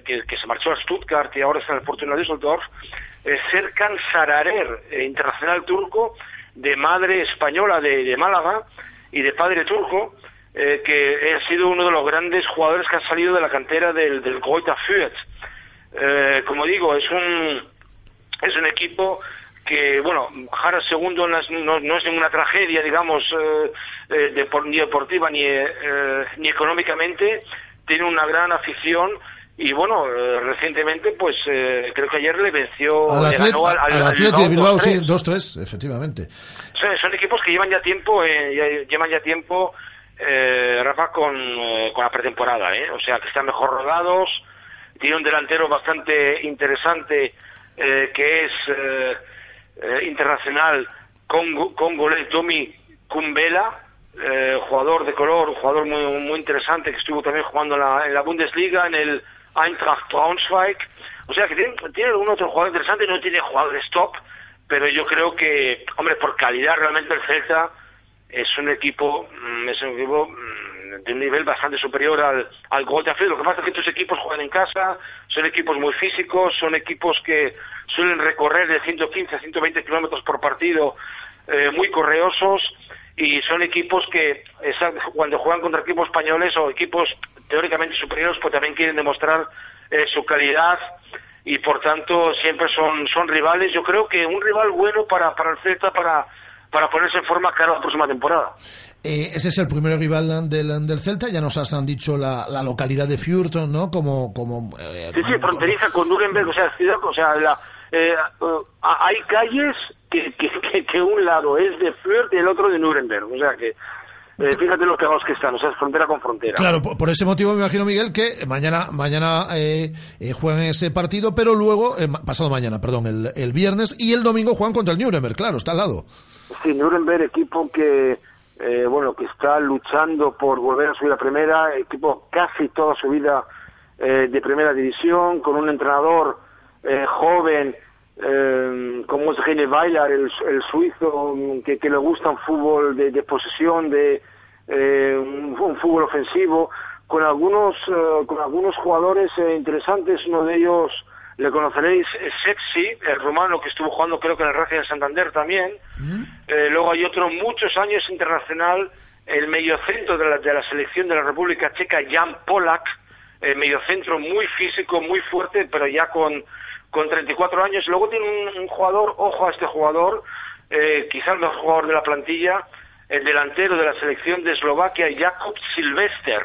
que, 0.05 0.23
que, 0.27 0.37
se 0.37 0.47
marchó 0.47 0.73
a 0.73 0.77
Stuttgart 0.77 1.37
y 1.37 1.43
ahora 1.43 1.61
está 1.61 1.73
en 1.73 1.81
el 1.81 1.85
Fortuna 1.85 2.17
Düsseldorf. 2.17 2.65
Serkan 3.51 3.99
Sararer, 4.13 4.83
internacional 5.03 5.65
turco, 5.65 6.17
de 6.55 6.77
madre 6.77 7.23
española 7.23 7.81
de, 7.81 8.17
Málaga 8.17 8.63
y 9.13 9.23
de 9.23 9.33
padre 9.33 9.65
turco 9.65 10.15
eh, 10.55 10.83
que 10.85 11.35
ha 11.35 11.49
sido 11.49 11.69
uno 11.69 11.85
de 11.85 11.91
los 11.91 12.05
grandes 12.05 12.47
jugadores 12.49 12.89
que 12.89 12.97
han 12.97 13.03
salido 13.03 13.35
de 13.35 13.41
la 13.41 13.49
cantera 13.49 13.93
del, 13.93 14.23
del 14.23 14.41
Goita 14.41 14.77
Fürth. 14.87 15.15
Eh, 15.93 16.43
como 16.47 16.67
digo, 16.67 16.95
es 16.95 17.09
un, 17.11 17.63
es 18.43 18.57
un 18.57 18.67
equipo 18.67 19.21
que, 19.65 20.01
bueno, 20.01 20.29
Jara 20.53 20.81
segundo 20.83 21.29
no 21.29 21.39
es, 21.39 21.51
no, 21.51 21.77
es 21.79 22.05
ninguna 22.05 22.31
tragedia, 22.31 22.83
digamos, 22.83 23.23
eh, 24.09 24.33
de, 24.35 24.49
ni 24.67 24.79
deportiva 24.79 25.31
ni, 25.31 25.45
ni 26.39 26.49
económicamente, 26.49 27.45
tiene 27.87 28.05
una 28.05 28.27
gran 28.27 28.53
afición 28.53 29.11
y 29.57 29.73
bueno, 29.73 30.07
recientemente, 30.41 31.13
pues 31.13 31.37
creo 31.45 32.09
que 32.09 32.17
ayer 32.17 32.39
le 32.39 32.51
venció 32.51 33.11
al, 33.13 33.27
Atlético 33.27 34.41
de 34.41 34.49
Bilbao, 34.49 34.79
sí, 34.79 34.95
2-3, 35.01 35.63
efectivamente. 35.63 36.29
Son, 36.73 36.97
son, 36.97 37.13
equipos 37.13 37.43
que 37.43 37.51
llevan 37.51 37.69
ya 37.69 37.83
tiempo, 37.83 38.25
llevan 38.25 39.11
ya 39.11 39.21
tiempo 39.21 39.75
eh, 40.23 40.83
Rafa, 40.85 41.11
con, 41.11 41.35
eh, 41.35 41.93
con 41.95 42.05
la 42.05 42.11
pretemporada, 42.11 42.77
¿eh? 42.77 42.91
O 42.91 43.01
sea, 43.01 43.19
que 43.19 43.29
están 43.29 43.47
mejor 43.47 43.71
rodados, 43.71 44.29
tiene 45.01 45.17
un 45.17 45.23
delantero 45.23 45.67
bastante 45.67 46.41
interesante 46.43 47.35
eh, 47.77 48.11
que 48.13 48.45
es 48.45 48.53
eh, 49.83 50.05
internacional 50.05 50.89
congo, 51.27 51.75
congolés 51.75 52.29
Domi 52.31 52.75
Kumbela, 53.09 53.87
jugador 54.69 55.07
de 55.07 55.15
color, 55.15 55.55
jugador 55.55 55.87
muy, 55.87 56.21
muy 56.21 56.39
interesante 56.41 56.91
que 56.91 56.99
estuvo 56.99 57.23
también 57.23 57.45
jugando 57.45 57.77
en 57.77 57.81
la, 57.81 58.07
en 58.07 58.15
la 58.15 58.23
Bundesliga, 58.23 58.87
en 58.87 58.95
el 58.95 59.23
Eintracht 59.57 60.13
Braunschweig. 60.13 60.77
O 61.29 61.33
sea, 61.33 61.49
que 61.49 61.55
tiene, 61.55 61.75
tiene 61.95 62.11
algún 62.11 62.29
otro 62.29 62.49
jugador 62.49 62.69
interesante, 62.69 63.07
no 63.07 63.21
tiene 63.21 63.41
jugadores 63.41 63.89
top, 63.91 64.17
pero 64.69 64.87
yo 64.89 65.07
creo 65.07 65.35
que, 65.35 65.85
hombre, 65.97 66.17
por 66.17 66.37
calidad 66.37 66.77
realmente 66.77 67.15
el 67.15 67.21
Celta 67.23 67.71
es 68.29 68.59
un 68.59 68.69
equipo, 68.69 69.29
mm, 69.33 69.69
es 69.69 69.83
un 69.83 69.89
equipo 69.91 70.29
mm, 70.29 70.50
de 70.99 71.13
un 71.13 71.21
nivel 71.21 71.45
bastante 71.45 71.79
superior 71.79 72.21
al, 72.21 72.49
al 72.71 72.85
Lo 72.85 73.37
que 73.37 73.45
pasa 73.45 73.59
es 73.59 73.65
que 73.65 73.71
estos 73.71 73.89
equipos 73.89 74.19
juegan 74.19 74.41
en 74.41 74.49
casa, 74.49 74.99
son 75.29 75.47
equipos 75.47 75.77
muy 75.79 75.93
físicos, 75.95 76.55
son 76.59 76.75
equipos 76.75 77.21
que 77.25 77.57
suelen 77.87 78.19
recorrer 78.19 78.69
de 78.69 78.81
115 78.81 79.37
a 79.37 79.39
120 79.39 79.85
kilómetros 79.85 80.23
por 80.23 80.41
partido, 80.41 80.97
eh, 81.47 81.71
muy 81.75 81.91
correosos, 81.91 82.63
y 83.17 83.41
son 83.43 83.63
equipos 83.63 84.07
que 84.11 84.45
cuando 85.15 85.39
juegan 85.39 85.61
contra 85.61 85.83
equipos 85.83 86.07
españoles 86.07 86.57
o 86.57 86.71
equipos 86.71 87.09
teóricamente 87.49 87.97
superiores, 87.97 88.39
pues 88.41 88.53
también 88.53 88.75
quieren 88.75 88.97
demostrar 88.97 89.47
eh, 89.91 90.07
su 90.07 90.25
calidad 90.25 90.79
y 91.45 91.59
por 91.59 91.81
tanto 91.81 92.33
siempre 92.35 92.69
son, 92.69 93.07
son 93.09 93.29
rivales. 93.29 93.73
Yo 93.73 93.83
creo 93.83 94.09
que 94.09 94.25
un 94.25 94.41
rival 94.41 94.71
bueno 94.71 95.07
para, 95.07 95.35
para 95.35 95.51
el 95.51 95.59
Celta, 95.59 95.93
para 95.93 96.27
para 96.71 96.89
ponerse 96.89 97.19
en 97.19 97.25
forma 97.25 97.53
cara 97.53 97.75
la 97.75 97.81
próxima 97.81 98.07
temporada. 98.07 98.55
Eh, 99.03 99.31
ese 99.35 99.49
es 99.49 99.59
el 99.59 99.67
primer 99.67 99.99
rival 99.99 100.51
del, 100.51 100.87
del 100.87 101.01
Celta, 101.01 101.29
ya 101.29 101.41
nos 101.41 101.57
han 101.73 101.87
dicho 101.87 102.19
la, 102.19 102.47
la 102.49 102.63
localidad 102.63 103.09
de 103.09 103.17
Fürth, 103.17 103.55
¿no? 103.67 103.91
Como, 103.91 104.33
como 104.35 104.71
eh, 104.79 105.11
sí, 105.15 105.23
sí, 105.27 105.39
fronteriza 105.39 105.89
con 105.91 106.09
Nuremberg, 106.09 106.49
o 106.49 106.53
sea, 106.53 106.71
ciudad, 106.77 106.97
o 107.03 107.13
sea, 107.13 107.35
la, 107.37 107.59
eh, 107.91 108.15
hay 108.83 109.17
calles 109.27 109.75
que, 110.11 110.33
que, 110.35 110.85
que, 110.85 111.01
un 111.01 111.25
lado 111.25 111.57
es 111.57 111.79
de 111.79 111.93
Fürth 111.95 112.33
y 112.33 112.37
el 112.37 112.49
otro 112.49 112.69
de 112.69 112.79
Nuremberg, 112.79 113.25
o 113.33 113.39
sea 113.39 113.57
que 113.57 113.75
eh, 114.39 114.57
fíjate 114.57 114.87
los 114.87 114.97
pegados 114.97 115.23
que 115.25 115.33
están, 115.33 115.55
o 115.55 115.59
sea, 115.59 115.71
es 115.71 115.77
frontera 115.77 116.07
con 116.07 116.21
frontera. 116.21 116.57
Claro, 116.57 116.81
por, 116.81 117.11
ese 117.11 117.25
motivo 117.25 117.53
me 117.53 117.61
imagino, 117.61 117.85
Miguel, 117.85 118.13
que 118.13 118.47
mañana 118.47 118.87
mañana 118.93 119.47
eh, 119.55 119.93
eh, 120.19 120.33
juegan 120.33 120.63
ese 120.63 120.91
partido, 120.91 121.35
pero 121.35 121.55
luego, 121.55 121.97
pasado 122.25 122.49
mañana, 122.49 122.81
perdón, 122.81 123.07
el, 123.07 123.33
el 123.35 123.53
viernes 123.53 123.95
y 123.99 124.13
el 124.13 124.23
domingo 124.23 124.55
juegan 124.55 124.73
contra 124.73 124.95
el 124.95 125.01
Nuremberg, 125.01 125.37
claro, 125.37 125.59
está 125.59 125.73
al 125.73 125.79
lado. 125.79 126.07
Sí, 126.63 126.73
Nuremberg, 126.73 127.25
equipo 127.25 127.71
que, 127.71 128.19
bueno, 128.89 129.15
que 129.15 129.25
está 129.25 129.59
luchando 129.59 130.37
por 130.37 130.61
volver 130.61 130.91
a 130.91 130.95
subir 130.95 131.13
a 131.13 131.17
primera, 131.17 131.77
equipo 131.77 132.29
casi 132.31 132.69
toda 132.69 132.95
su 132.95 133.09
vida 133.09 133.45
de 133.97 134.41
primera 134.43 134.73
división, 134.73 135.41
con 135.41 135.57
un 135.57 135.69
entrenador 135.69 136.39
joven, 137.07 137.75
eh, 138.23 139.03
como 139.07 139.33
es 139.33 139.39
Gene 139.41 139.67
Weiler, 139.67 140.11
el, 140.11 140.63
suizo, 140.71 141.35
que, 141.65 141.79
que, 141.79 141.91
le 141.91 141.97
gusta 141.97 142.31
un 142.31 142.39
fútbol 142.39 142.97
de, 142.97 143.23
posesión, 143.23 143.89
de 143.89 144.23
eh, 144.69 145.17
un, 145.17 145.57
fútbol 145.77 146.05
ofensivo, 146.05 146.71
con 147.07 147.23
algunos, 147.23 147.77
eh, 147.89 148.27
con 148.27 148.39
algunos 148.39 148.77
jugadores 148.77 149.31
eh, 149.39 149.57
interesantes, 149.57 150.27
uno 150.27 150.45
de 150.45 150.57
ellos 150.57 150.93
le 151.41 151.51
conoceréis, 151.51 152.07
Sexy, 152.45 152.99
el 153.09 153.17
rumano 153.21 153.61
que 153.61 153.69
estuvo 153.69 153.91
jugando 153.91 154.21
creo 154.21 154.37
que 154.37 154.43
en 154.43 154.51
el 154.51 154.55
Racing 154.55 154.77
de 154.77 154.85
Santander 154.85 155.33
también, 155.33 155.73
mm. 155.99 156.23
eh, 156.49 156.69
luego 156.71 156.93
hay 156.93 157.05
otro 157.05 157.29
muchos 157.29 157.77
años 157.77 158.09
internacional, 158.11 158.91
el 159.27 159.49
mediocentro 159.49 160.19
de 160.19 160.29
la, 160.29 160.39
de 160.39 160.55
la 160.55 160.63
selección 160.65 161.09
de 161.09 161.15
la 161.15 161.23
República 161.23 161.73
Checa, 161.73 161.99
Jan 162.09 162.39
Polak, 162.47 162.87
el 163.41 163.57
mediocentro 163.57 164.19
muy 164.19 164.47
físico, 164.59 165.01
muy 165.01 165.21
fuerte, 165.21 165.67
pero 165.71 165.87
ya 165.87 166.09
con 166.11 166.45
con 166.91 167.09
34 167.09 167.65
años. 167.65 167.87
Luego 167.87 168.09
tiene 168.09 168.51
un, 168.59 168.69
jugador, 168.69 169.15
ojo 169.17 169.47
a 169.47 169.51
este 169.51 169.67
jugador, 169.67 170.23
eh, 170.69 171.09
quizás 171.11 171.35
el 171.35 171.41
mejor 171.41 171.57
jugador 171.57 171.87
de 171.87 171.95
la 171.95 172.03
plantilla, 172.03 172.67
el 173.09 173.25
delantero 173.25 173.77
de 173.77 173.87
la 173.87 173.95
selección 173.95 174.45
de 174.45 174.53
Eslovaquia, 174.53 175.09
Jakob 175.17 175.55
Silvester, 175.75 176.43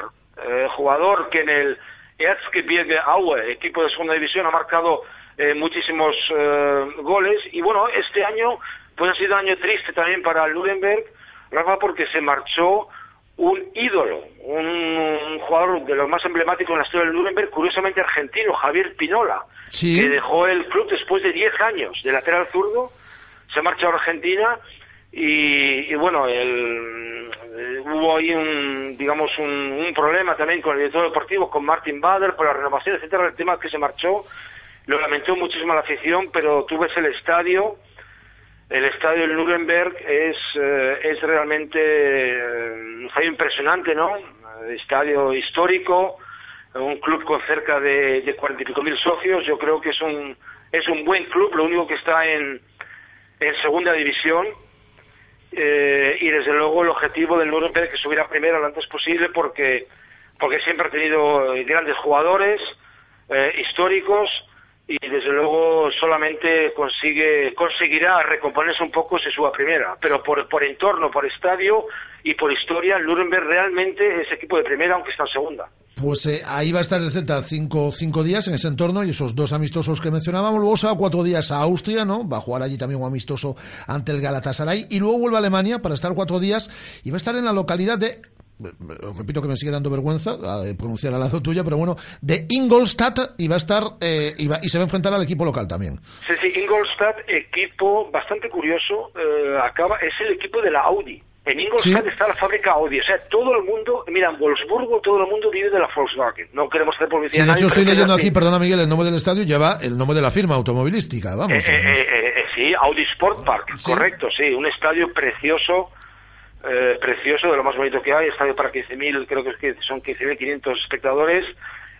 eh, 0.48 0.68
jugador 0.72 1.30
que 1.30 1.42
en 1.42 1.50
el 1.50 1.80
Erzgebirge 2.18 2.98
Aue, 2.98 3.52
equipo 3.52 3.84
de 3.84 3.90
segunda 3.90 4.14
división, 4.14 4.46
ha 4.46 4.52
marcado 4.52 5.04
eh, 5.38 5.54
muchísimos 5.54 6.16
eh, 6.36 6.86
goles. 7.02 7.42
Y 7.52 7.62
bueno, 7.62 7.88
este 7.88 8.24
año 8.24 8.60
pues 8.96 9.12
ha 9.12 9.16
sido 9.16 9.34
un 9.34 9.48
año 9.48 9.58
triste 9.58 9.94
también 9.94 10.22
para 10.22 10.48
Ludenberg, 10.48 11.04
Rafa, 11.52 11.78
porque 11.78 12.08
se 12.08 12.22
marchó 12.22 12.88
un 13.38 13.62
ídolo, 13.74 14.24
un, 14.44 15.40
jugador 15.40 15.86
de 15.86 15.96
los 15.96 16.08
más 16.08 16.24
emblemáticos 16.24 16.72
en 16.72 16.78
la 16.78 16.86
historia 16.86 17.08
del 17.08 17.16
Nuremberg, 17.16 17.50
curiosamente 17.50 18.00
argentino, 18.00 18.54
Javier 18.54 18.96
Pinola, 18.96 19.44
que 19.70 20.10
dejó 20.10 20.48
el 20.48 20.66
club 20.68 20.88
después 20.90 21.22
de 21.22 21.34
10 21.34 21.60
años 21.60 22.02
de 22.04 22.12
lateral 22.14 22.48
zurdo, 22.52 22.92
se 23.54 23.62
marcha 23.62 23.88
a 23.88 23.94
Argentina 23.94 24.58
y, 25.18 25.96
bueno, 25.96 26.28
el, 26.28 27.32
hubo 27.86 28.18
ahí 28.18 28.34
un, 28.34 28.98
digamos, 28.98 29.32
un, 29.40 29.94
problema 29.96 30.36
también 30.36 30.62
con 30.62 30.74
el 30.74 30.80
director 30.80 31.06
deportivo, 31.06 31.50
con 31.50 31.64
Martin 31.64 32.02
Bader, 32.02 32.36
por 32.36 32.46
la 32.46 32.52
renovación, 32.52 32.98
etcétera, 32.98 33.28
el 33.28 33.36
tema 33.36 33.58
que 33.58 33.70
se 33.70 33.78
marchó, 33.78 34.26
lo 34.88 35.00
lamentó 35.00 35.38
muchísimo 35.38 35.74
la 35.74 35.80
afición, 35.80 36.30
pero 36.34 36.66
tú 36.66 36.78
ves 36.78 36.92
el 36.98 37.06
estadio, 37.06 37.78
el 38.70 38.84
estadio 38.84 39.22
del 39.22 39.38
Nuremberg 39.38 39.96
es, 40.06 40.38
eh, 40.56 41.00
es 41.04 41.22
realmente 41.22 41.80
eh, 41.80 42.74
un 42.74 43.06
estadio 43.06 43.30
impresionante, 43.30 43.96
¿no? 43.96 44.18
Estadio 44.68 45.34
histórico, 45.34 46.18
un 46.74 46.98
club 47.00 47.24
con 47.24 47.40
cerca 47.44 47.80
de, 47.80 48.22
de 48.22 48.36
cuarenta 48.36 48.64
y 48.64 48.66
pico 48.66 48.82
mil 48.82 48.98
socios, 48.98 49.46
yo 49.46 49.58
creo 49.58 49.80
que 49.80 49.92
es 49.92 50.02
un, 50.02 50.36
es 50.74 50.86
un 50.90 51.06
buen 51.06 51.24
club, 51.26 51.56
lo 51.56 51.64
único 51.64 51.88
que 51.88 51.94
está 51.94 52.28
en, 52.28 52.60
en 53.40 53.56
segunda 53.62 53.94
división, 53.94 54.46
eh, 55.58 56.18
y 56.20 56.30
desde 56.30 56.54
luego 56.54 56.84
el 56.84 56.90
objetivo 56.90 57.38
del 57.38 57.50
Nuremberg 57.50 57.86
es 57.86 57.92
que 57.92 57.98
subiera 57.98 58.28
primero 58.28 58.60
lo 58.60 58.66
antes 58.66 58.86
posible 58.88 59.30
porque, 59.30 59.88
porque 60.40 60.60
siempre 60.60 60.88
ha 60.88 60.92
tenido 60.92 61.54
grandes 61.66 61.98
jugadores 61.98 62.62
eh, 63.30 63.56
históricos 63.60 64.30
y 64.88 64.98
desde 65.00 65.32
luego 65.32 65.90
solamente 66.00 66.74
consigue, 66.76 67.54
conseguirá 67.56 68.22
recomponerse 68.24 68.84
un 68.84 68.92
poco 68.92 69.18
si 69.18 69.32
suba 69.32 69.52
primera, 69.52 69.98
pero 70.00 70.22
por, 70.22 70.48
por 70.48 70.64
entorno, 70.64 71.10
por 71.10 71.26
estadio 71.26 71.86
y 72.24 72.36
por 72.36 72.52
historia, 72.52 73.00
Nuremberg 73.00 73.46
realmente 73.46 74.22
es 74.22 74.32
equipo 74.32 74.58
de 74.58 74.64
primera 74.64 74.96
aunque 74.96 75.12
está 75.12 75.24
en 75.24 75.30
segunda. 75.30 75.70
Pues 75.96 76.26
eh, 76.26 76.42
ahí 76.46 76.74
va 76.74 76.80
a 76.80 76.82
estar 76.82 77.02
el 77.02 77.10
Celta 77.10 77.42
cinco, 77.42 77.90
cinco 77.92 78.22
días 78.22 78.48
en 78.50 78.56
ese 78.56 78.68
entorno 78.68 79.04
y 79.04 79.12
esos 79.12 79.34
dos 79.34 79.54
amistosos 79.54 80.02
que 80.02 80.12
mencionábamos. 80.12 80.60
Luego 80.60 80.76
se 80.76 80.88
va 80.88 80.98
cuatro 80.98 81.24
días 81.24 81.52
a 81.52 81.62
Austria, 81.62 82.04
¿no? 82.04 82.28
Va 82.28 82.38
a 82.38 82.42
jugar 82.42 82.64
allí 82.64 82.78
también 82.78 83.02
un 83.02 83.08
amistoso 83.08 83.56
ante 83.88 84.12
el 84.12 84.20
Galatasaray. 84.20 84.88
Y 84.90 85.00
luego 85.00 85.20
vuelve 85.20 85.38
a 85.38 85.40
Alemania 85.40 85.82
para 85.82 85.96
estar 85.96 86.14
cuatro 86.14 86.42
días 86.42 86.70
y 87.06 87.12
va 87.12 87.16
a 87.16 87.18
estar 87.18 87.36
en 87.38 87.46
la 87.46 87.54
localidad 87.54 87.98
de 87.98 88.22
repito 89.18 89.42
que 89.42 89.48
me 89.48 89.56
sigue 89.56 89.72
dando 89.72 89.90
vergüenza 89.90 90.38
pronunciar 90.78 91.14
al 91.14 91.20
lado 91.20 91.42
tuya, 91.42 91.64
pero 91.64 91.78
bueno, 91.78 91.96
de 92.22 92.46
Ingolstadt 92.50 93.36
y 93.38 93.48
va 93.48 93.56
a 93.56 93.58
estar 93.58 93.84
eh, 94.02 94.34
y, 94.38 94.50
y, 94.66 94.70
se 94.70 94.78
va 94.78 94.84
a 94.84 94.86
enfrentar 94.88 95.14
al 95.14 95.24
equipo 95.24 95.46
local 95.46 95.68
también. 95.68 96.00
Sí, 96.28 96.34
sí, 96.42 96.60
Ingolstadt, 96.60 97.18
equipo 97.28 98.10
bastante 98.12 98.50
curioso, 98.50 99.12
eh, 99.16 99.58
acaba 99.62 99.98
es 99.98 100.14
el 100.22 100.34
equipo 100.34 100.62
de 100.62 100.72
la 100.72 100.82
Audi. 100.82 101.22
En 101.46 101.60
Ingolstadt 101.60 102.08
está 102.08 102.28
la 102.28 102.34
fábrica 102.34 102.72
Audi. 102.72 103.00
O 103.00 103.04
sea, 103.04 103.18
todo 103.30 103.56
el 103.56 103.64
mundo, 103.64 104.04
mira, 104.08 104.32
en 104.32 104.40
Wolfsburgo 104.40 105.00
todo 105.02 105.24
el 105.24 105.30
mundo 105.30 105.52
vive 105.52 105.70
de 105.70 105.78
la 105.78 105.88
Volkswagen. 105.96 106.50
No 106.54 106.68
queremos 106.68 106.96
hacer 106.96 107.08
publicidad. 107.08 107.44
Sí, 107.44 107.48
de 107.48 107.56
hecho, 107.56 107.68
estoy 107.68 107.86
leyendo 107.86 108.16
aquí, 108.16 108.32
perdona 108.32 108.58
Miguel, 108.58 108.80
el 108.80 108.90
nombre 108.90 109.06
del 109.06 109.16
estadio 109.16 109.44
lleva 109.44 109.78
el 109.82 109.96
nombre 109.96 110.16
de 110.16 110.24
la 110.24 110.32
firma 110.32 110.56
automovilística. 110.56 111.36
Vamos. 111.36 111.52
Eh, 111.52 111.72
eh, 111.72 112.34
eh, 112.36 112.46
sí, 112.56 112.74
Audi 112.74 113.04
Sport 113.14 113.46
Park, 113.46 113.80
correcto, 113.84 114.28
sí. 114.36 114.56
Un 114.56 114.66
estadio 114.66 115.14
precioso, 115.14 115.92
precioso, 117.00 117.52
de 117.52 117.58
lo 117.58 117.64
más 117.64 117.76
bonito 117.76 118.02
que 118.02 118.14
hay. 118.14 118.28
Estadio 118.28 118.56
para 118.56 118.72
15.000, 118.72 119.28
creo 119.28 119.44
que, 119.44 119.76
son 119.82 120.02
15.500 120.02 120.80
espectadores. 120.84 121.46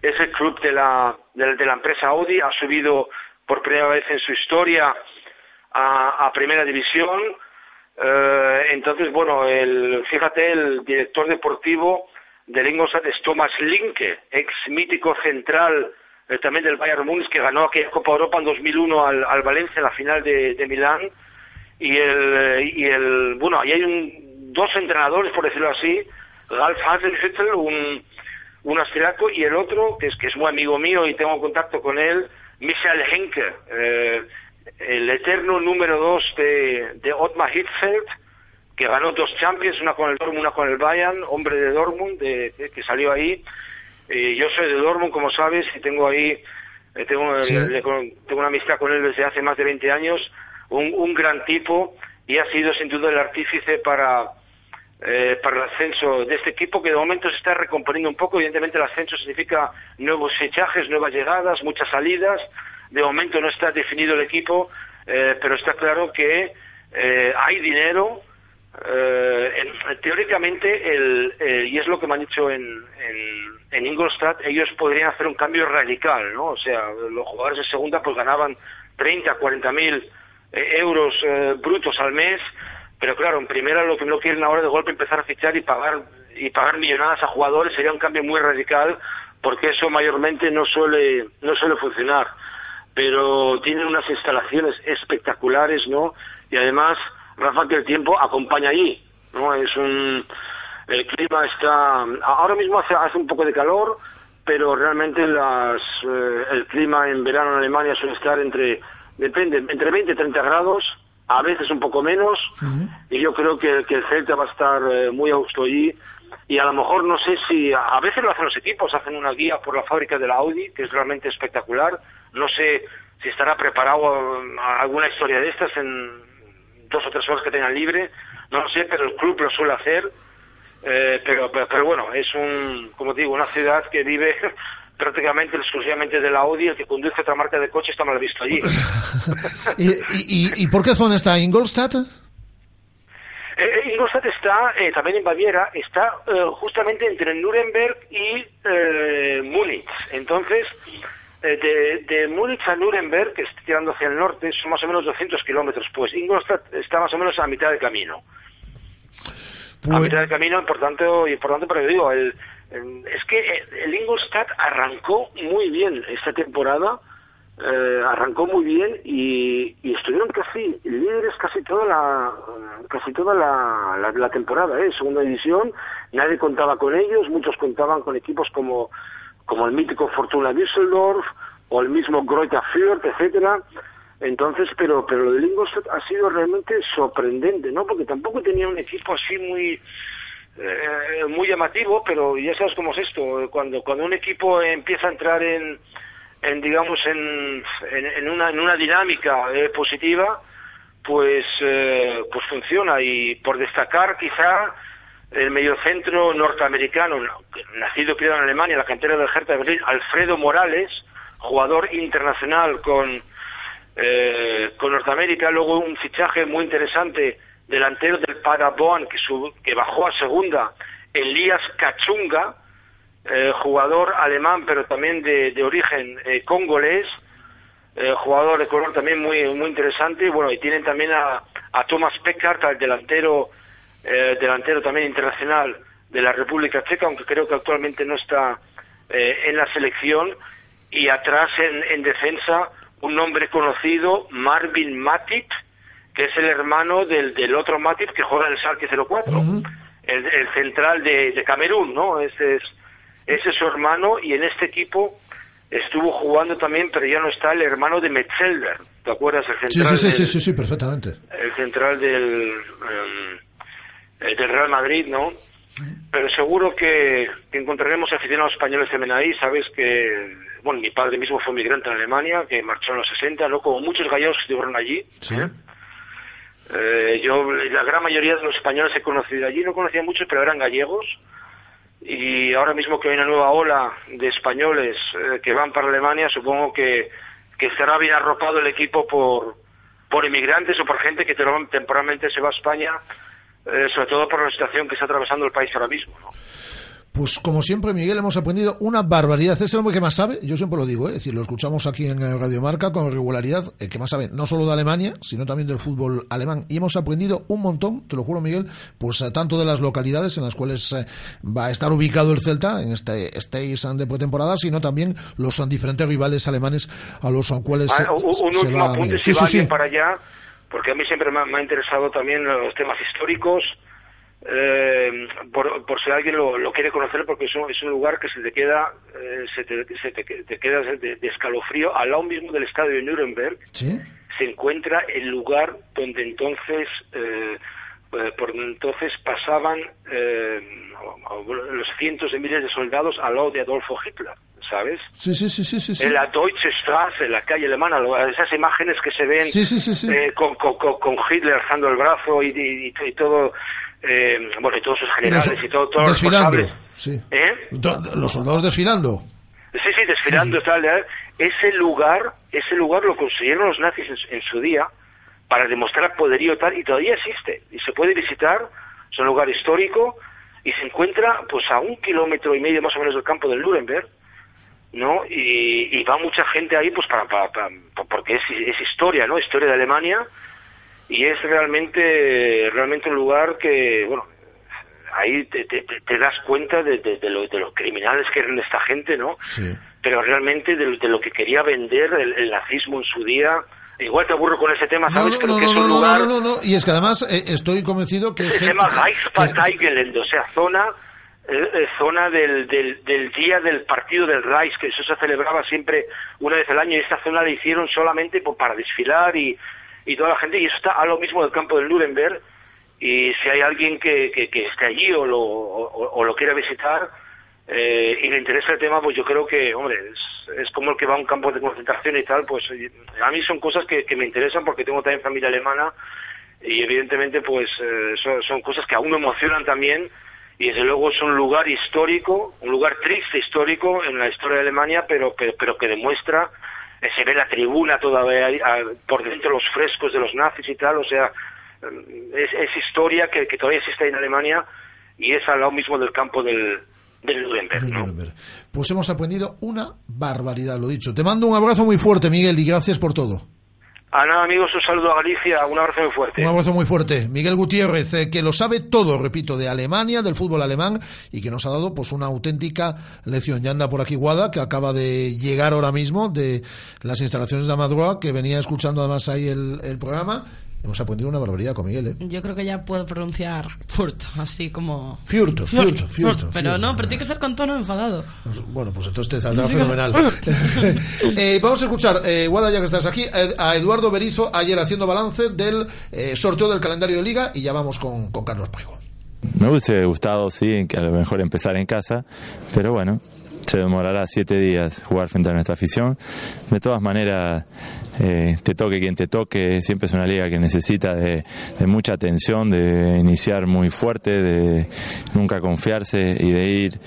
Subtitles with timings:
[0.02, 2.40] Es el club de la, de, la empresa Audi.
[2.40, 3.10] Ha subido
[3.46, 4.96] por primera vez en su historia
[5.72, 7.36] a, Primera División
[7.98, 12.10] eh, entonces, bueno, el, fíjate, el director deportivo
[12.46, 15.92] del Ingolstadt es Thomas Linke, ex mítico central
[16.28, 19.78] eh, también del Bayern Munich, que ganó aquella Copa Europa en 2001 al, al Valencia
[19.78, 21.10] en la final de, de Milán.
[21.80, 24.25] Y el, y el, bueno, ahí hay un,
[24.56, 26.08] dos entrenadores, por decirlo así,
[26.50, 28.04] Ralf Hasenhüttl, un,
[28.64, 31.82] un austriaco, y el otro, que es, que es muy amigo mío y tengo contacto
[31.82, 32.28] con él,
[32.60, 34.24] Michael Henke, eh,
[34.80, 38.08] el eterno número dos de, de Otmar Hitzfeld,
[38.76, 42.20] que ganó dos Champions, una con el Dortmund, una con el Bayern, hombre de Dortmund,
[42.20, 43.44] de, que salió ahí.
[44.10, 46.42] Eh, yo soy de Dortmund, como sabes, y tengo ahí,
[46.96, 50.32] eh, tengo, tengo una amistad con él desde hace más de 20 años,
[50.70, 51.96] un, un gran tipo,
[52.28, 54.32] y ha sido sin duda el artífice para,
[55.02, 58.38] eh, para el ascenso de este equipo que de momento se está recomponiendo un poco.
[58.38, 62.42] Evidentemente el ascenso significa nuevos fichajes, nuevas llegadas, muchas salidas,
[62.90, 64.70] de momento no está definido el equipo,
[65.06, 66.54] eh, pero está claro que
[66.94, 68.22] eh, hay dinero.
[68.88, 69.72] Eh,
[70.02, 71.34] teóricamente, el,
[71.70, 72.62] y es lo que me han dicho en,
[73.00, 76.48] en, en, Ingolstadt, ellos podrían hacer un cambio radical, ¿no?
[76.48, 78.58] O sea, los jugadores de segunda pues ganaban
[78.98, 80.10] 30, 40 mil
[80.52, 81.14] euros
[81.62, 82.42] brutos al mes,
[83.00, 85.62] pero claro, en primera lo que no quieren ahora de golpe empezar a fichar y
[85.62, 86.04] pagar
[86.36, 88.98] y pagar millonadas a jugadores sería un cambio muy radical
[89.42, 92.28] porque eso mayormente no suele no suele funcionar
[92.96, 96.14] pero tienen unas instalaciones espectaculares, ¿no?
[96.50, 96.98] Y además,
[97.36, 99.54] Rafa, que el tiempo acompaña allí, ¿no?
[99.54, 100.26] Es un...
[100.88, 102.06] El clima está...
[102.24, 103.98] Ahora mismo hace, hace un poco de calor,
[104.46, 108.80] pero realmente las, eh, el clima en verano en Alemania suele estar entre,
[109.18, 110.98] depende, entre 20 y 30 grados,
[111.28, 112.40] a veces un poco menos,
[113.10, 115.94] y yo creo que, que, el Celta va a estar eh, muy a gusto allí,
[116.48, 119.32] y a lo mejor no sé si, a veces lo hacen los equipos, hacen una
[119.32, 122.00] guía por la fábrica de la Audi, que es realmente espectacular,
[122.34, 122.86] no sé
[123.22, 124.42] si estará preparado
[124.80, 126.12] alguna historia de estas en
[126.90, 128.12] dos o tres horas que tengan libre,
[128.52, 130.12] no lo sé, pero el club lo suele hacer.
[130.88, 134.36] Eh, pero, pero, bueno, es un, como digo, una ciudad que vive
[134.98, 138.44] prácticamente exclusivamente de la Audi, el que conduce otra marca de coche está mal visto
[138.44, 138.60] allí.
[139.78, 141.96] ¿Y, y, y por qué zona está Ingolstadt?
[143.58, 149.88] Eh, Ingolstadt está eh, también en Baviera, está eh, justamente entre Nuremberg y eh, Múnich.
[150.12, 150.68] Entonces,
[151.42, 151.58] eh,
[152.08, 155.06] de, de Múnich a Nuremberg, que está tirando hacia el norte, son más o menos
[155.06, 155.86] 200 kilómetros.
[155.94, 158.18] Pues Ingolstadt está más o menos a mitad del camino.
[158.18, 162.36] A Pues- mitad del camino, por tanto, y por tanto, pero yo digo, el-
[162.72, 167.00] es que eh, el Ingolstadt arrancó muy bien esta temporada,
[167.64, 172.34] eh, arrancó muy bien y, estuvieron casi líderes casi toda la
[172.90, 174.92] casi toda la temporada, ¿eh?
[174.98, 175.72] segunda división,
[176.12, 178.90] nadie contaba con ellos, muchos contaban con equipos como
[179.46, 181.26] como el mítico Fortuna Düsseldorf
[181.70, 183.62] o el mismo Greuther Fürth, etcétera.
[184.20, 187.86] Entonces, pero pero lo del Ingolstadt ha sido realmente sorprendente, ¿no?
[187.86, 189.80] Porque tampoco tenía un equipo así muy
[190.58, 195.12] eh, muy llamativo, pero ya sabes cómo es esto, cuando cuando un equipo empieza a
[195.12, 195.80] entrar en
[196.62, 200.42] digamos en, en, en una en una dinámica eh, positiva,
[201.06, 203.02] pues, eh, pues funciona.
[203.02, 204.74] Y por destacar quizá
[205.32, 207.18] el mediocentro norteamericano,
[207.76, 210.90] nacido criado en Alemania, la cantera del Hertha de Berlín, Alfredo Morales,
[211.40, 213.22] jugador internacional con,
[213.96, 217.38] eh, con Norteamérica, luego un fichaje muy interesante,
[217.68, 219.18] delantero del Paderborn, que,
[219.64, 220.74] que bajó a segunda,
[221.14, 222.56] Elías Cachunga,
[223.26, 227.08] eh, jugador alemán, pero también de, origen eh, congolés,
[227.96, 230.30] eh, jugador de color también muy muy interesante.
[230.30, 231.44] Bueno, y tienen también a,
[231.88, 233.50] Thomas Peckart, al delantero,
[234.04, 235.78] eh, delantero también internacional
[236.10, 238.60] de la República Checa, aunque creo que actualmente no está
[239.10, 240.36] eh, en la selección.
[240.92, 242.70] Y atrás en, en defensa
[243.02, 245.50] un nombre conocido, Marvin Matip,
[246.16, 249.44] que es el hermano del, del otro Matip que juega en el Schalke 04,
[250.04, 252.22] el, el, central de, de Camerún, ¿no?
[252.22, 252.64] Ese es,
[253.28, 255.20] ese es su hermano y en este equipo
[255.70, 259.46] estuvo jugando también, pero ya no está el hermano de Metzelder, ¿te acuerdas?
[259.50, 261.10] El central sí, sí, sí, sí, sí, perfectamente.
[261.38, 265.34] El central del, um, del Real Madrid, ¿no?
[266.10, 271.38] Pero seguro que, que encontraremos aficionados españoles también ahí, sabes que, bueno, mi padre mismo
[271.40, 273.60] fue migrante en Alemania, que marchó en los 60, ¿no?
[273.60, 275.04] Como muchos gallegos que estuvieron allí.
[275.20, 275.36] Sí.
[275.36, 275.50] ¿eh?
[276.74, 280.42] Eh, yo, la gran mayoría de los españoles he conocido allí, no conocía muchos, pero
[280.42, 281.06] eran gallegos.
[282.02, 286.30] Y ahora mismo que hay una nueva ola de españoles eh, que van para Alemania,
[286.30, 287.10] supongo que,
[287.58, 289.56] que estará bien arropado el equipo por,
[290.10, 292.94] por inmigrantes o por gente que temporalmente se va a España,
[293.66, 296.18] eh, sobre todo por la situación que está atravesando el país ahora mismo.
[296.20, 296.30] ¿no?
[297.16, 299.62] Pues como siempre, Miguel, hemos aprendido una barbaridad.
[299.62, 301.12] Es el hombre que más sabe, yo siempre lo digo, ¿eh?
[301.12, 304.46] es decir, lo escuchamos aquí en Radio Marca con regularidad, el que más sabe no
[304.46, 306.66] solo de Alemania, sino también del fútbol alemán.
[306.68, 310.38] Y hemos aprendido un montón, te lo juro, Miguel, pues eh, tanto de las localidades
[310.38, 311.06] en las cuales eh,
[311.46, 316.06] va a estar ubicado el Celta en este Stage de pretemporada, sino también los diferentes
[316.06, 316.90] rivales alemanes
[317.22, 319.48] a los cuales ah, un, se, un se último va apunte, sí, si sí, va
[319.48, 319.62] sí.
[319.68, 320.18] para allá,
[320.70, 323.64] porque a mí siempre me ha interesado también los temas históricos,
[324.48, 328.20] eh, por, por si alguien lo, lo quiere conocer, porque es un, es un lugar
[328.20, 332.12] que se te queda, eh, se te, se te, te queda de, de escalofrío, al
[332.12, 334.00] lado mismo del estadio de Nuremberg, ¿Sí?
[334.38, 337.58] se encuentra el lugar donde entonces eh,
[338.14, 339.80] eh, por donde entonces pasaban
[340.12, 340.62] eh,
[341.50, 344.34] los cientos de miles de soldados al lado de Adolfo Hitler,
[344.70, 345.00] ¿sabes?
[345.14, 346.04] Sí, sí, sí, sí, sí, sí.
[346.06, 349.80] En la Deutsche Straße, en la calle alemana, esas imágenes que se ven Sí, sí,
[349.80, 350.08] sí, sí.
[350.12, 353.52] eh, con- con Hitler alzando el brazo y, y- y todo,
[354.04, 356.72] eh, bueno, y todos sus generales y todo, todos los responsables.
[356.94, 357.20] sí.
[357.32, 357.54] ¿Eh?
[358.16, 359.22] Los soldados desfilando.
[359.74, 360.86] Sí, sí, desfilando y tal.
[360.86, 361.04] ¿eh?
[361.38, 364.88] Ese lugar, ese lugar lo consiguieron los nazis en, en su día
[365.50, 367.62] para demostrar poderío y tal, y todavía existe.
[367.72, 368.70] Y se puede visitar,
[369.12, 370.18] es un lugar histórico,
[370.64, 373.62] y se encuentra pues a un kilómetro y medio más o menos del campo del
[373.62, 374.08] Nuremberg,
[374.94, 375.26] ¿no?
[375.30, 377.70] Y, y va mucha gente ahí pues para, para- para-
[378.10, 379.38] porque es, es historia, ¿no?
[379.38, 380.26] Historia de Alemania,
[381.10, 384.26] y es realmente, realmente un lugar que, bueno,
[385.16, 388.80] ahí te, te- das cuenta de, de- de lo, de los criminales que eran esta
[388.82, 389.38] gente, ¿no?
[389.42, 389.74] Sí.
[390.02, 393.58] Pero realmente de, de lo que quería vender el, el nazismo en su día.
[393.98, 395.34] Igual te aburro con ese tema, ¿sabes?
[395.48, 396.20] no, que es un no, lugar...
[396.20, 396.56] no, no, no.
[396.64, 398.50] Y es que además eh, estoy convencido que...
[398.52, 400.86] Se llama que- Reichsparteigelände, o sea, zona
[401.48, 405.64] eh, eh, zona del, del, del día del partido del Reich, que eso se celebraba
[405.64, 406.08] siempre
[406.40, 409.58] una vez al año, y esta zona la hicieron solamente por- para desfilar y,
[410.06, 412.42] y toda la gente, y eso está a lo mismo del campo del Nuremberg,
[413.00, 416.54] y si hay alguien que, que, que esté allí o lo, o, o lo quiera
[416.54, 417.10] visitar
[417.68, 420.98] eh, y le interesa el tema, pues yo creo que, hombre, es, es como el
[420.98, 422.92] que va a un campo de concentración y tal, pues eh,
[423.24, 425.92] a mí son cosas que, me interesan porque tengo también familia alemana
[426.62, 428.14] y evidentemente pues eh,
[428.48, 430.10] son, cosas que aún me emocionan también
[430.60, 434.62] y desde luego es un lugar histórico, un lugar triste histórico en la historia de
[434.62, 436.52] Alemania, pero, pero, pero que demuestra,
[437.16, 438.48] se ve la tribuna todavía
[439.08, 441.32] por dentro los frescos de los nazis y tal, o sea,
[441.82, 444.66] eh, es, es historia que, que todavía existe en Alemania
[445.18, 446.80] y es al lado mismo del campo del,
[447.24, 448.06] del Nuremberg, ¿no?
[448.72, 451.14] Pues hemos aprendido una barbaridad, lo dicho.
[451.14, 453.55] Te mando un abrazo muy fuerte, Miguel, y gracias por todo.
[454.18, 456.42] Ah, nada, amigos, un saludo a Galicia, un abrazo muy fuerte.
[456.42, 457.28] Un abrazo muy fuerte.
[457.28, 461.02] Miguel Gutiérrez, eh, que lo sabe todo, repito, de Alemania, del fútbol alemán,
[461.34, 462.96] y que nos ha dado pues una auténtica
[463.26, 463.62] lección.
[463.62, 466.64] Ya anda por aquí Guada, que acaba de llegar ahora mismo de
[467.02, 470.46] las instalaciones de Amadroa, que venía escuchando además ahí el, el programa.
[470.86, 472.16] Hemos aprendido una barbaridad con Miguel, ¿eh?
[472.20, 475.18] Yo creo que ya puedo pronunciar Furt, así como...
[475.24, 476.78] Furto, Furt, furto, Furt, furto, Pero furto.
[476.78, 478.24] no, pero tiene que ser con tono enfadado.
[478.72, 480.14] Bueno, pues entonces te saldrá fenomenal.
[481.38, 484.78] Eh, vamos a escuchar, eh, Guada, ya que estás aquí, eh, a Eduardo Berizo ayer
[484.78, 488.70] haciendo balance del eh, sorteo del calendario de liga y ya vamos con, con Carlos
[488.70, 488.98] Prego.
[489.60, 492.26] Me hubiese gustado, sí, que a lo mejor empezar en casa,
[492.76, 493.20] pero bueno,
[493.66, 496.18] se demorará siete días jugar frente a nuestra afición.
[496.70, 497.66] De todas maneras,
[498.20, 501.44] eh, te toque quien te toque, siempre es una liga que necesita de,
[501.86, 504.88] mucha atención, de iniciar muy fuerte, de
[505.34, 507.00] nunca confiarse y de ir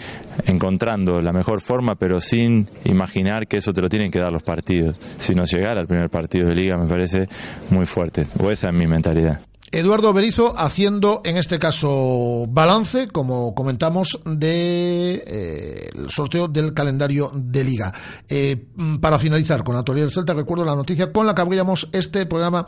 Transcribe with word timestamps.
encontrando 0.47 1.21
la 1.23 1.33
mejor 1.33 1.61
forma, 1.61 1.95
pero 1.95 2.21
sin 2.21 2.69
imaginar 2.85 3.47
que 3.47 3.59
eso 3.59 3.73
te 3.73 3.81
lo 3.81 3.89
tienen 3.89 4.11
que 4.11 4.19
dar 4.19 4.33
los 4.33 4.43
partidos. 4.43 4.97
Si 5.19 5.35
no 5.35 5.45
llegar 5.45 5.79
al 5.79 5.87
primer 5.87 6.11
partido 6.11 6.49
de 6.49 6.55
liga 6.55 6.77
me 6.77 6.87
parece 6.87 7.29
muy 7.71 7.87
fuerte, 7.87 8.27
o 8.39 8.51
esa 8.51 8.69
es 8.69 8.75
mi 8.75 8.87
mentalidad. 8.87 9.48
Eduardo 9.71 10.13
Berizo 10.13 10.55
haciendo, 10.57 11.21
en 11.25 11.37
este 11.37 11.59
caso, 11.59 12.47
balance, 12.49 13.09
como 13.09 13.55
comentamos, 13.55 14.19
del 14.25 14.39
de, 14.39 15.25
eh, 15.27 15.91
sorteo 16.09 16.49
del 16.49 16.73
calendario 16.73 17.31
de 17.35 17.65
Liga. 17.65 17.93
Eh, 18.29 18.67
para 19.01 19.19
finalizar 19.19 19.63
con 19.63 19.75
la 19.75 19.81
actualidad 19.81 20.07
del 20.07 20.15
Celta, 20.15 20.33
recuerdo 20.33 20.65
la 20.65 20.75
noticia 20.75 21.13
con 21.13 21.27
la 21.27 21.35
que 21.35 21.43
abríamos 21.43 21.89
este 21.93 22.25
programa 22.27 22.65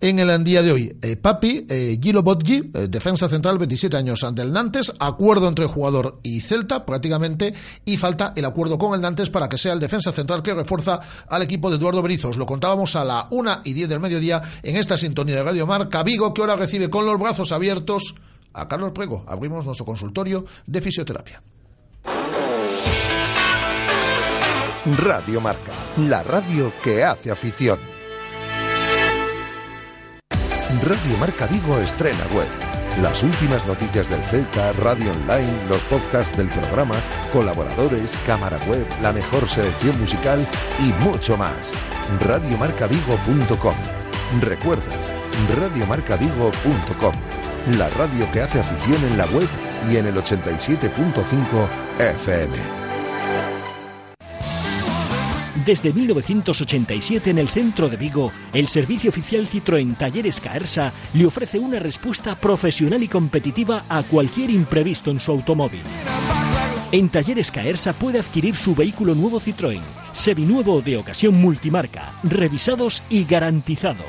en 0.00 0.18
el 0.18 0.44
día 0.44 0.62
de 0.62 0.72
hoy. 0.72 0.96
Eh, 1.02 1.16
Papi, 1.16 1.66
Gilo 2.00 2.22
Botgi, 2.22 2.70
defensa 2.88 3.28
central, 3.28 3.58
27 3.58 3.96
años 3.96 4.22
ante 4.22 4.42
el 4.42 4.52
Nantes, 4.52 4.92
acuerdo 5.00 5.48
entre 5.48 5.66
jugador 5.66 6.20
y 6.22 6.40
Celta 6.40 6.86
prácticamente, 6.86 7.54
y 7.84 7.96
falta 7.96 8.32
el 8.36 8.44
acuerdo 8.44 8.78
con 8.78 8.94
el 8.94 9.00
Nantes 9.00 9.30
para 9.30 9.48
que 9.48 9.58
sea 9.58 9.72
el 9.72 9.80
defensa 9.80 10.12
central 10.12 10.42
que 10.42 10.54
refuerza 10.54 11.00
al 11.28 11.42
equipo 11.42 11.70
de 11.70 11.76
Eduardo 11.76 12.02
Berizo. 12.02 12.28
Os 12.28 12.36
lo 12.36 12.46
contábamos 12.46 12.94
a 12.94 13.04
la 13.04 13.26
una 13.30 13.62
y 13.64 13.72
10 13.72 13.88
del 13.88 14.00
mediodía 14.00 14.42
en 14.62 14.76
esta 14.76 14.96
sintonía 14.96 15.36
de 15.36 15.42
Radio 15.42 15.66
Marca 15.66 16.02
Vigo 16.02 16.34
que 16.36 16.42
ahora 16.42 16.56
recibe 16.56 16.90
con 16.90 17.06
los 17.06 17.18
brazos 17.18 17.50
abiertos 17.50 18.14
a 18.52 18.68
Carlos 18.68 18.92
Prego. 18.92 19.24
Abrimos 19.26 19.64
nuestro 19.64 19.86
consultorio 19.86 20.44
de 20.66 20.82
fisioterapia. 20.82 21.42
Radio 24.98 25.40
Marca, 25.40 25.72
la 25.96 26.22
radio 26.22 26.72
que 26.84 27.02
hace 27.02 27.30
afición. 27.30 27.80
Radio 30.84 31.16
Marca 31.18 31.46
Vigo 31.46 31.78
estrena 31.78 32.24
web. 32.34 32.46
Las 33.00 33.22
últimas 33.22 33.66
noticias 33.66 34.08
del 34.10 34.22
Celta, 34.24 34.72
radio 34.74 35.12
online, 35.12 35.68
los 35.68 35.82
podcasts 35.84 36.36
del 36.36 36.48
programa, 36.48 36.94
colaboradores, 37.32 38.16
cámara 38.26 38.58
web, 38.68 38.86
la 39.02 39.12
mejor 39.12 39.48
selección 39.48 39.98
musical 39.98 40.46
y 40.80 40.92
mucho 41.04 41.36
más. 41.36 41.72
Radiomarcavigo.com. 42.20 43.74
Recuerda 44.40 45.15
radiomarcavigo.com, 45.58 47.14
la 47.78 47.88
radio 47.90 48.30
que 48.32 48.42
hace 48.42 48.60
afición 48.60 49.04
en 49.04 49.18
la 49.18 49.26
web 49.26 49.48
y 49.90 49.96
en 49.96 50.06
el 50.06 50.16
87.5 50.16 51.68
FM. 51.98 52.86
Desde 55.66 55.92
1987 55.92 57.30
en 57.30 57.38
el 57.38 57.48
centro 57.48 57.88
de 57.88 57.96
Vigo, 57.96 58.30
el 58.52 58.68
servicio 58.68 59.10
oficial 59.10 59.48
Citroën 59.48 59.96
Talleres 59.96 60.40
Caersa 60.40 60.92
le 61.12 61.26
ofrece 61.26 61.58
una 61.58 61.80
respuesta 61.80 62.36
profesional 62.36 63.02
y 63.02 63.08
competitiva 63.08 63.84
a 63.88 64.04
cualquier 64.04 64.50
imprevisto 64.50 65.10
en 65.10 65.18
su 65.18 65.32
automóvil. 65.32 65.82
En 66.92 67.08
Talleres 67.08 67.50
Caersa 67.50 67.92
puede 67.92 68.20
adquirir 68.20 68.56
su 68.56 68.76
vehículo 68.76 69.16
nuevo 69.16 69.40
Citroën, 69.40 69.82
seminuevo 70.12 70.82
de 70.82 70.98
ocasión 70.98 71.34
multimarca, 71.34 72.12
revisados 72.22 73.02
y 73.10 73.24
garantizados. 73.24 74.06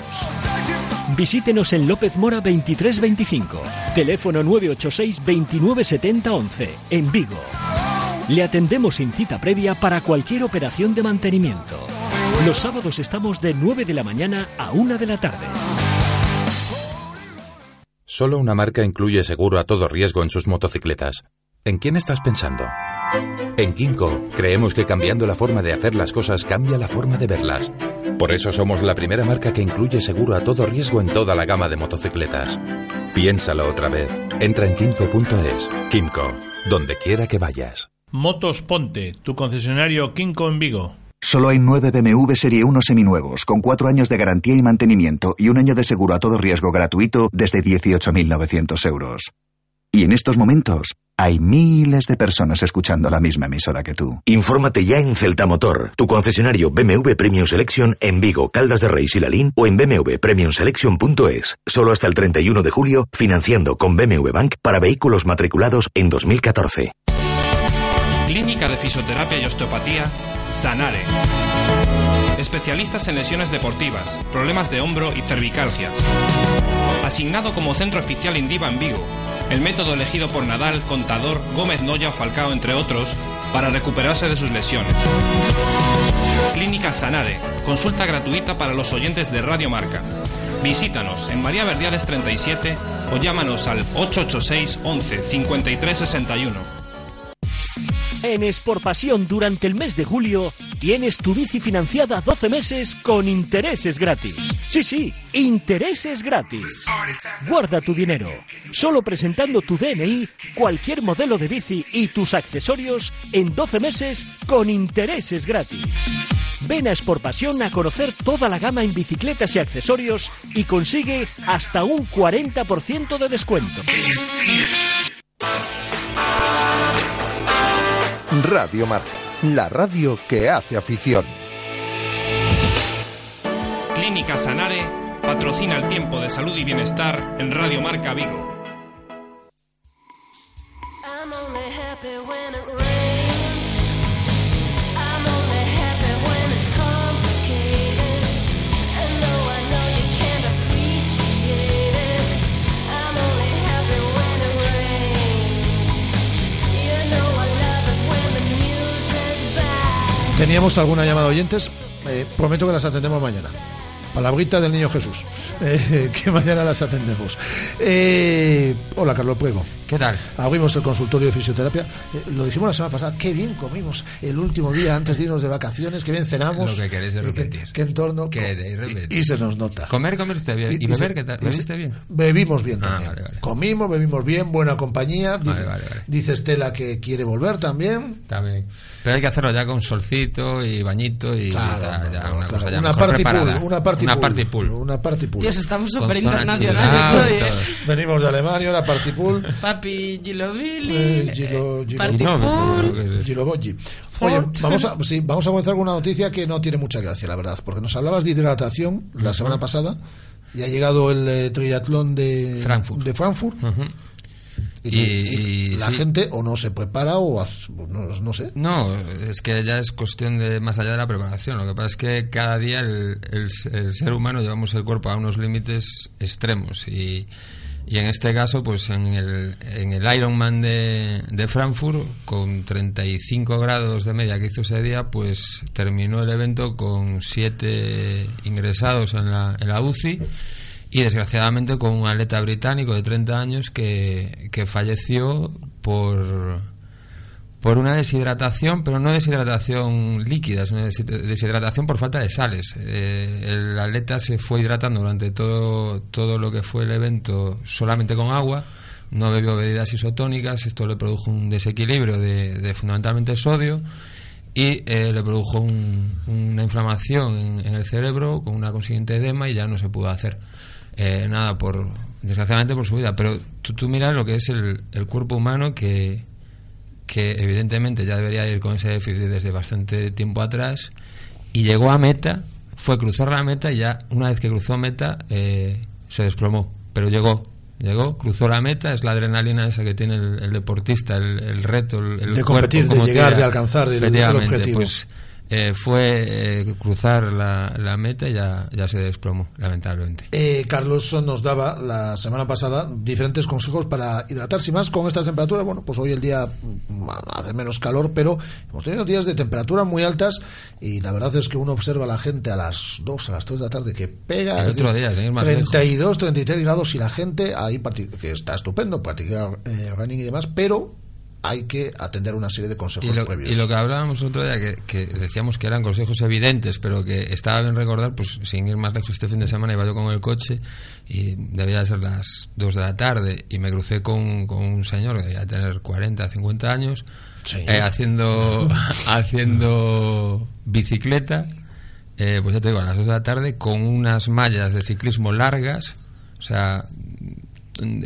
Visítenos 1.15 1.71
en 1.71 1.87
López 1.87 2.17
Mora 2.17 2.37
2325, 2.37 3.61
teléfono 3.95 4.43
986 4.43 5.17
2970 5.19 6.33
11, 6.33 6.69
en 6.89 7.11
Vigo. 7.11 7.37
Le 8.27 8.43
atendemos 8.43 8.95
sin 8.95 9.13
cita 9.13 9.39
previa 9.39 9.73
para 9.73 10.01
cualquier 10.01 10.43
operación 10.43 10.93
de 10.93 11.03
mantenimiento. 11.03 11.87
Los 12.45 12.59
sábados 12.59 12.99
estamos 12.99 13.39
de 13.39 13.53
9 13.53 13.85
de 13.85 13.93
la 13.93 14.03
mañana 14.03 14.49
a 14.57 14.71
1 14.71 14.97
de 14.97 15.05
la 15.05 15.17
tarde. 15.17 15.45
Solo 18.05 18.37
una 18.37 18.55
marca 18.55 18.83
incluye 18.83 19.23
seguro 19.23 19.59
a 19.59 19.63
todo 19.63 19.87
riesgo 19.87 20.23
en 20.23 20.29
sus 20.29 20.45
motocicletas. 20.45 21.23
¿En 21.63 21.77
quién 21.77 21.95
estás 21.95 22.19
pensando? 22.21 22.65
En 23.57 23.73
Kimco 23.73 24.21
creemos 24.35 24.73
que 24.73 24.85
cambiando 24.85 25.25
la 25.25 25.35
forma 25.35 25.61
de 25.61 25.73
hacer 25.73 25.95
las 25.95 26.13
cosas 26.13 26.43
cambia 26.45 26.77
la 26.77 26.87
forma 26.87 27.17
de 27.17 27.27
verlas. 27.27 27.71
Por 28.19 28.31
eso 28.31 28.51
somos 28.51 28.81
la 28.81 28.95
primera 28.95 29.23
marca 29.23 29.53
que 29.53 29.61
incluye 29.61 30.01
seguro 30.01 30.35
a 30.35 30.41
todo 30.41 30.65
riesgo 30.65 31.01
en 31.01 31.07
toda 31.07 31.35
la 31.35 31.45
gama 31.45 31.69
de 31.69 31.75
motocicletas. 31.75 32.59
Piénsalo 33.13 33.67
otra 33.67 33.89
vez. 33.89 34.09
Entra 34.39 34.67
en 34.67 34.75
kimco.es. 34.75 35.69
Kimco, 35.89 36.33
donde 36.69 36.95
quiera 36.95 37.27
que 37.27 37.39
vayas. 37.39 37.89
Motos 38.11 38.61
Ponte, 38.61 39.13
tu 39.23 39.35
concesionario 39.35 40.13
Kimco 40.13 40.47
en 40.47 40.59
Vigo. 40.59 40.95
Solo 41.21 41.49
hay 41.49 41.59
nueve 41.59 41.91
BMW 41.91 42.33
Serie 42.35 42.63
1 42.63 42.81
seminuevos, 42.81 43.43
con 43.43 43.59
cuatro 43.59 43.87
años 43.87 44.07
de 44.07 44.17
garantía 44.17 44.55
y 44.55 44.61
mantenimiento 44.61 45.35
y 45.37 45.49
un 45.49 45.57
año 45.57 45.75
de 45.75 45.83
seguro 45.83 46.13
a 46.13 46.19
todo 46.19 46.37
riesgo 46.37 46.71
gratuito 46.71 47.29
desde 47.33 47.59
18.900 47.63 48.87
euros. 48.87 49.33
Y 49.91 50.03
en 50.03 50.11
estos 50.11 50.37
momentos, 50.37 50.95
hay 51.19 51.39
miles 51.39 52.05
de 52.05 52.15
personas 52.15 52.61
escuchando 52.61 53.09
la 53.09 53.19
misma 53.19 53.47
emisora 53.47 53.81
que 53.81 53.95
tú. 53.95 54.21
Infórmate 54.25 54.85
ya 54.85 54.99
en 54.99 55.15
Celta 55.15 55.47
Motor, 55.47 55.91
tu 55.95 56.05
concesionario 56.05 56.69
BMW 56.69 57.13
Premium 57.17 57.47
Selection 57.47 57.95
en 57.99 58.21
Vigo, 58.21 58.49
Caldas 58.51 58.81
de 58.81 58.87
Rey 58.87 59.07
y 59.11 59.19
Lalín 59.19 59.51
o 59.55 59.65
en 59.65 59.77
bmwpremiumselection.es. 59.77 61.55
Solo 61.65 61.91
hasta 61.91 62.05
el 62.05 62.13
31 62.13 62.61
de 62.61 62.69
julio, 62.69 63.07
financiando 63.13 63.77
con 63.77 63.95
BMW 63.95 64.29
Bank 64.31 64.55
para 64.61 64.79
vehículos 64.79 65.25
matriculados 65.25 65.89
en 65.95 66.09
2014. 66.09 66.91
Clínica 68.27 68.67
de 68.67 68.77
Fisioterapia 68.77 69.39
y 69.39 69.45
Osteopatía, 69.45 70.03
Sanare. 70.51 71.03
Especialistas 72.37 73.07
en 73.07 73.15
lesiones 73.15 73.49
deportivas, 73.51 74.15
problemas 74.31 74.69
de 74.69 74.81
hombro 74.81 75.11
y 75.15 75.21
cervicalgia. 75.21 75.89
Asignado 77.03 77.55
como 77.55 77.73
centro 77.73 78.01
oficial 78.01 78.37
Indiva 78.37 78.69
en 78.69 78.77
Vigo 78.77 79.03
el 79.49 79.61
método 79.61 79.93
elegido 79.93 80.27
por 80.29 80.43
Nadal, 80.43 80.81
Contador, 80.81 81.41
Gómez 81.55 81.81
Noya 81.81 82.11
Falcao, 82.11 82.51
entre 82.51 82.73
otros, 82.73 83.09
para 83.53 83.69
recuperarse 83.69 84.27
de 84.27 84.37
sus 84.37 84.51
lesiones. 84.51 84.93
Clínica 86.53 86.91
Sanare, 86.91 87.39
consulta 87.65 88.05
gratuita 88.05 88.57
para 88.57 88.73
los 88.73 88.91
oyentes 88.93 89.31
de 89.31 89.41
Radio 89.41 89.69
Marca. 89.69 90.03
Visítanos 90.63 91.29
en 91.29 91.41
María 91.41 91.63
Verdiales 91.63 92.05
37 92.05 92.75
o 93.13 93.17
llámanos 93.17 93.67
al 93.67 93.79
886 93.95 94.79
11 94.83 95.23
53 95.29 95.97
61. 95.97 96.77
En 98.23 98.43
Pasión 98.81 99.27
durante 99.27 99.67
el 99.67 99.75
mes 99.75 99.95
de 99.95 100.03
julio 100.03 100.51
tienes 100.79 101.17
tu 101.17 101.33
bici 101.33 101.59
financiada 101.59 102.19
12 102.21 102.49
meses 102.49 102.95
con 102.95 103.27
intereses 103.27 103.99
gratis. 103.99 104.56
Sí, 104.77 104.83
sí, 104.83 105.13
intereses 105.33 106.21
gratis. 106.21 106.85
Guarda 107.47 107.81
tu 107.81 107.95
dinero. 107.95 108.29
Solo 108.71 109.01
presentando 109.01 109.59
tu 109.63 109.75
DNI, 109.75 110.29
cualquier 110.53 111.01
modelo 111.01 111.39
de 111.39 111.47
bici 111.47 111.83
y 111.93 112.09
tus 112.09 112.35
accesorios 112.35 113.11
en 113.31 113.55
12 113.55 113.79
meses 113.79 114.27
con 114.45 114.69
intereses 114.69 115.47
gratis. 115.47 115.83
Ven 116.61 116.87
a 116.87 116.93
Pasión 117.19 117.63
a 117.63 117.71
conocer 117.71 118.13
toda 118.23 118.47
la 118.49 118.59
gama 118.59 118.83
en 118.83 118.93
bicicletas 118.93 119.55
y 119.55 119.59
accesorios 119.59 120.29
y 120.53 120.65
consigue 120.65 121.27
hasta 121.47 121.83
un 121.83 122.07
40% 122.07 123.17
de 123.17 123.29
descuento. 123.29 123.81
Radio 128.47 128.85
Marca, 128.85 129.09
la 129.41 129.69
radio 129.69 130.19
que 130.27 130.51
hace 130.51 130.77
afición. 130.77 131.25
Clínica 134.07 134.37
Sanare 134.37 134.87
patrocina 135.21 135.75
el 135.75 135.89
tiempo 135.89 136.21
de 136.21 136.29
salud 136.29 136.55
y 136.55 136.63
bienestar 136.63 137.35
en 137.39 137.51
Radio 137.51 137.81
Marca 137.81 138.13
Vigo. 138.13 138.55
Teníamos 160.37 160.77
alguna 160.77 161.03
llamada 161.03 161.25
de 161.25 161.33
oyentes, 161.33 161.69
eh, 162.07 162.25
prometo 162.37 162.65
que 162.67 162.71
las 162.71 162.85
atendemos 162.85 163.21
mañana. 163.21 163.49
Palabrita 164.17 164.59
del 164.59 164.71
niño 164.71 164.89
Jesús, 164.89 165.25
eh, 165.61 166.09
que 166.23 166.31
mañana 166.31 166.63
las 166.63 166.81
atendemos. 166.81 167.37
Eh, 167.79 168.73
hola, 168.95 169.13
Carlos 169.13 169.37
Puego. 169.37 169.63
¿Qué 169.85 169.99
tal? 169.99 170.17
Abrimos 170.37 170.75
el 170.75 170.81
consultorio 170.81 171.27
de 171.27 171.31
fisioterapia. 171.33 171.83
Eh, 171.83 172.23
lo 172.35 172.45
dijimos 172.45 172.69
la 172.69 172.73
semana 172.73 172.91
pasada, 172.93 173.15
qué 173.15 173.31
bien 173.31 173.53
comimos 173.53 174.03
el 174.23 174.39
último 174.39 174.73
día 174.73 174.95
antes 174.95 175.19
de 175.19 175.25
irnos 175.25 175.43
de 175.43 175.47
vacaciones, 175.49 176.03
qué 176.03 176.11
bien 176.11 176.25
cenamos. 176.25 176.71
Lo 176.71 176.75
que 176.83 176.89
queréis 176.89 177.13
es 177.13 177.23
repetir. 177.23 177.65
Qué, 177.67 177.73
qué 177.73 177.81
entorno. 177.83 178.27
Queréis 178.27 178.79
repetir. 178.79 179.19
Y, 179.19 179.23
se 179.23 179.37
nos 179.37 179.55
nota. 179.55 179.87
Comer, 179.87 180.17
comer 180.17 180.37
usted 180.37 180.57
bien. 180.57 180.71
¿Y, 180.71 180.83
y 180.83 180.87
beber 180.87 181.13
qué 181.13 181.23
tal? 181.23 181.37
¿Bebiste 181.37 181.77
bien? 181.77 181.93
Bebimos 182.09 182.63
bien 182.63 182.79
Ah, 182.81 182.87
también. 182.87 183.09
vale, 183.11 183.21
vale. 183.21 183.39
Comimos, 183.39 183.87
bebimos 183.87 184.25
bien, 184.25 184.51
buena 184.51 184.75
compañía. 184.75 185.37
Dice, 185.37 185.61
vale. 185.61 185.83
dice 186.07 186.33
Estela 186.33 186.73
que 186.73 186.99
quiere 186.99 187.23
volver 187.23 187.59
también. 187.59 188.23
También. 188.25 188.65
Pero 189.07 189.15
hay 189.15 189.21
que 189.21 189.27
hacerlo 189.27 189.51
ya 189.51 189.65
con 189.65 189.79
solcito 189.79 190.65
y 190.65 190.83
bañito 190.83 191.33
y 191.33 191.51
Claro, 191.51 191.81
ya, 192.11 192.11
ya 192.11 192.33
una 192.33 192.47
cosa 192.49 192.69
ya 192.69 192.79
una 192.79 192.89
mejor 192.89 193.07
party 193.07 193.23
pool, 193.23 193.63
una 193.63 193.81
party 193.83 194.03
Una 194.03 194.13
pool, 194.15 194.21
party 194.21 194.43
pool. 194.45 194.69
Una 194.69 195.01
party 195.01 195.27
pool. 195.27 195.41
Dios, 195.43 195.55
estamos 195.55 195.89
súper 195.91 196.17
internacionales 196.17 197.41
¿eh? 197.41 197.73
Venimos 197.87 198.21
de 198.21 198.27
Alemania, 198.27 198.69
una 198.69 198.83
party 198.83 199.11
pool. 199.13 199.45
Papi 199.61 200.19
Gilovili, 200.21 200.93
Eh, 200.93 201.31
Gilo- 201.33 201.85
Gilo- 201.87 201.97
Party 201.97 202.17
No, 202.21 202.37
Pool. 202.37 202.91
pero- 202.93 203.23
Gilo 203.23 203.45
Boggi. 203.45 203.75
Oye, 204.19 204.41
vamos 204.59 204.83
a, 204.83 204.97
sí, 205.05 205.21
vamos 205.23 205.47
a 205.47 205.49
comenzar 205.51 205.73
con 205.73 205.83
una 205.83 205.93
noticia 205.93 206.29
que 206.29 206.45
no 206.45 206.59
tiene 206.59 206.77
mucha 206.77 206.99
gracia, 206.99 207.29
la 207.29 207.37
verdad, 207.37 207.57
porque 207.63 207.79
nos 207.79 207.95
hablabas 207.95 208.25
de 208.25 208.31
hidratación 208.31 209.05
la 209.13 209.33
semana 209.33 209.57
pasada 209.57 209.95
y 210.53 210.63
ha 210.63 210.67
llegado 210.67 211.11
el 211.11 211.25
eh, 211.29 211.49
triatlón 211.51 212.13
de 212.13 212.59
Frankfurt. 212.61 213.03
De 213.03 213.13
Frankfurt. 213.13 213.55
Y, 213.63 214.16
Y- 214.91 214.99
y 214.99 215.73
y 215.73 215.77
la 215.77 215.89
sí. 215.91 215.97
gente 215.97 216.27
o 216.31 216.41
no 216.43 216.55
se 216.55 216.71
prepara 216.71 217.17
o 217.17 217.45
no, 217.89 218.07
no 218.19 218.33
sé. 218.33 218.51
No, 218.55 218.95
es 218.99 219.41
que 219.41 219.63
ya 219.63 219.79
es 219.79 219.91
cuestión 219.91 220.37
de 220.37 220.59
más 220.59 220.79
allá 220.79 220.91
de 220.91 220.97
la 220.97 221.07
preparación. 221.07 221.57
Lo 221.57 221.65
que 221.65 221.75
pasa 221.75 221.87
es 221.87 221.95
que 221.95 222.29
cada 222.29 222.57
día 222.57 222.79
el, 222.79 223.19
el- 223.31 223.49
el 223.73 223.93
ser 223.93 224.13
humano 224.13 224.41
llevamos 224.41 224.73
el 224.73 224.83
cuerpo 224.83 225.09
a 225.09 225.15
unos 225.15 225.37
límites 225.37 226.09
extremos 226.19 226.87
y, 226.87 227.27
y 227.89 227.97
en 227.99 228.07
este 228.07 228.33
caso, 228.33 228.63
pues 228.63 228.89
en 228.89 229.07
el, 229.07 229.55
en 229.61 229.93
el 229.93 230.15
Ironman 230.17 230.61
de, 230.61 231.21
de 231.31 231.47
Frankfurt, 231.47 232.05
con 232.25 232.63
35 232.65 233.59
grados 233.59 234.03
de 234.03 234.13
media 234.13 234.39
que 234.39 234.47
hizo 234.47 234.61
ese 234.61 234.81
día, 234.83 235.09
pues 235.09 235.61
terminó 235.73 236.21
el 236.23 236.29
evento 236.29 236.75
con 236.75 237.21
siete 237.21 238.27
ingresados 238.43 239.13
en 239.13 239.31
la, 239.31 239.55
en 239.59 239.67
la 239.69 239.79
UCI 239.81 240.19
y 240.91 241.01
desgraciadamente 241.01 241.77
con 241.77 241.93
un 241.93 242.07
atleta 242.07 242.39
británico 242.41 242.93
de 242.95 243.03
30 243.03 243.39
años 243.39 243.69
que, 243.69 244.49
que 244.51 244.65
falleció 244.65 245.51
por 245.81 246.77
por 247.59 247.79
una 247.79 247.95
deshidratación, 247.95 248.83
pero 248.83 248.99
no 248.99 249.11
deshidratación 249.11 250.23
líquida, 250.23 250.63
deshid- 250.63 251.05
deshidratación 251.05 251.87
por 251.87 251.97
falta 251.97 252.19
de 252.19 252.29
sales. 252.29 252.75
Eh, 252.77 253.45
el 253.47 253.79
atleta 253.79 254.19
se 254.19 254.37
fue 254.37 254.61
hidratando 254.61 254.99
durante 254.99 255.31
todo, 255.31 256.01
todo 256.03 256.37
lo 256.37 256.51
que 256.51 256.61
fue 256.61 256.83
el 256.83 256.91
evento 256.91 257.59
solamente 257.65 258.15
con 258.15 258.29
agua, 258.31 258.63
no 259.09 259.31
bebió 259.31 259.55
bebidas 259.57 259.91
isotónicas, 259.91 260.67
esto 260.67 260.85
le 260.85 260.95
produjo 260.97 261.31
un 261.31 261.49
desequilibrio 261.49 262.17
de, 262.19 262.73
fundamentalmente 262.75 263.35
sodio 263.35 263.81
y 264.53 264.83
eh, 264.85 265.11
le 265.11 265.23
produjo 265.23 265.59
un- 265.59 266.21
una 266.27 266.61
inflamación 266.63 267.59
en 267.65 267.73
el 267.73 267.85
cerebro 267.85 268.41
con 268.43 268.55
una 268.55 268.71
consiguiente 268.71 269.15
edema 269.15 269.49
y 269.49 269.55
ya 269.55 269.67
no 269.67 269.77
se 269.79 269.89
pudo 269.89 270.09
hacer 270.09 270.37
eh, 270.97 271.27
nada 271.29 271.57
por 271.57 271.87
desgraciadamente 272.21 272.75
por 272.75 272.85
su 272.85 272.95
vida 272.95 273.15
pero 273.15 273.39
tú, 273.61 273.73
tú 273.73 273.87
miras 273.87 274.13
lo 274.15 274.25
que 274.25 274.35
es 274.35 274.49
el, 274.49 274.81
el 274.91 275.05
cuerpo 275.07 275.35
humano 275.35 275.73
que 275.73 276.23
que 277.05 277.41
evidentemente 277.41 278.05
ya 278.05 278.17
debería 278.17 278.45
ir 278.47 278.59
con 278.59 278.75
ese 278.75 278.89
déficit 278.89 279.23
desde 279.29 279.51
bastante 279.51 280.11
tiempo 280.11 280.41
atrás 280.41 280.91
y 281.53 281.63
llegó 281.63 281.91
a 281.91 281.97
meta 281.97 282.43
fue 282.75 282.97
cruzar 282.97 283.29
la 283.31 283.43
meta 283.43 283.71
y 283.71 283.77
ya 283.77 283.99
una 284.09 284.27
vez 284.29 284.39
que 284.39 284.49
cruzó 284.49 284.77
meta 284.77 285.17
eh, 285.29 285.79
se 286.09 286.23
desplomó 286.23 286.73
pero 286.93 287.07
llegó 287.09 287.43
llegó 287.79 288.17
cruzó 288.17 288.47
la 288.49 288.59
meta 288.59 288.93
es 288.93 289.03
la 289.03 289.11
adrenalina 289.11 289.67
esa 289.67 289.83
que 289.83 289.93
tiene 289.93 290.15
el, 290.15 290.43
el 290.43 290.51
deportista 290.51 291.15
el, 291.15 291.39
el 291.43 291.63
reto 291.63 291.99
el, 291.99 292.13
el 292.13 292.19
De 292.19 292.25
cuerpo, 292.25 292.45
competir, 292.45 292.87
de 292.89 293.05
llegar, 293.05 293.37
de 293.37 293.43
alcanzar 293.43 293.87
el- 293.87 294.03
objetivo. 294.35 294.79
pues 294.79 295.07
eh, 295.49 295.73
fue 295.73 296.25
eh, 296.27 296.75
cruzar 296.77 297.31
la, 297.31 297.73
la 297.77 297.95
meta 297.97 298.27
y 298.27 298.33
ya, 298.33 298.67
ya 298.71 298.87
se 298.87 298.99
desplomó 298.99 299.47
lamentablemente. 299.57 300.25
Eh, 300.31 300.65
Carlos 300.67 301.13
nos 301.23 301.41
daba 301.41 301.81
la 301.81 302.17
semana 302.17 302.45
pasada 302.47 302.89
diferentes 302.91 303.47
consejos 303.47 303.85
para 303.85 304.25
hidratarse 304.29 304.71
más 304.71 304.89
con 304.89 305.07
estas 305.07 305.25
temperaturas. 305.25 305.65
Bueno, 305.65 305.83
pues 305.85 305.97
hoy 305.99 306.11
el 306.11 306.19
día 306.19 306.47
hace 307.33 307.53
menos 307.53 307.79
calor, 307.79 308.11
pero 308.13 308.37
hemos 308.69 308.83
tenido 308.83 309.05
días 309.05 309.25
de 309.25 309.35
temperatura 309.35 309.83
muy 309.83 310.03
altas 310.03 310.39
y 310.81 311.01
la 311.01 311.11
verdad 311.11 311.35
es 311.35 311.47
que 311.47 311.57
uno 311.57 311.71
observa 311.71 312.05
a 312.05 312.07
la 312.07 312.17
gente 312.17 312.51
a 312.51 312.55
las 312.55 313.01
2, 313.03 313.29
a 313.29 313.31
las 313.33 313.45
3 313.45 313.59
de 313.59 313.65
la 313.65 313.69
tarde 313.69 313.93
que 313.93 314.07
pega. 314.07 314.61
El 314.61 314.69
otro 314.69 314.93
día, 314.93 315.11
más 315.31 315.43
32, 315.43 316.17
33 316.17 316.59
grados 316.59 316.93
y 316.95 316.97
la 316.97 317.09
gente 317.09 317.53
ahí 317.55 317.79
que 318.19 318.31
está 318.31 318.55
estupendo 318.55 319.01
practicar 319.01 319.59
eh, 319.65 319.93
running 319.95 320.19
y 320.19 320.23
demás, 320.23 320.47
pero 320.47 320.95
hay 321.47 321.63
que 321.63 321.93
atender 321.97 322.35
una 322.35 322.49
serie 322.49 322.69
de 322.69 322.77
consejos 322.77 323.09
Y 323.09 323.13
lo, 323.13 323.25
previos. 323.25 323.49
y 323.49 323.55
lo 323.55 323.67
que 323.67 323.73
hablábamos 323.75 324.21
otro 324.21 324.43
día, 324.43 324.59
que, 324.59 324.75
que 324.85 325.05
decíamos 325.05 325.57
que 325.57 325.67
eran 325.67 325.83
consejos 325.83 326.21
evidentes, 326.21 326.79
pero 326.79 327.03
que 327.03 327.33
estaba 327.33 327.61
bien 327.61 327.75
recordar, 327.75 328.15
pues 328.15 328.39
sin 328.43 328.67
ir 328.67 328.77
más 328.77 328.93
lejos, 328.93 329.11
este 329.11 329.27
fin 329.27 329.39
de 329.39 329.47
semana 329.47 329.73
iba 329.73 329.85
yo 329.85 329.93
con 329.93 330.11
el 330.11 330.19
coche 330.19 330.59
y 331.07 331.35
debía 331.35 331.85
ser 331.85 331.99
las 331.99 332.49
2 332.55 332.75
de 332.75 332.81
la 332.81 332.95
tarde 332.95 333.45
y 333.49 333.59
me 333.59 333.71
crucé 333.71 334.01
con, 334.01 334.47
con 334.47 334.63
un 334.63 334.85
señor 334.85 335.17
que 335.17 335.23
debía 335.23 335.45
tener 335.45 335.79
40, 335.79 336.27
50 336.27 336.71
años, 336.71 337.05
eh, 337.55 337.81
haciendo, 337.81 338.67
haciendo 339.07 340.47
bicicleta, 340.65 341.47
eh, 342.17 342.39
pues 342.41 342.55
ya 342.55 342.61
te 342.61 342.69
digo, 342.69 342.79
a 342.81 342.83
las 342.83 342.97
2 342.97 343.05
de 343.05 343.11
la 343.11 343.23
tarde, 343.23 343.57
con 343.57 343.81
unas 343.83 344.27
mallas 344.27 344.73
de 344.73 344.81
ciclismo 344.81 345.31
largas, 345.31 345.95
o 346.39 346.41
sea, 346.41 346.85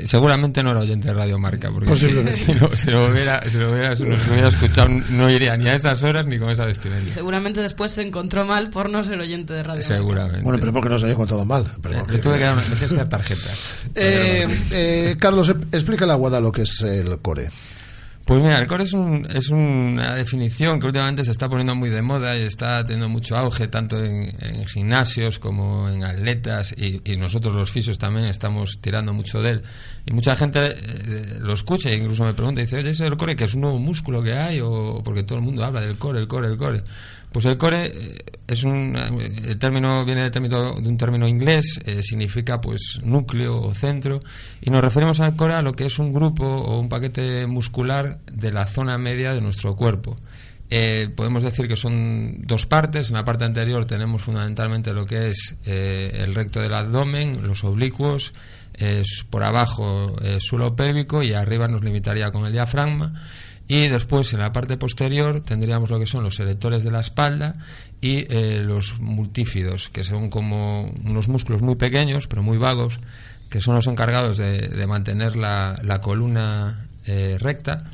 seguramente 0.06 0.64
no 0.64 0.72
era 0.72 0.80
oyente 0.82 1.08
de 1.10 1.14
Radio 1.14 1.40
Marca, 1.40 1.70
porque 1.72 1.88
si, 1.88 1.92
Posiblemente. 2.06 2.32
si 2.34 2.54
no, 2.54 2.70
si 2.76 2.92
lo 2.92 3.06
hubiera, 3.08 3.42
si 3.50 3.58
lo 3.58 3.72
hubiera, 3.72 3.96
si 3.96 4.04
lo 4.06 4.16
hubiera 4.32 4.48
escuchado, 4.50 4.90
no 5.10 5.30
iría 5.30 5.56
ni 5.58 5.68
a 5.68 5.74
esas 5.76 6.02
horas 6.04 6.26
ni 6.28 6.38
con 6.40 6.50
esa 6.50 6.64
Y 6.64 6.68
vestimenta. 6.68 7.12
seguramente 7.12 7.62
después 7.62 7.92
se 7.92 8.02
encontró 8.02 8.46
mal 8.46 8.70
por 8.70 8.90
no 8.90 9.04
ser 9.04 9.20
oyente 9.20 9.54
de 9.54 9.64
radio. 9.64 9.84
Seguramente. 9.84 10.42
Bueno, 10.42 10.60
pero 10.60 10.74
porque 10.74 10.90
nos 10.90 11.04
había 11.04 11.16
contado 11.16 11.46
mal. 11.46 11.66
Pero 11.82 11.96
Eh, 11.96 11.98
porque- 12.00 12.14
le 12.14 12.20
tuve 12.20 12.38
que 12.38 12.44
dar, 12.44 12.54
una- 12.54 12.64
que 12.80 12.88
dar 12.96 13.10
tarjetas. 13.10 13.70
Eh, 13.96 14.48
eh, 14.72 15.16
Carlos, 15.20 15.50
explícale 15.72 16.12
a 16.12 16.16
Guada 16.16 16.40
lo 16.40 16.52
que 16.52 16.64
es 16.64 16.82
el 16.82 17.20
core. 17.20 17.50
Pues 18.26 18.42
mira, 18.42 18.60
el 18.60 18.68
core 18.68 18.84
es, 18.84 18.94
un, 18.94 19.28
es 19.34 19.50
una 19.50 20.16
definición 20.16 20.80
que 20.80 20.86
últimamente 20.86 21.24
se 21.24 21.32
está 21.32 21.50
poniendo 21.50 21.76
muy 21.76 21.90
de 21.90 22.02
moda 22.02 22.38
y 22.38 22.44
está 22.44 22.86
teniendo 22.86 23.10
mucho 23.10 23.36
auge 23.36 23.68
tanto 23.68 24.02
en, 24.04 24.32
gimnasios 24.68 25.40
como 25.40 25.90
en 25.90 26.04
atletas 26.04 26.74
y, 26.78 27.02
nosotros 27.18 27.54
los 27.54 27.72
fisios 27.72 27.98
también 27.98 28.28
estamos 28.28 28.80
tirando 28.80 29.14
mucho 29.14 29.42
de 29.42 29.52
él. 29.52 29.64
Y 30.06 30.14
mucha 30.14 30.36
gente 30.36 30.62
eh, 30.64 31.38
lo 31.40 31.54
escucha 31.54 31.90
e 31.90 31.96
incluso 31.98 32.24
me 32.24 32.34
pregunta, 32.34 32.62
dice, 32.62 32.78
oye, 32.78 32.92
¿ese 32.92 33.10
core 33.12 33.36
que 33.36 33.46
es 33.46 33.54
un 33.54 33.62
nuevo 33.62 33.80
músculo 33.80 34.24
que 34.24 34.34
hay? 34.34 34.60
O 34.62 35.02
porque 35.04 35.24
todo 35.24 35.40
el 35.40 35.44
mundo 35.44 35.64
habla 35.64 35.82
del 35.82 35.98
core, 35.98 36.20
el 36.20 36.28
core, 36.28 36.48
el 36.48 36.58
core. 36.58 36.84
Pues 37.32 37.46
el 37.46 37.58
core 37.58 37.86
eh, 37.86 38.16
es 38.46 38.64
un 38.64 38.96
el 38.96 39.58
término 39.58 40.04
viene 40.04 40.24
del 40.24 40.32
término, 40.32 40.74
de 40.82 40.90
un 40.90 40.98
término 40.98 41.28
inglés, 41.28 41.80
eh, 41.86 42.04
significa 42.04 42.60
pues 42.60 43.00
núcleo 43.04 43.62
o 43.62 43.74
centro 43.74 44.20
y 44.62 44.70
nos 44.70 44.82
referimos 44.82 45.22
al 45.22 45.36
core 45.38 45.54
a 45.54 45.62
lo 45.62 45.74
que 45.74 45.86
es 45.86 45.98
un 45.98 46.12
grupo 46.12 46.46
o 46.46 46.80
un 46.80 46.90
paquete 46.90 47.48
muscular 47.48 48.20
de 48.32 48.52
la 48.52 48.66
zona 48.66 48.98
media 48.98 49.34
de 49.34 49.40
nuestro 49.40 49.76
cuerpo. 49.78 50.18
Eh, 50.70 51.10
podemos 51.16 51.44
decir 51.44 51.68
que 51.68 51.76
son 51.76 52.42
dos 52.46 52.66
partes. 52.66 53.10
En 53.10 53.16
la 53.16 53.26
parte 53.26 53.46
anterior 53.46 53.86
tenemos 53.86 54.22
fundamentalmente 54.22 54.94
lo 54.94 55.06
que 55.06 55.30
es 55.30 55.56
el 55.66 56.34
recto 56.34 56.62
del 56.62 56.74
abdomen, 56.74 57.46
los 57.46 57.66
oblicuos, 57.66 58.32
por 59.30 59.44
abajo 59.44 60.16
el 60.22 60.40
suelo 60.40 60.74
pélvico 60.74 61.24
y 61.24 61.34
arriba 61.34 61.68
nos 61.68 61.84
limitaría 61.84 62.32
con 62.32 62.46
el 62.46 62.54
diafragma. 62.54 63.14
Y 63.74 63.88
después 63.88 64.34
en 64.34 64.40
la 64.40 64.52
parte 64.52 64.76
posterior 64.76 65.40
tendríamos 65.40 65.90
lo 65.90 65.98
que 65.98 66.06
son 66.06 66.24
los 66.24 66.38
erectores 66.42 66.84
de 66.84 66.92
la 66.92 67.00
espalda 67.00 67.54
y 68.02 68.26
eh, 68.28 68.60
los 68.62 69.00
multífidos, 69.00 69.88
que 69.88 70.04
son 70.04 70.30
como 70.30 70.92
unos 71.06 71.30
músculos 71.30 71.62
muy 71.62 71.76
pequeños 71.76 72.28
pero 72.28 72.44
muy 72.44 72.58
vagos, 72.58 73.00
que 73.50 73.62
son 73.62 73.76
los 73.76 73.88
encargados 73.88 74.36
de, 74.36 74.86
mantener 74.88 75.38
la, 75.38 76.00
columna 76.02 76.86
eh, 77.06 77.38
recta 77.40 77.86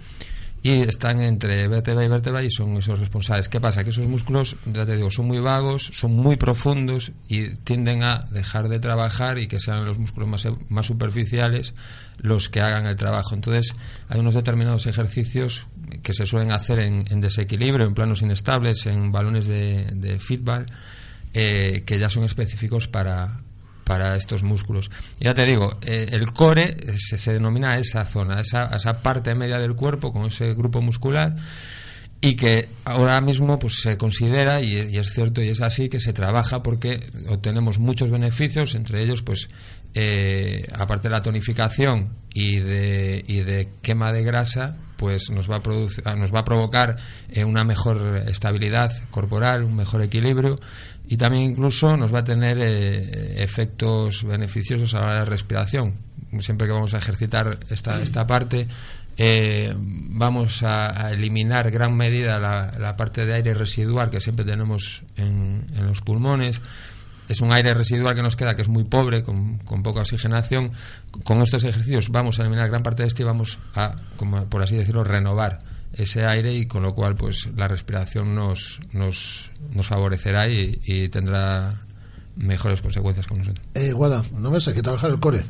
y 0.63 0.81
están 0.81 1.21
entre 1.21 1.67
vértebra 1.67 2.03
y 2.03 2.09
vértebra 2.09 2.43
y 2.43 2.49
son 2.49 2.75
esos 2.77 2.99
responsables. 2.99 3.47
¿Qué 3.47 3.61
pasa? 3.61 3.83
Que 3.83 3.91
esos 3.91 4.07
músculos, 4.07 4.55
ya 4.65 4.83
te 4.83 4.95
digo, 4.95 5.11
son 5.11 5.27
muy 5.27 5.39
vagos, 5.39 5.91
son 5.93 6.15
muy 6.15 6.37
profundos 6.37 7.11
y 7.29 7.55
tienden 7.57 8.01
a 8.01 8.25
dejar 8.31 8.67
de 8.67 8.79
trabajar 8.79 9.37
y 9.37 9.47
que 9.47 9.59
sean 9.59 9.85
los 9.85 9.99
músculos 9.99 10.47
más 10.69 10.85
superficiales 10.87 11.75
los 12.17 12.49
que 12.49 12.61
hagan 12.61 12.85
el 12.85 12.95
trabajo. 12.95 13.35
Entonces, 13.35 13.73
hay 14.09 14.19
unos 14.19 14.33
determinados 14.33 14.87
ejercicios 14.87 15.67
que 16.03 16.13
se 16.13 16.25
suelen 16.25 16.51
hacer 16.51 16.79
en, 16.79 17.05
en 17.09 17.21
desequilibrio, 17.21 17.85
en 17.85 17.93
planos 17.93 18.21
inestables, 18.21 18.85
en 18.85 19.11
balones 19.11 19.47
de, 19.47 19.85
de 19.93 20.19
fútbol, 20.19 20.65
eh, 21.33 21.83
que 21.85 21.99
ya 21.99 22.09
son 22.09 22.23
específicos 22.23 22.87
para, 22.87 23.41
para 23.83 24.15
estos 24.15 24.43
músculos. 24.43 24.91
Ya 25.19 25.33
te 25.33 25.45
digo, 25.45 25.77
eh, 25.81 26.07
el 26.11 26.33
core 26.33 26.77
se, 26.97 27.17
se 27.17 27.33
denomina 27.33 27.77
esa 27.77 28.05
zona, 28.05 28.41
esa, 28.41 28.67
esa 28.75 29.01
parte 29.01 29.33
media 29.35 29.59
del 29.59 29.75
cuerpo 29.75 30.11
con 30.11 30.25
ese 30.25 30.53
grupo 30.53 30.81
muscular 30.81 31.35
y 32.19 32.35
que 32.35 32.69
ahora 32.83 33.21
mismo 33.21 33.59
pues 33.59 33.81
se 33.81 33.97
considera 33.97 34.61
y, 34.61 34.97
es 34.97 35.13
cierto 35.13 35.41
y 35.41 35.49
es 35.49 35.61
así 35.61 35.87
que 35.87 35.99
se 35.99 36.13
trabaja 36.13 36.63
porque 36.63 36.99
obtenemos 37.29 37.77
muchos 37.77 38.09
beneficios 38.09 38.73
entre 38.73 39.03
ellos 39.03 39.21
pues 39.21 39.49
eh, 39.99 40.67
aparte 40.73 41.07
de 41.07 41.13
la 41.13 41.23
tonificación 41.23 42.09
y 42.31 42.59
de, 42.59 43.23
y 43.25 43.39
de 43.39 43.69
quema 43.81 44.11
de 44.11 44.23
grasa 44.23 44.77
pues 44.95 45.31
nos 45.31 45.49
va 45.49 45.55
a 45.55 45.63
producir, 45.63 46.03
nos 46.17 46.31
va 46.31 46.39
a 46.41 46.45
provocar 46.45 46.97
eh, 47.29 47.43
una 47.43 47.63
mejor 47.63 48.23
estabilidad 48.27 48.91
corporal 49.09 49.63
un 49.63 49.75
mejor 49.75 50.03
equilibrio 50.03 50.55
y 51.07 51.17
también 51.17 51.43
incluso 51.43 51.97
nos 51.97 52.13
va 52.13 52.19
a 52.19 52.23
tener 52.23 52.59
eh, 52.59 53.41
efectos 53.43 54.23
beneficiosos 54.23 54.93
a 54.93 54.99
la 54.99 55.05
hora 55.05 55.19
de 55.21 55.25
respiración 55.25 55.95
siempre 56.37 56.67
que 56.67 56.73
vamos 56.73 56.93
a 56.93 56.99
ejercitar 56.99 57.57
esta, 57.71 57.99
esta 57.99 58.27
parte 58.27 58.67
eh, 59.19 59.73
vamos 59.75 60.61
a, 60.61 61.07
a, 61.07 61.11
eliminar 61.11 61.71
gran 61.71 61.97
medida 61.97 62.37
la, 62.37 62.71
la, 62.77 62.95
parte 62.95 63.25
de 63.25 63.33
aire 63.33 63.55
residual 63.55 64.11
que 64.11 64.19
siempre 64.19 64.45
tenemos 64.45 65.01
en, 65.15 65.65
en, 65.75 65.87
los 65.87 66.01
pulmones. 66.01 66.61
Es 67.27 67.41
un 67.41 67.51
aire 67.51 67.73
residual 67.73 68.15
que 68.15 68.21
nos 68.21 68.35
queda, 68.35 68.55
que 68.55 68.61
es 68.61 68.69
muy 68.69 68.83
pobre, 68.85 69.23
con, 69.23 69.57
con, 69.59 69.83
poca 69.83 70.01
oxigenación. 70.01 70.71
Con 71.23 71.41
estos 71.41 71.63
ejercicios 71.63 72.09
vamos 72.09 72.39
a 72.39 72.43
eliminar 72.43 72.69
gran 72.69 72.83
parte 72.83 73.03
de 73.03 73.07
este 73.07 73.23
y 73.23 73.25
vamos 73.25 73.59
a, 73.75 73.95
como 74.15 74.45
por 74.45 74.61
así 74.61 74.75
decirlo, 74.75 75.03
renovar 75.03 75.59
ese 75.93 76.25
aire 76.25 76.53
y 76.53 76.67
con 76.67 76.83
lo 76.83 76.93
cual 76.93 77.15
pues 77.15 77.49
la 77.55 77.67
respiración 77.67 78.35
nos, 78.35 78.79
nos, 78.91 79.51
nos 79.71 79.87
favorecerá 79.87 80.47
y, 80.47 80.79
y 80.83 81.09
tendrá 81.09 81.86
mejores 82.37 82.81
consecuencias 82.81 83.27
con 83.27 83.39
nosotros. 83.39 83.65
Eh, 83.73 83.91
Guada, 83.91 84.23
no 84.37 84.51
ves, 84.51 84.67
hay 84.67 84.73
que 84.73 84.81
trabajar 84.81 85.09
el 85.11 85.19
core. 85.19 85.43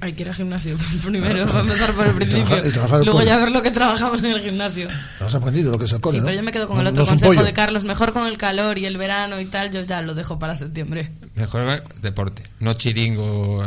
Hay 0.00 0.12
que 0.12 0.22
ir 0.22 0.28
al 0.28 0.34
gimnasio 0.34 0.76
primero, 1.04 1.44
a 1.44 1.60
empezar 1.60 1.92
por 1.92 2.06
el 2.06 2.14
principio. 2.14 2.66
Y 2.66 2.70
trabajar, 2.70 3.02
y 3.02 3.04
Luego 3.04 3.18
core. 3.20 3.26
ya 3.26 3.38
ver 3.38 3.50
lo 3.50 3.62
que 3.62 3.70
trabajamos 3.70 4.22
en 4.22 4.32
el 4.32 4.40
gimnasio. 4.40 4.88
¿Has 5.20 5.34
aprendido 5.34 5.72
lo 5.72 5.78
que 5.78 5.86
es 5.86 5.92
el 5.92 6.00
core? 6.00 6.16
Sí, 6.16 6.20
¿no? 6.20 6.26
pero 6.26 6.36
yo 6.36 6.42
me 6.42 6.52
quedo 6.52 6.68
con 6.68 6.76
no, 6.76 6.82
el 6.82 6.88
otro 6.88 7.04
no 7.04 7.10
consejo 7.10 7.42
de 7.42 7.52
Carlos. 7.52 7.84
Mejor 7.84 8.12
con 8.12 8.26
el 8.26 8.36
calor 8.36 8.78
y 8.78 8.86
el 8.86 8.96
verano 8.96 9.40
y 9.40 9.46
tal, 9.46 9.70
yo 9.70 9.82
ya 9.82 10.02
lo 10.02 10.14
dejo 10.14 10.38
para 10.38 10.56
septiembre. 10.56 11.10
Mejor 11.34 11.82
deporte, 12.00 12.42
no 12.60 12.74
chiringo. 12.74 13.64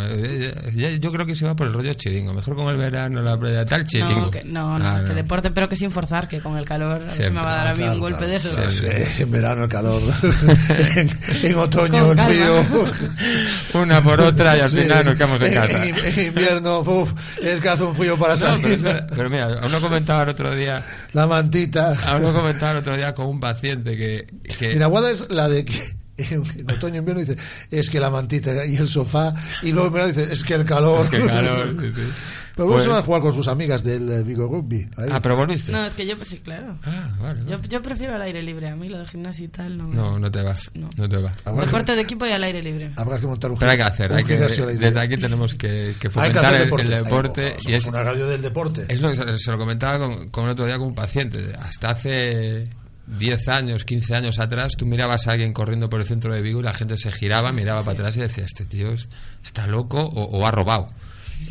Yo 0.99 1.11
creo 1.11 1.25
que 1.25 1.35
se 1.35 1.45
va 1.45 1.55
por 1.55 1.67
el 1.67 1.73
rollo 1.73 1.93
chiringo. 1.93 2.33
Mejor 2.33 2.55
con 2.55 2.67
el 2.69 2.77
verano, 2.77 3.21
la 3.21 3.37
playa, 3.37 3.65
tal 3.65 3.85
chiringo. 3.85 4.21
No, 4.21 4.31
que, 4.31 4.43
no, 4.45 4.79
no, 4.79 4.85
ah, 4.87 5.03
que 5.05 5.13
deporte, 5.13 5.51
pero 5.51 5.67
que 5.67 5.75
sin 5.75 5.91
forzar, 5.91 6.27
que 6.27 6.39
con 6.39 6.57
el 6.57 6.65
calor 6.65 7.03
a 7.05 7.09
se 7.09 7.29
me 7.29 7.41
va 7.41 7.53
a 7.53 7.57
dar 7.57 7.67
a 7.67 7.71
mí 7.73 7.79
claro, 7.79 7.93
un 7.93 7.99
golpe 7.99 8.17
claro, 8.19 8.31
de 8.31 8.37
eso. 8.37 8.71
Sí, 8.71 9.21
en 9.21 9.31
verano 9.31 9.63
el 9.63 9.69
calor, 9.69 10.01
en, 10.69 11.09
en, 11.43 11.55
otoño 11.55 12.11
el 12.11 12.19
frío. 12.19 12.66
una 13.73 14.01
por 14.01 14.21
otra 14.21 14.57
y 14.57 14.59
al 14.61 14.69
final 14.69 15.05
nos 15.05 15.15
quedamos 15.15 15.41
en 15.41 15.53
casa. 15.53 15.85
En, 15.85 15.95
en 15.95 16.27
invierno, 16.27 16.79
uf, 16.79 17.13
es 17.41 17.61
que 17.61 17.69
hace 17.69 17.83
un 17.83 17.95
frío 17.95 18.17
para 18.17 18.37
salir. 18.37 18.81
No, 18.81 18.91
pero, 18.91 19.07
pero, 19.15 19.29
mira, 19.29 19.61
uno 19.65 19.81
comentaba 19.81 20.23
el 20.23 20.29
otro 20.29 20.55
día. 20.55 20.83
La 21.13 21.27
mantita. 21.27 21.95
Uno 22.17 22.33
comentaba 22.33 22.73
el 22.73 22.77
otro 22.79 22.95
día 22.95 23.13
con 23.13 23.27
un 23.27 23.39
paciente 23.39 23.95
que. 23.97 24.27
que 24.57 24.73
Mira, 24.73 24.87
Guada 24.87 25.11
es 25.11 25.29
la 25.29 25.47
de 25.49 25.65
que. 25.65 25.97
En 26.17 26.41
otoño 26.71 26.95
y 26.95 26.97
invierno 26.97 27.19
dice 27.19 27.37
es 27.69 27.91
que 27.91 27.99
la 27.99 28.09
mantita 28.09 28.65
y 28.65 28.75
el 28.75 28.87
sofá 28.87 29.35
y 29.61 29.71
luego 29.71 29.91
me 29.91 30.07
dice 30.07 30.27
es 30.31 30.43
que 30.43 30.55
el 30.55 30.65
calor 30.65 31.03
es 31.03 31.09
que 31.09 31.17
el 31.17 31.27
calor 31.27 31.75
sí, 31.79 31.91
sí. 31.91 32.01
Pero 32.57 32.69
pues, 32.69 32.83
se 32.85 32.89
va 32.89 32.97
a 32.97 33.01
jugar 33.03 33.21
con 33.21 33.33
sus 33.33 33.47
amigas 33.47 33.83
del 33.83 34.11
eh, 34.11 34.23
Vigo 34.23 34.47
Rugby. 34.47 34.89
Ahí. 34.97 35.09
Ah, 35.11 35.21
pero 35.21 35.35
volviste. 35.35 35.71
No, 35.71 35.85
es 35.85 35.93
que 35.93 36.07
yo, 36.07 36.15
sí, 36.23 36.39
claro. 36.39 36.75
Ah, 36.83 37.15
vale. 37.21 37.41
Yo, 37.47 37.61
yo, 37.61 37.83
prefiero 37.83 38.15
al 38.15 38.21
aire 38.23 38.41
libre. 38.41 38.67
A 38.67 38.75
mí 38.75 38.89
lo 38.89 38.97
del 38.97 39.07
gimnasio 39.07 39.45
y 39.45 39.49
tal 39.49 39.77
no. 39.77 39.87
No, 39.89 40.17
no 40.17 40.31
te 40.31 40.41
va. 40.41 40.55
No, 40.73 40.89
no 40.97 41.07
te 41.07 41.17
va. 41.17 41.35
Deporte 41.45 41.95
de 41.95 42.01
equipo 42.01 42.25
y 42.25 42.31
al 42.31 42.43
aire 42.43 42.63
libre. 42.63 42.93
Habrá 42.95 43.19
que 43.19 43.27
montar 43.27 43.51
un 43.51 43.59
Pero 43.59 43.69
hay 43.69 43.77
que 43.77 43.83
hacer. 43.83 44.11
Hay 44.11 44.23
que, 44.23 44.39
desde 44.39 44.99
aquí 44.99 45.17
tenemos 45.17 45.53
que, 45.53 45.93
que 45.99 46.09
fomentar 46.09 46.49
que 46.49 46.55
el 46.55 46.63
deporte. 46.63 46.83
El 46.83 47.03
deporte 47.03 47.55
Ay, 47.57 47.63
y 47.67 47.73
es 47.75 47.85
una 47.85 48.01
radio 48.01 48.25
del 48.25 48.41
deporte. 48.41 48.85
Es 48.89 49.01
lo 49.01 49.09
que 49.09 49.15
se, 49.17 49.37
se 49.37 49.51
lo 49.51 49.59
comentaba 49.59 49.99
con, 49.99 50.29
con 50.29 50.45
el 50.45 50.51
otro 50.51 50.65
día 50.65 50.79
con 50.79 50.87
un 50.87 50.95
paciente. 50.95 51.53
Hasta 51.59 51.91
hace 51.91 52.67
10 53.05 53.47
años, 53.49 53.85
15 53.85 54.15
años 54.15 54.39
atrás, 54.39 54.71
tú 54.75 54.87
mirabas 54.87 55.27
a 55.27 55.33
alguien 55.33 55.53
corriendo 55.53 55.91
por 55.91 56.01
el 56.01 56.07
centro 56.07 56.33
de 56.33 56.41
Vigo 56.41 56.61
y 56.61 56.63
la 56.63 56.73
gente 56.73 56.97
se 56.97 57.11
giraba, 57.11 57.51
miraba 57.51 57.81
sí. 57.81 57.85
para 57.85 57.99
atrás 57.99 58.17
y 58.17 58.21
decía, 58.21 58.45
este 58.45 58.65
tío 58.65 58.95
está 59.43 59.67
loco 59.67 59.99
o, 59.99 60.23
o 60.23 60.47
ha 60.47 60.49
robado 60.49 60.87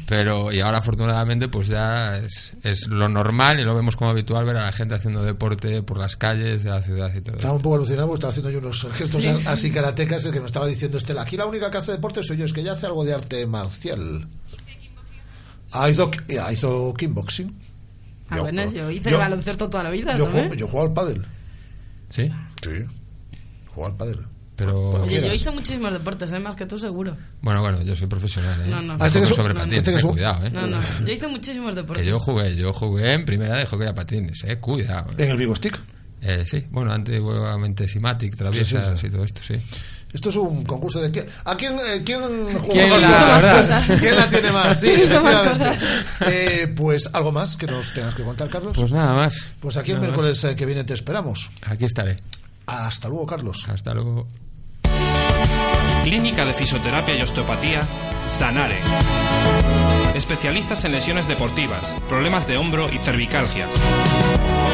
pero 0.06 0.52
y 0.52 0.60
ahora 0.60 0.78
afortunadamente 0.78 1.48
pues 1.48 1.66
ya 1.66 2.18
es, 2.18 2.52
es, 2.62 2.86
lo 2.86 3.08
normal 3.08 3.58
y 3.58 3.64
lo 3.64 3.74
vemos 3.74 3.96
como 3.96 4.10
habitual 4.10 4.44
ver 4.44 4.56
a 4.56 4.62
la 4.62 4.72
gente 4.72 4.94
haciendo 4.94 5.22
deporte 5.22 5.82
por 5.82 5.98
las 5.98 6.16
calles 6.16 6.62
de 6.62 6.70
la 6.70 6.80
ciudad 6.80 7.12
y 7.14 7.20
todo 7.20 7.36
estaba 7.36 7.54
un 7.54 7.60
poco 7.60 7.76
alucinado 7.76 8.14
estaba 8.14 8.30
haciendo 8.30 8.50
yo 8.50 8.58
unos 8.58 8.86
gestos 8.92 9.22
sí. 9.22 9.28
así 9.46 9.70
karatecas 9.70 10.24
el 10.24 10.32
que 10.32 10.40
me 10.40 10.46
estaba 10.46 10.66
diciendo 10.66 10.98
Estela 10.98 11.22
aquí 11.22 11.36
la 11.36 11.46
única 11.46 11.70
que 11.70 11.78
hace 11.78 11.92
deporte 11.92 12.22
soy 12.22 12.36
yo 12.36 12.44
es 12.44 12.52
que 12.52 12.60
ella 12.60 12.72
hace 12.72 12.86
algo 12.86 13.04
de 13.04 13.14
arte 13.14 13.46
marcial 13.46 14.28
ah, 15.72 15.90
hizo, 15.90 16.10
ah, 16.40 16.52
hizo 16.52 16.94
kickboxing 16.94 17.54
ah, 18.30 18.36
yo, 18.36 18.42
bueno, 18.42 18.70
yo 18.70 18.90
hice 18.90 19.10
yo, 19.10 19.18
baloncesto 19.18 19.68
toda 19.68 19.82
la 19.82 19.90
vida 19.90 20.16
yo, 20.16 20.26
¿no? 20.26 20.30
juego, 20.30 20.54
yo 20.54 20.68
juego 20.68 20.86
al 20.86 20.92
pádel 20.94 21.26
¿sí? 22.10 22.30
sí 22.62 22.84
juego 23.68 23.86
al 23.90 23.96
pádel 23.96 24.35
pero 24.56 24.90
Oye, 25.02 25.20
yo 25.20 25.32
hice 25.34 25.50
muchísimos 25.50 25.92
deportes, 25.92 26.32
¿eh? 26.32 26.40
más 26.40 26.56
que 26.56 26.64
tú 26.64 26.78
seguro. 26.78 27.16
Bueno, 27.42 27.60
bueno, 27.60 27.82
yo 27.82 27.94
soy 27.94 28.06
profesional, 28.06 28.60
¿eh? 28.62 28.66
No, 28.68 28.80
no. 28.80 28.98
Yo 28.98 29.04
este 29.04 29.20
que 29.20 29.26
sobre 29.26 29.54
no, 29.54 29.60
patines, 29.60 29.78
este 29.78 29.90
que 29.92 29.98
eh, 29.98 30.00
su... 30.00 30.08
cuidado, 30.08 30.46
¿eh? 30.46 30.50
No, 30.50 30.66
no, 30.66 30.80
yo 31.04 31.12
hice 31.12 31.28
muchísimos 31.28 31.74
deportes. 31.74 32.02
Que 32.02 32.08
yo 32.08 32.18
jugué, 32.18 32.56
yo 32.56 32.72
jugué 32.72 33.12
en 33.12 33.24
primera 33.26 33.58
de 33.58 33.66
hockey 33.66 33.86
a 33.86 33.94
patines, 33.94 34.44
¿eh? 34.44 34.58
Cuidado. 34.58 35.10
¿En 35.18 35.30
el 35.30 35.36
Vivo 35.36 35.54
Stick? 35.54 35.78
Eh, 36.22 36.44
sí, 36.46 36.64
bueno, 36.70 36.92
antiguamente 36.92 37.86
Simatic, 37.86 38.34
traviesas 38.34 38.84
sí, 38.84 38.92
sí, 38.92 39.00
sí. 39.02 39.06
y 39.06 39.10
todo 39.10 39.24
esto, 39.24 39.42
sí. 39.42 39.60
Esto 40.12 40.30
es 40.30 40.36
un 40.36 40.64
concurso 40.64 41.00
de 41.00 41.10
quién, 41.10 41.26
¿a 41.44 41.54
quién, 41.56 41.74
eh, 41.74 42.02
quién 42.02 42.20
juega 42.20 42.72
¿Quién 42.72 42.90
más, 42.90 43.42
la, 43.44 43.56
cosas? 43.58 44.00
¿Quién 44.00 44.16
la 44.16 44.30
tiene 44.30 44.50
más? 44.50 44.80
Sí, 44.80 44.88
efectivamente. 44.88 45.64
Eh, 46.26 46.72
pues 46.74 47.10
algo 47.12 47.32
más 47.32 47.56
que 47.56 47.66
nos 47.66 47.92
tengas 47.92 48.14
que 48.14 48.24
contar, 48.24 48.48
Carlos. 48.48 48.72
Pues 48.74 48.92
nada 48.92 49.12
más. 49.12 49.50
Pues 49.60 49.76
aquí 49.76 49.90
el 49.92 50.00
miércoles 50.00 50.42
más. 50.42 50.54
que 50.54 50.64
viene 50.64 50.84
te 50.84 50.94
esperamos. 50.94 51.50
Aquí 51.62 51.84
estaré. 51.84 52.16
Hasta 52.66 53.08
luego, 53.08 53.26
Carlos. 53.26 53.66
Hasta 53.68 53.94
luego. 53.94 54.26
Clínica 56.02 56.44
de 56.44 56.54
Fisioterapia 56.54 57.16
y 57.16 57.22
Osteopatía, 57.22 57.80
Sanare. 58.26 58.80
Especialistas 60.14 60.84
en 60.84 60.92
lesiones 60.92 61.26
deportivas, 61.28 61.94
problemas 62.08 62.46
de 62.46 62.56
hombro 62.56 62.88
y 62.92 62.98
cervicalgia. 62.98 63.66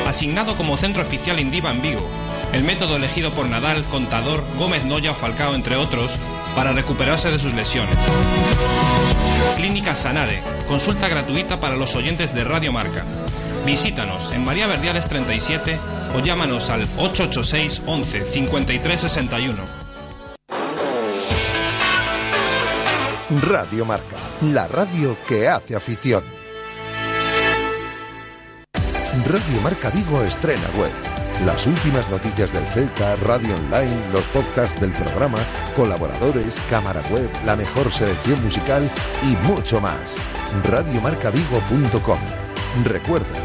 Asignado 0.07 0.57
como 0.57 0.77
centro 0.77 1.03
oficial 1.03 1.41
Indiva 1.41 1.71
en 1.71 1.81
Vigo, 1.81 2.07
el 2.53 2.65
método 2.65 2.97
elegido 2.97 3.31
por 3.31 3.49
Nadal, 3.49 3.85
Contador, 3.85 4.45
Gómez 4.59 4.85
Noya 4.85 5.13
o 5.13 5.15
Falcao, 5.15 5.55
entre 5.55 5.77
otros, 5.77 6.13
para 6.55 6.73
recuperarse 6.73 7.31
de 7.31 7.39
sus 7.39 7.55
lesiones. 7.55 7.97
Clínica 9.57 9.95
Sanare, 9.95 10.43
consulta 10.69 11.09
gratuita 11.09 11.61
para 11.61 11.77
los 11.77 11.97
oyentes 11.97 12.35
de 12.35 12.45
Radio 12.45 12.73
Marca. 12.73 13.05
Visítanos 13.65 14.33
en 14.33 14.45
María 14.45 14.67
Verdiales 14.67 15.09
37 15.09 15.79
o 16.15 16.21
llámanos 16.21 16.71
al 16.71 16.83
886 16.97 17.83
11 17.87 18.25
53 18.25 19.01
61. 19.01 19.83
Radio 23.41 23.87
Marca, 23.87 24.17
la 24.43 24.69
radio 24.69 25.17
que 25.27 25.49
hace 25.49 25.75
afición. 25.75 26.23
Radio 29.27 29.61
Marca 29.63 29.89
Vigo 29.91 30.23
estrena 30.23 30.69
web. 30.79 30.91
Las 31.47 31.67
últimas 31.67 32.09
noticias 32.11 32.53
del 32.53 32.67
Celta, 32.67 33.17
radio 33.17 33.57
online, 33.57 33.97
los 34.13 34.25
podcasts 34.29 34.79
del 34.81 34.93
programa, 34.93 35.39
colaboradores, 35.75 36.61
cámara 36.69 37.03
web, 37.11 37.29
la 37.47 37.57
mejor 37.57 37.91
selección 37.91 38.43
musical 38.45 38.89
y 39.23 39.35
mucho 39.49 39.81
más. 39.81 40.15
Radiomarcavigo.com. 40.65 42.19
Recuerda, 42.85 43.39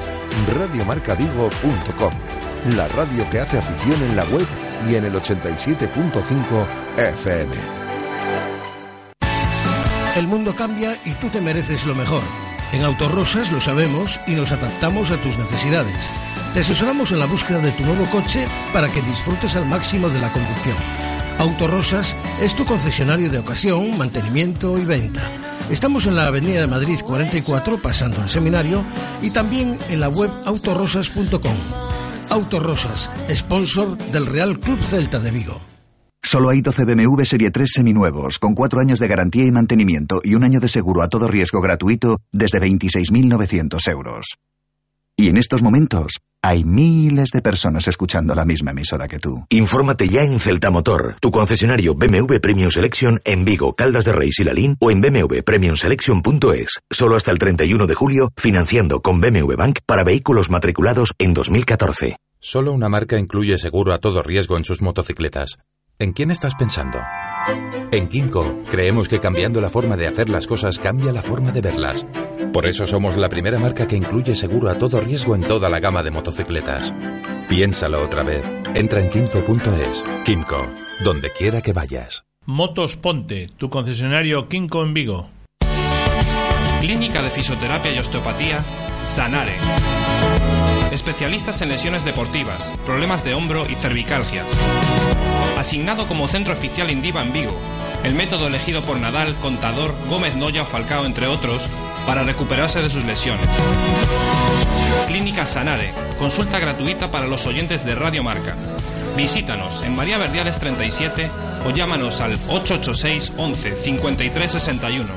radiomarcavigo.com. 0.54 2.14
La 2.76 2.88
radio 2.90 3.30
que 3.30 3.40
hace 3.40 3.58
afición 3.58 4.02
en 4.04 4.16
la 4.18 4.26
web 4.26 4.46
y 4.90 4.96
en 4.96 5.06
el 5.06 5.14
87.5 5.14 6.66
FM. 6.98 7.56
El 10.18 10.28
mundo 10.28 10.54
cambia 10.54 10.98
y 11.06 11.12
tú 11.14 11.30
te 11.30 11.40
mereces 11.40 11.86
lo 11.86 11.96
mejor. 11.96 12.22
En 12.74 12.84
Autorosas 12.84 13.54
lo 13.54 13.62
sabemos 13.62 14.20
y 14.28 14.32
nos 14.32 14.52
adaptamos 14.52 15.12
a 15.12 15.18
tus 15.18 15.38
necesidades. 15.38 16.10
Te 16.54 16.60
asesoramos 16.60 17.14
en 17.14 17.20
la 17.20 17.26
búsqueda 17.26 17.60
de 17.60 17.72
tu 17.72 17.86
nuevo 17.86 18.06
coche 18.08 18.46
para 18.74 18.90
que 18.90 19.02
disfrutes 19.02 19.56
al 19.56 19.66
máximo 19.66 20.10
de 20.10 20.20
la 20.20 20.32
conducción. 20.34 20.76
Autorosas 21.38 22.16
es 22.42 22.54
tu 22.54 22.66
concesionario 22.66 23.30
de 23.30 23.40
ocasión, 23.40 23.98
mantenimiento 23.98 24.78
y 24.78 24.84
venta. 24.84 25.22
Estamos 25.70 26.06
en 26.06 26.16
la 26.16 26.28
Avenida 26.28 26.62
de 26.62 26.68
Madrid 26.68 27.00
44, 27.00 27.78
pasando 27.82 28.22
al 28.22 28.30
seminario, 28.30 28.84
y 29.22 29.30
también 29.32 29.78
en 29.90 30.02
la 30.02 30.10
web 30.10 30.32
autorosas.com. 30.46 31.88
Autorosas, 32.30 33.10
sponsor 33.36 33.98
del 33.98 34.26
Real 34.26 34.60
Club 34.60 34.82
Celta 34.84 35.20
de 35.20 35.32
Vigo. 35.32 35.62
Solo 36.22 36.50
hay 36.50 36.62
12 36.62 36.84
BMW 36.84 37.24
Serie 37.24 37.52
3 37.52 37.70
seminuevos, 37.76 38.38
con 38.38 38.54
4 38.54 38.82
años 38.82 39.00
de 39.00 39.08
garantía 39.08 39.46
y 39.46 39.52
mantenimiento 39.52 40.20
y 40.24 40.36
un 40.36 40.44
año 40.44 40.60
de 40.60 40.68
seguro 40.68 41.02
a 41.02 41.08
todo 41.08 41.28
riesgo 41.28 41.62
gratuito 41.62 42.20
desde 42.32 42.60
26.900 42.60 43.90
euros. 43.92 44.38
Y 45.16 45.30
en 45.30 45.38
estos 45.38 45.64
momentos 45.64 46.20
hay 46.42 46.64
miles 46.64 47.32
de 47.32 47.42
personas 47.42 47.88
escuchando 47.88 48.34
la 48.36 48.46
misma 48.46 48.72
emisora 48.72 49.08
que 49.08 49.20
tú. 49.20 49.46
Infórmate 49.50 50.08
ya 50.08 50.24
en 50.24 50.40
Celta 50.40 50.70
Motor, 50.70 51.16
tu 51.20 51.32
concesionario 51.32 51.96
BMW 51.96 52.38
Premium 52.42 52.72
Selection 52.72 53.20
en 53.26 53.46
Vigo, 53.46 53.74
Caldas 53.76 54.06
de 54.06 54.12
Reis 54.12 54.40
y 54.40 54.44
Lalín 54.44 54.76
o 54.80 54.92
en 54.92 55.02
bmwpremiumselection.es. 55.02 56.80
Solo 56.90 57.16
hasta 57.16 57.32
el 57.32 57.38
31 57.38 57.88
de 57.88 57.96
julio, 57.96 58.32
financiando 58.38 59.02
con 59.02 59.20
BMW 59.20 59.56
Bank 59.56 59.80
para 59.86 60.04
vehículos 60.04 60.50
matriculados 60.50 61.14
en 61.18 61.34
2014. 61.34 62.18
Solo 62.40 62.72
una 62.72 62.90
marca 62.90 63.18
incluye 63.18 63.58
seguro 63.58 63.94
a 63.94 63.98
todo 63.98 64.22
riesgo 64.22 64.58
en 64.58 64.64
sus 64.64 64.82
motocicletas. 64.82 65.58
¿En 66.00 66.14
quién 66.14 66.30
estás 66.30 66.54
pensando? 66.54 67.00
En 67.92 68.08
Kinko 68.08 68.64
creemos 68.70 69.10
que 69.10 69.20
cambiando 69.20 69.62
la 69.62 69.70
forma 69.70 69.98
de 69.98 70.08
hacer 70.08 70.30
las 70.30 70.46
cosas 70.46 70.78
cambia 70.78 71.12
la 71.12 71.24
forma 71.24 71.52
de 71.52 71.62
verlas. 71.62 72.06
Por 72.58 72.66
eso 72.66 72.88
somos 72.88 73.16
la 73.18 73.30
primera 73.30 73.60
marca 73.60 73.88
que 73.88 73.96
incluye 73.96 74.34
seguro 74.34 74.72
a 74.72 74.80
todo 74.80 75.00
riesgo 75.00 75.36
en 75.36 75.42
toda 75.42 75.70
la 75.70 75.80
gama 75.80 76.02
de 76.02 76.10
motocicletas. 76.10 76.92
Piénsalo 77.48 78.02
otra 78.02 78.24
vez. 78.24 78.44
Entra 78.74 79.00
en 79.00 79.12
kinko.es. 79.12 80.04
Kinko, 80.26 80.66
donde 81.04 81.30
quiera 81.30 81.62
que 81.62 81.72
vayas. 81.72 82.26
Motos 82.48 82.96
Ponte, 82.96 83.52
tu 83.58 83.70
concesionario 83.70 84.50
Kinko 84.50 84.82
en 84.82 84.96
Vigo. 84.96 85.30
Clínica 86.82 87.22
de 87.22 87.30
Fisioterapia 87.30 87.94
y 87.94 88.00
Osteopatía, 88.00 88.58
Sanare. 89.04 89.58
Especialistas 90.92 91.62
en 91.62 91.70
lesiones 91.70 92.06
deportivas, 92.06 92.72
problemas 92.88 93.24
de 93.24 93.36
hombro 93.36 93.70
y 93.70 93.76
cervicalgia. 93.76 94.44
Asignado 95.60 96.08
como 96.08 96.28
centro 96.28 96.54
oficial 96.54 96.90
Indiva 96.90 97.22
en 97.22 97.34
Vigo, 97.34 97.56
el 98.04 98.16
método 98.16 98.48
elegido 98.48 98.82
por 98.82 98.98
Nadal, 98.98 99.36
Contador, 99.36 99.94
Gómez 100.10 100.36
Noya 100.36 100.64
o 100.64 100.66
Falcao, 100.66 101.06
entre 101.06 101.28
otros, 101.28 101.64
para 102.08 102.24
recuperarse 102.24 102.82
de 102.82 102.90
sus 102.90 103.04
lesiones. 103.04 103.48
Clínica 105.08 105.46
Sanare, 105.46 105.94
consulta 106.18 106.58
gratuita 106.58 107.12
para 107.12 107.28
los 107.28 107.46
oyentes 107.46 107.86
de 107.86 107.94
Radio 107.94 108.24
Marca. 108.24 108.56
Visítanos 109.16 109.82
en 109.82 109.94
María 109.96 110.18
Verdiales 110.18 110.58
37 110.58 111.30
o 111.66 111.70
llámanos 111.72 112.22
al 112.22 112.34
886 112.48 113.34
11 113.38 113.76
53 113.76 114.52
61. 114.52 115.14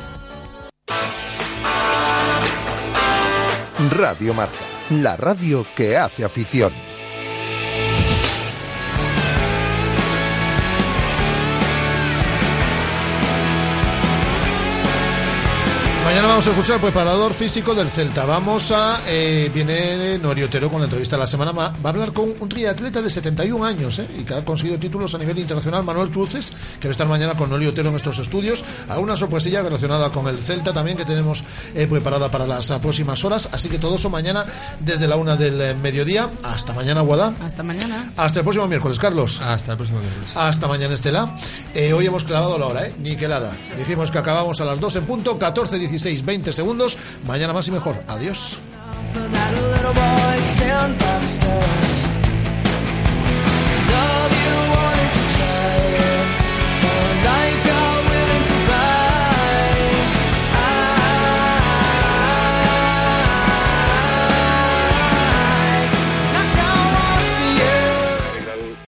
Radio 3.96 4.34
Marca, 4.34 4.58
la 4.90 5.16
radio 5.16 5.64
que 5.74 5.96
hace 5.96 6.24
afición. 6.24 6.89
Mañana 16.10 16.26
vamos 16.26 16.46
a 16.48 16.50
escuchar 16.50 16.74
el 16.74 16.80
preparador 16.80 17.32
físico 17.34 17.72
del 17.72 17.88
Celta. 17.88 18.24
Vamos 18.24 18.72
a. 18.72 19.00
Eh, 19.06 19.48
viene 19.54 20.18
Nori 20.18 20.42
Otero 20.42 20.68
con 20.68 20.80
la 20.80 20.86
entrevista 20.86 21.14
de 21.14 21.20
la 21.20 21.26
semana. 21.28 21.52
Va, 21.52 21.66
a 21.66 21.88
hablar 21.88 22.12
con 22.12 22.34
un 22.40 22.48
triatleta 22.48 23.00
de 23.00 23.08
71 23.08 23.64
años 23.64 24.00
eh, 24.00 24.08
y 24.18 24.24
que 24.24 24.34
ha 24.34 24.44
conseguido 24.44 24.76
títulos 24.76 25.14
a 25.14 25.18
nivel 25.18 25.38
internacional, 25.38 25.84
Manuel 25.84 26.10
Cruces, 26.10 26.50
que 26.80 26.88
va 26.88 26.90
a 26.90 26.90
estar 26.90 27.06
mañana 27.06 27.36
con 27.36 27.48
Nori 27.48 27.64
Otero 27.68 27.90
en 27.90 27.94
estos 27.94 28.18
estudios. 28.18 28.64
Alguna 28.88 29.16
sorpresilla 29.16 29.62
relacionada 29.62 30.10
con 30.10 30.26
el 30.26 30.38
Celta 30.38 30.72
también 30.72 30.96
que 30.96 31.04
tenemos 31.04 31.44
eh, 31.76 31.86
preparada 31.86 32.28
para 32.28 32.44
las 32.44 32.68
próximas 32.82 33.24
horas. 33.24 33.48
Así 33.52 33.68
que 33.68 33.78
todo 33.78 33.94
eso 33.94 34.10
mañana 34.10 34.44
desde 34.80 35.06
la 35.06 35.14
una 35.14 35.36
del 35.36 35.60
eh, 35.60 35.74
mediodía. 35.74 36.28
Hasta 36.42 36.72
mañana, 36.72 37.02
Guadá. 37.02 37.34
Hasta 37.40 37.62
mañana. 37.62 38.12
Hasta 38.16 38.40
el 38.40 38.44
próximo 38.44 38.66
miércoles, 38.66 38.98
Carlos. 38.98 39.40
Hasta 39.40 39.70
el 39.70 39.76
próximo 39.76 40.00
miércoles. 40.00 40.32
Hasta 40.34 40.66
mañana, 40.66 40.92
Estela. 40.92 41.38
Eh, 41.72 41.92
hoy 41.92 42.06
hemos 42.06 42.24
clavado 42.24 42.58
la 42.58 42.66
hora, 42.66 42.88
¿eh? 42.88 42.96
Niquelada. 42.98 43.52
Dijimos 43.78 44.10
que 44.10 44.18
acabamos 44.18 44.60
a 44.60 44.64
las 44.64 44.80
2 44.80 44.96
en 44.96 45.06
punto, 45.06 45.38
14, 45.38 45.78
16, 45.78 45.99
16, 46.02 46.24
20 46.24 46.52
segundos. 46.52 46.96
Mañana 47.26 47.52
más 47.52 47.68
y 47.68 47.70
mejor. 47.70 48.02
Adiós. 48.08 48.58
Love 53.90 54.34
you 54.44 54.56
wanna 54.72 54.99